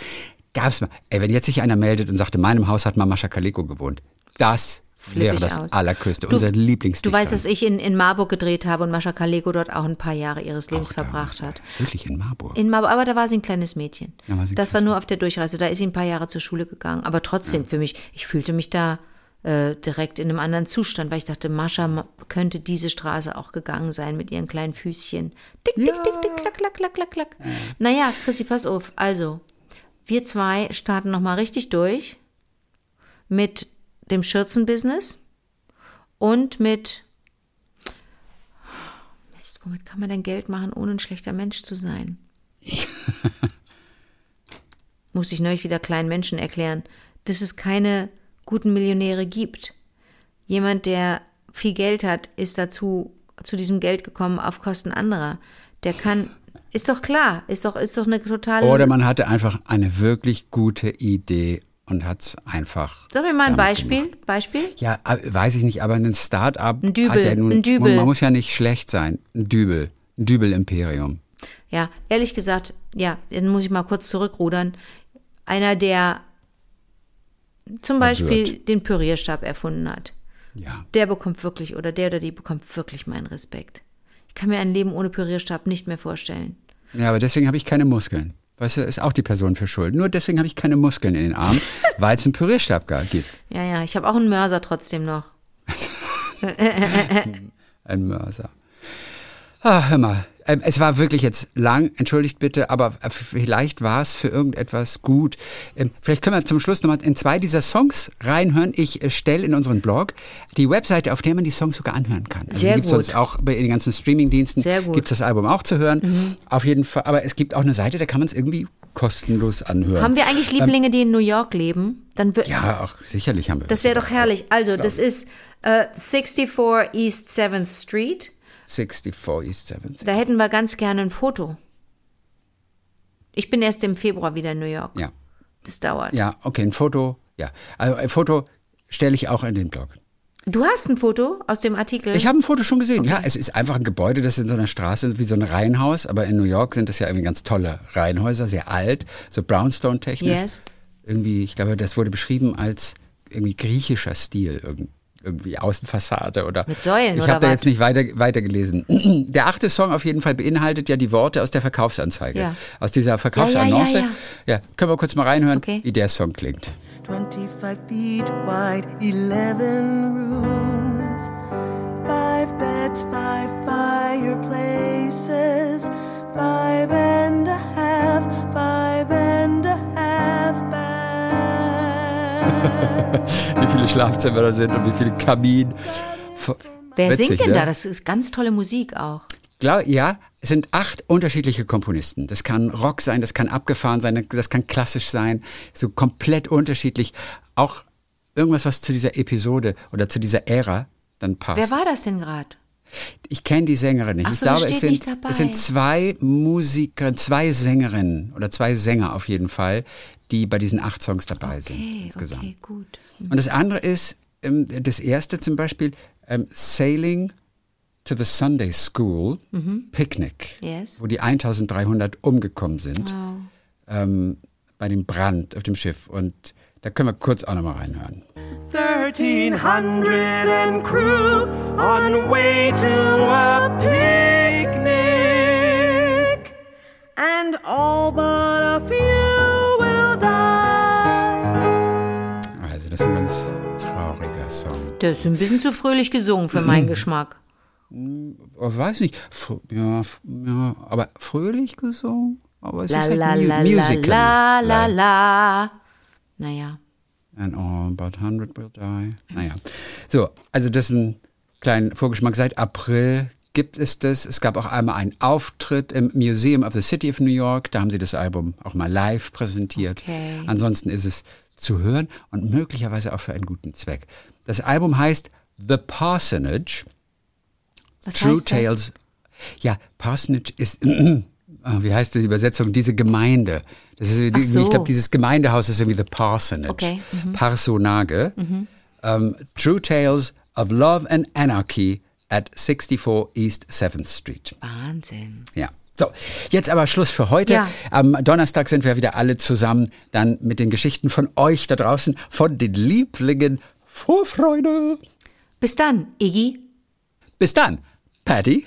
Gab's 0.53 0.81
mal. 0.81 0.91
Ey, 1.11 1.21
wenn 1.21 1.31
jetzt 1.31 1.47
sich 1.47 1.63
einer 1.63 1.77
meldet 1.77 2.11
und 2.11 2.17
sagt, 2.17 2.35
in 2.35 2.41
meinem 2.41 2.67
Haus 2.69 2.85
hat 2.87 2.97
mal 2.97 3.07
Mascha 3.07 3.29
Kaleko 3.29 3.65
gewohnt. 3.65 4.03
Das 4.37 4.83
Flipp 5.03 5.23
wäre 5.23 5.37
das 5.37 5.57
aus. 5.59 5.73
Allergrößte, 5.73 6.27
Du- 6.27 6.35
unser 6.35 6.51
Lieblingsdichter. 6.51 7.09
Du 7.17 7.23
weißt, 7.23 7.33
dass 7.33 7.47
ich 7.47 7.65
in, 7.65 7.79
in 7.79 7.97
Marburg 7.97 8.29
gedreht 8.29 8.67
habe 8.67 8.83
und 8.85 8.91
Mascha 8.91 9.13
Kaleko 9.13 9.53
dort 9.53 9.73
auch 9.73 9.85
ein 9.85 9.97
paar 9.97 10.13
Jahre 10.13 10.43
ihres 10.43 10.71
Lebens 10.71 10.93
verbracht 10.93 11.41
hat. 11.41 11.63
Wirklich 11.79 12.05
in 12.07 12.19
Marburg. 12.19 12.59
In 12.59 12.69
Marburg, 12.69 12.91
aber 12.91 13.05
da 13.07 13.17
war 13.17 13.29
sie 13.29 13.37
ein 13.39 13.43
kleines 13.43 13.77
Mädchen. 13.77 14.13
Ja, 14.27 14.37
war 14.37 14.45
das 14.45 14.75
war 14.75 14.81
nur 14.83 14.99
auf 14.99 15.07
der 15.07 15.17
Durchreise. 15.17 15.57
Da 15.57 15.69
ist 15.69 15.79
sie 15.79 15.87
ein 15.87 15.93
paar 15.95 16.05
Jahre 16.05 16.27
zur 16.27 16.41
Schule 16.43 16.67
gegangen. 16.67 17.05
Aber 17.05 17.23
trotzdem 17.23 17.65
für 17.67 17.79
mich, 17.79 17.95
ich 18.13 18.27
fühlte 18.27 18.53
mich 18.53 18.69
da 18.69 18.99
äh, 19.43 19.75
direkt 19.77 20.19
in 20.19 20.29
einem 20.29 20.39
anderen 20.39 20.67
Zustand, 20.67 21.11
weil 21.11 21.19
ich 21.19 21.25
dachte, 21.25 21.49
Mascha 21.49 21.89
ma- 21.89 22.09
könnte 22.29 22.61
diese 22.61 22.91
Straße 22.91 23.37
auch 23.37 23.53
gegangen 23.53 23.93
sein 23.93 24.17
mit 24.17 24.31
ihren 24.31 24.47
kleinen 24.47 24.75
Füßchen. 24.75 25.33
Tick, 25.65 25.75
tick, 25.77 25.87
tick, 26.05 26.23
tick, 26.23 26.37
klack, 26.37 26.55
klack, 26.55 26.75
klack, 26.75 26.95
klack, 26.95 27.11
klack. 27.11 27.37
Naja, 27.79 28.13
Chrissy, 28.25 28.45
pass 28.45 28.67
auf. 28.67 28.93
Also, 28.97 29.41
wir 30.05 30.25
zwei 30.25 30.69
starten 30.73 31.11
nochmal 31.11 31.39
richtig 31.39 31.69
durch 31.71 32.17
mit 33.29 33.67
dem 34.11 34.23
Schürzenbusiness 34.23 35.25
und 36.19 36.61
mit 36.61 37.05
Mist, 39.35 39.61
womit 39.65 39.87
kann 39.87 40.01
man 40.01 40.11
denn 40.11 40.23
Geld 40.23 40.49
machen, 40.51 40.73
ohne 40.73 40.93
ein 40.93 40.99
schlechter 40.99 41.33
Mensch 41.33 41.63
zu 41.63 41.75
sein? 41.75 42.19
Muss 45.13 45.33
ich 45.33 45.41
neulich 45.41 45.65
wieder 45.65 45.79
kleinen 45.79 46.09
Menschen 46.09 46.39
erklären, 46.39 46.83
dass 47.25 47.41
es 47.41 47.57
keine 47.57 48.09
guten 48.51 48.73
Millionäre 48.73 49.27
gibt. 49.27 49.75
Jemand, 50.47 50.85
der 50.85 51.23
viel 51.53 51.73
Geld 51.73 52.05
hat, 52.05 52.29
ist 52.37 52.59
dazu, 52.59 53.13
zu 53.43 53.57
diesem 53.57 53.81
Geld 53.81 54.05
gekommen 54.05 54.39
auf 54.39 54.61
Kosten 54.61 54.93
anderer. 54.93 55.39
Der 55.85 55.93
kann, 55.93 56.29
ist 56.73 56.89
doch 56.89 57.01
klar, 57.01 57.45
ist 57.47 57.65
doch, 57.65 57.77
ist 57.77 57.97
doch 57.97 58.07
eine 58.07 58.23
totale. 58.23 58.67
Oder 58.67 58.87
man 58.87 59.05
hatte 59.05 59.29
einfach 59.29 59.61
eine 59.65 59.99
wirklich 59.99 60.51
gute 60.51 60.91
Idee 60.91 61.63
und 61.87 62.05
hat 62.05 62.21
es 62.21 62.37
einfach. 62.45 63.09
Sag 63.13 63.23
mir 63.23 63.33
mal 63.33 63.47
ein 63.47 63.57
Beispiel, 63.57 64.03
gemacht. 64.03 64.27
Beispiel. 64.27 64.63
Ja, 64.77 64.99
äh, 65.05 65.19
weiß 65.25 65.55
ich 65.55 65.63
nicht, 65.63 65.83
aber 65.83 65.95
ein 65.95 66.15
Start-up 66.15 66.83
Ein 66.83 66.93
Dübel, 66.93 67.11
hat 67.11 67.25
ja 67.25 67.35
nun, 67.37 67.53
ein 67.53 67.63
Dübel. 67.63 67.97
Man 67.97 68.05
muss 68.05 68.21
ja 68.21 68.31
nicht 68.31 68.53
schlecht 68.53 68.91
sein. 68.91 69.21
Ein 69.35 69.49
Dübel, 69.49 69.91
ein 70.19 70.27
Dübel-Imperium. 70.27 71.21
Ja, 71.71 71.89
ehrlich 72.09 72.35
gesagt, 72.35 72.75
ja, 72.95 73.19
dann 73.31 73.49
muss 73.49 73.65
ich 73.65 73.71
mal 73.71 73.85
kurz 73.85 74.09
zurückrudern. 74.09 74.75
Einer, 75.47 75.77
der 75.77 76.21
zum 77.83 77.99
Beispiel 77.99 78.59
den 78.59 78.83
Pürierstab 78.83 79.43
erfunden 79.45 79.89
hat. 79.89 80.13
Ja. 80.53 80.85
der 80.95 81.07
bekommt 81.07 81.45
wirklich, 81.45 81.77
oder 81.77 81.93
der 81.93 82.09
oder 82.09 82.19
die 82.19 82.33
bekommt 82.33 82.77
wirklich 82.77 83.07
meinen 83.07 83.27
Respekt. 83.29 83.83
Ich 84.27 84.35
kann 84.35 84.49
mir 84.49 84.59
ein 84.59 84.75
Leben 84.75 84.93
ohne 84.93 85.09
Pürierstab 85.09 85.69
nicht 85.69 85.87
mehr 85.87 85.97
vorstellen. 85.97 86.57
Ja, 86.93 87.09
aber 87.09 87.21
deswegen 87.21 87.47
habe 87.47 87.57
ich 87.57 87.65
keine 87.65 87.85
Muskeln. 87.85 88.35
Weißt 88.59 88.77
du, 88.77 88.83
ist 88.83 89.01
auch 89.01 89.13
die 89.13 89.23
Person 89.23 89.57
für 89.57 89.67
schuld. 89.67 89.95
Nur 89.95 90.09
deswegen 90.09 90.39
habe 90.39 90.47
ich 90.47 90.57
keine 90.57 90.77
Muskeln 90.77 91.15
in 91.15 91.23
den 91.23 91.35
Armen, 91.35 91.61
weil 91.99 92.17
es 92.17 92.25
einen 92.27 92.33
Pürierstab 92.33 92.87
gar 92.87 93.05
gibt. 93.05 93.41
Ja, 93.49 93.65
ja, 93.65 93.83
ich 93.85 93.97
habe 93.97 94.09
auch 94.09 94.17
einen 94.17 94.29
Mörser 94.29 94.61
trotzdem 94.61 95.05
noch. 95.05 95.27
Ein 97.85 98.07
Mörser. 98.07 98.51
Ah, 99.63 99.89
hör 99.89 99.99
mal. 99.99 100.27
Ähm, 100.53 100.61
Es 100.65 100.81
war 100.81 100.97
wirklich 100.99 101.23
jetzt 101.23 101.51
lang, 101.55 101.91
entschuldigt 101.97 102.39
bitte, 102.39 102.71
aber 102.71 102.95
vielleicht 103.11 103.81
war 103.83 104.03
es 104.03 104.15
für 104.15 104.29
irgendetwas 104.29 105.03
gut. 105.03 105.37
Ähm, 105.77 105.91
Vielleicht 106.03 106.23
können 106.23 106.37
wir 106.37 106.45
zum 106.45 106.61
Schluss 106.61 106.83
nochmal 106.83 106.99
in 107.03 107.17
zwei 107.17 107.39
dieser 107.39 107.61
Songs 107.61 108.11
reinhören. 108.21 108.73
Ich 108.75 109.03
äh, 109.03 109.11
stelle 109.11 109.45
in 109.45 109.55
unseren 109.55 109.81
Blog 109.81 110.15
die 110.57 110.69
Webseite, 110.69 111.13
auf 111.13 111.23
der 111.23 111.35
man 111.35 111.45
die 111.45 111.51
Songs 111.51 111.77
sogar 111.77 111.95
anhören 111.95 112.29
kann. 112.29 112.47
Also 112.49 112.61
Sehr 112.61 112.71
die 112.75 112.81
gibt's 112.83 112.91
gut. 112.91 113.05
sonst 113.05 113.15
auch 113.15 113.39
bei 113.41 113.55
den 113.55 113.69
ganzen 113.69 113.93
Streamingdiensten. 113.93 114.63
Sehr 114.63 114.83
gut. 114.83 114.91
Mhm. 114.91 114.95
Gibt 114.95 115.11
das 115.11 115.23
Album 115.23 115.47
auch 115.47 115.63
zu 115.63 115.79
hören. 115.79 116.37
Auf 116.47 116.65
jeden 116.65 116.85
Fall. 116.85 117.05
Aber 117.05 117.25
es 117.25 117.37
gibt 117.37 117.55
auch 117.55 117.63
eine 117.63 117.75
Seite, 117.75 117.99
da 117.99 118.07
kann 118.07 118.21
man 118.21 118.27
es 118.27 118.33
irgendwie 118.35 118.67
kostenlos 118.95 119.63
anhören. 119.63 120.03
Haben 120.03 120.17
wir 120.17 120.27
eigentlich 120.27 120.53
Lieblinge, 120.53 120.91
die 120.91 121.03
in 121.03 121.11
New 121.11 121.19
York 121.19 121.55
leben? 121.55 122.09
Dann 122.17 122.35
Ähm, 122.37 122.43
ja, 122.47 122.81
auch 122.81 122.95
sicherlich 123.05 123.51
haben 123.51 123.61
wir. 123.61 123.69
Das 123.69 123.85
wäre 123.85 123.95
doch 123.95 124.11
herrlich. 124.11 124.47
Also, 124.51 124.77
das 124.77 124.99
ist 124.99 125.29
äh, 125.63 125.87
64 125.95 126.49
East 126.93 127.29
7th 127.29 127.83
Street. 127.83 128.33
64 128.71 129.47
East 129.47 129.73
7th. 129.73 130.05
Da 130.05 130.13
hätten 130.13 130.37
wir 130.37 130.49
ganz 130.49 130.77
gerne 130.77 131.03
ein 131.03 131.11
Foto. 131.11 131.57
Ich 133.33 133.51
bin 133.51 133.63
erst 133.63 133.85
im 133.85 133.97
Februar 133.97 134.35
wieder 134.35 134.53
in 134.53 134.59
New 134.59 134.67
York. 134.67 134.99
Ja. 134.99 135.13
Das 135.65 135.81
dauert. 135.81 136.13
Ja, 136.13 136.37
okay, 136.43 136.63
ein 136.63 136.73
Foto. 136.73 137.19
Ja, 137.37 137.51
also 137.79 137.97
ein 137.97 138.09
Foto 138.09 138.49
stelle 138.89 139.15
ich 139.15 139.29
auch 139.29 139.45
in 139.45 139.55
den 139.55 139.69
Blog. 139.71 139.89
Du 140.47 140.65
hast 140.65 140.89
ein 140.89 140.97
Foto 140.97 141.43
aus 141.47 141.59
dem 141.59 141.75
Artikel? 141.75 142.17
Ich 142.17 142.27
habe 142.27 142.39
ein 142.39 142.43
Foto 142.43 142.65
schon 142.65 142.81
gesehen. 142.81 143.05
Ja, 143.05 143.21
es 143.23 143.37
ist 143.37 143.55
einfach 143.55 143.77
ein 143.77 143.85
Gebäude, 143.85 144.23
das 144.23 144.39
in 144.39 144.49
so 144.49 144.55
einer 144.55 144.67
Straße 144.67 145.07
ist, 145.07 145.19
wie 145.19 145.25
so 145.25 145.35
ein 145.35 145.43
Reihenhaus. 145.43 146.07
Aber 146.07 146.25
in 146.25 146.37
New 146.37 146.45
York 146.45 146.75
sind 146.75 146.89
das 146.89 146.99
ja 146.99 147.07
irgendwie 147.07 147.25
ganz 147.25 147.43
tolle 147.43 147.81
Reihenhäuser, 147.93 148.49
sehr 148.49 148.69
alt, 148.69 149.05
so 149.29 149.43
Brownstone-technisch. 149.43 150.41
Yes. 150.41 150.63
Irgendwie, 151.05 151.45
ich 151.45 151.57
glaube, 151.57 151.77
das 151.77 151.97
wurde 151.97 152.11
beschrieben 152.11 152.57
als 152.57 152.95
irgendwie 153.29 153.55
griechischer 153.55 154.15
Stil. 154.15 154.61
Irgendwie. 154.65 154.89
Irgendwie 155.23 155.59
Außenfassade 155.59 156.47
oder. 156.47 156.65
Mit 156.67 156.81
Säulen 156.83 157.19
Ich 157.19 157.29
habe 157.29 157.41
da 157.41 157.51
jetzt 157.51 157.67
nicht 157.67 157.79
weiter, 157.79 158.03
weiter 158.15 158.41
gelesen. 158.41 158.87
Der 159.29 159.49
achte 159.49 159.69
Song 159.69 159.93
auf 159.93 160.05
jeden 160.07 160.23
Fall 160.23 160.35
beinhaltet 160.35 160.89
ja 160.89 160.97
die 160.97 161.13
Worte 161.13 161.43
aus 161.43 161.51
der 161.51 161.61
Verkaufsanzeige. 161.61 162.39
Ja. 162.41 162.55
Aus 162.81 162.93
dieser 162.93 163.19
Verkaufsannonce. 163.19 163.93
Ja, 163.93 163.99
ja, 164.01 164.07
ja, 164.47 164.55
ja, 164.55 164.61
können 164.77 164.91
wir 164.91 164.97
kurz 164.97 165.15
mal 165.17 165.25
reinhören, 165.27 165.59
Okay. 165.59 165.81
wie 165.85 165.93
der 165.93 166.09
Song 166.09 166.33
klingt. 166.33 166.73
25 167.07 167.79
feet 167.89 168.29
wide, 168.47 168.87
11 169.01 169.61
rooms, 169.61 171.25
five 172.07 172.49
beds, 172.59 173.03
five 173.11 173.51
fireplaces, 174.61 175.91
five 176.35 176.91
and 176.91 177.47
a 177.49 177.59
half, 177.77 178.23
five 178.55 179.11
and 179.11 179.67
a. 179.67 179.70
Wie 183.61 183.69
viele 183.69 183.89
Schlafzimmer 183.89 184.43
da 184.43 184.53
sind 184.53 184.71
und 184.71 184.87
wie 184.87 184.97
viele 184.97 185.13
Kamin. 185.17 185.75
Wer 186.97 187.11
Witzig, 187.11 187.29
singt 187.29 187.41
denn 187.41 187.49
ne? 187.49 187.55
da? 187.55 187.67
Das 187.67 187.85
ist 187.85 188.05
ganz 188.05 188.31
tolle 188.31 188.51
Musik 188.51 188.97
auch. 188.97 189.23
Glaub, 189.59 189.87
ja, 189.87 190.19
es 190.41 190.49
sind 190.49 190.69
acht 190.71 191.05
unterschiedliche 191.07 191.65
Komponisten. 191.65 192.27
Das 192.27 192.45
kann 192.45 192.71
Rock 192.71 193.03
sein, 193.03 193.21
das 193.21 193.35
kann 193.35 193.49
abgefahren 193.49 194.01
sein, 194.01 194.27
das 194.31 194.49
kann 194.49 194.67
klassisch 194.67 195.09
sein, 195.09 195.43
so 195.75 195.91
komplett 195.91 196.49
unterschiedlich. 196.49 197.13
Auch 197.55 197.85
irgendwas, 198.35 198.65
was 198.65 198.81
zu 198.81 198.93
dieser 198.93 199.17
Episode 199.17 199.75
oder 199.93 200.09
zu 200.09 200.19
dieser 200.19 200.49
Ära 200.49 200.87
dann 201.19 201.37
passt. 201.37 201.59
Wer 201.59 201.71
war 201.71 201.85
das 201.85 202.05
denn 202.05 202.19
gerade? 202.19 202.49
Ich 203.29 203.45
kenne 203.45 203.67
die 203.67 203.77
Sängerin 203.77 204.17
nicht. 204.17 204.27
Ach 204.27 204.33
ich 204.33 204.39
so, 204.39 204.47
das 204.47 204.59
glaube, 204.61 204.73
es 204.73 204.81
sind, 204.81 204.91
nicht 204.91 205.07
dabei. 205.07 205.29
es 205.29 205.37
sind 205.37 205.57
zwei 205.57 206.17
Musiker, 206.21 207.15
zwei 207.15 207.53
Sängerinnen 207.53 208.33
oder 208.35 208.51
zwei 208.51 208.75
Sänger 208.75 209.15
auf 209.15 209.29
jeden 209.29 209.49
Fall, 209.49 209.85
die 210.31 210.47
bei 210.47 210.59
diesen 210.59 210.81
acht 210.81 211.03
Songs 211.03 211.27
dabei 211.27 211.61
sind 211.61 211.77
Okay, 211.77 212.03
insgesamt. 212.07 212.43
okay, 212.43 212.57
gut. 212.63 212.99
Und 213.19 213.37
das 213.37 213.49
andere 213.49 213.79
ist, 213.81 214.17
ähm, 214.43 214.67
das 214.83 215.01
erste 215.01 215.39
zum 215.41 215.57
Beispiel, 215.57 215.93
ähm, 216.29 216.47
Sailing 216.51 217.33
to 218.05 218.15
the 218.15 218.25
Sunday 218.25 218.73
School 218.73 219.39
Picnic, 219.93 220.57
Mhm. 220.63 220.69
Yes. 220.69 221.01
wo 221.01 221.07
die 221.07 221.21
1300 221.21 222.19
umgekommen 222.23 222.79
sind 222.79 223.13
Wow. 223.13 223.35
ähm, 223.89 224.39
bei 224.79 224.89
dem 224.89 225.05
Brand 225.05 225.57
auf 225.57 225.63
dem 225.63 225.75
Schiff. 225.75 226.07
Und 226.09 226.55
da 226.81 226.89
können 226.91 227.09
wir 227.11 227.13
kurz 227.15 227.45
auch 227.45 227.55
nochmal 227.55 227.75
reinhören. 227.75 228.23
1300 228.73 230.49
and 230.49 230.83
crew 230.85 231.43
on 231.77 232.31
way 232.31 232.71
to 232.73 232.87
a 232.87 233.69
picnic, 235.21 236.55
and 237.17 237.57
all 237.65 238.11
but 238.13 238.23
a 238.25 238.81
few 238.89 239.20
ganz 243.31 243.45
trauriger 243.79 244.51
Song. 244.51 244.99
Der 245.01 245.13
ist 245.13 245.25
ein 245.25 245.37
bisschen 245.37 245.61
zu 245.61 245.73
fröhlich 245.73 246.11
gesungen 246.11 246.49
für 246.49 246.63
meinen 246.63 246.89
Geschmack. 246.89 247.37
Oh, 247.93 248.77
weiß 248.77 249.01
nicht, 249.01 249.17
ja, 249.71 250.03
ja, 250.25 250.77
aber 250.89 251.11
fröhlich 251.19 251.77
gesungen? 251.77 252.41
Aber 252.61 252.85
es 252.85 252.91
La 252.91 253.01
ist 253.01 253.09
halt 253.09 253.19
la 253.19 253.35
la 253.35 253.61
Musical. 253.63 254.09
la 254.11 254.61
la 254.61 254.87
la. 254.87 255.71
Naja. 256.39 256.79
And 257.37 257.57
all 257.57 257.91
but 257.93 258.19
100 258.21 258.57
will 258.57 258.71
die. 258.77 259.11
Naja. 259.35 259.55
So, 260.09 260.29
also 260.53 260.69
das 260.69 260.91
ist 260.91 260.97
ein 260.97 261.17
kleiner 261.61 261.95
Vorgeschmack. 261.95 262.37
Seit 262.37 262.59
April 262.59 263.31
gibt 263.55 263.79
es 263.79 263.99
das. 263.99 264.27
Es 264.27 264.41
gab 264.41 264.57
auch 264.57 264.67
einmal 264.67 264.97
einen 264.97 265.15
Auftritt 265.21 265.93
im 265.93 266.11
Museum 266.15 266.63
of 266.65 266.73
the 266.75 266.83
City 266.83 267.11
of 267.11 267.21
New 267.21 267.31
York. 267.31 267.71
Da 267.71 267.81
haben 267.81 267.91
sie 267.91 267.99
das 267.99 268.15
Album 268.15 268.55
auch 268.63 268.75
mal 268.75 268.91
live 268.91 269.33
präsentiert. 269.33 270.03
Okay. 270.03 270.41
Ansonsten 270.47 270.91
ist 270.91 271.05
es 271.05 271.25
zu 271.61 271.79
hören 271.81 272.09
und 272.31 272.51
möglicherweise 272.51 273.13
auch 273.13 273.21
für 273.21 273.33
einen 273.33 273.47
guten 273.47 273.75
Zweck. 273.75 274.07
Das 274.47 274.61
Album 274.61 274.99
heißt 274.99 275.31
The 275.59 275.77
Parsonage. 275.77 276.85
Was 278.05 278.15
True? 278.15 278.43
Tales. 278.45 278.93
Ja, 279.61 279.77
Parsonage 279.99 280.53
ist, 280.57 280.83
äh, 280.85 281.23
wie 281.65 281.95
heißt 281.95 282.15
die 282.15 282.21
Übersetzung? 282.21 282.73
Diese 282.73 282.95
Gemeinde. 282.95 283.63
Das 283.99 284.11
ist, 284.11 284.21
irgendwie- 284.21 284.45
so. 284.45 284.63
Ich 284.63 284.71
glaube, 284.71 284.87
dieses 284.87 285.11
Gemeindehaus 285.11 285.69
ist 285.69 285.81
irgendwie 285.81 285.99
The 285.99 286.05
Parsonage. 286.05 286.71
Okay, 286.73 287.01
mhm. 287.13 287.33
Parsonage. 287.33 288.33
Ähm, 289.03 289.37
True 289.57 289.81
Tales 289.81 290.35
of 290.57 290.71
Love 290.71 291.11
and 291.11 291.29
Anarchy 291.35 292.03
at 292.29 292.51
64 292.55 293.29
East 293.35 293.67
7th 293.71 294.09
Street. 294.09 294.55
Wahnsinn. 294.61 295.45
Ja. 295.55 295.71
So, 296.01 296.13
jetzt 296.49 296.71
aber 296.71 296.87
Schluss 296.87 297.11
für 297.11 297.29
heute. 297.29 297.53
Ja. 297.53 297.69
Am 297.91 298.17
Donnerstag 298.25 298.71
sind 298.71 298.85
wir 298.85 298.97
wieder 298.97 299.17
alle 299.17 299.37
zusammen, 299.37 299.91
dann 300.13 300.39
mit 300.41 300.59
den 300.59 300.71
Geschichten 300.71 301.11
von 301.11 301.29
euch 301.37 301.67
da 301.67 301.77
draußen, 301.77 302.17
von 302.31 302.57
den 302.57 302.73
Lieblingen. 302.73 303.61
Vorfreude. 303.85 304.97
Bis 305.61 305.77
dann, 305.77 306.07
Iggy. 306.19 306.59
Bis 307.39 307.53
dann, 307.53 307.81
Patty. 308.25 308.67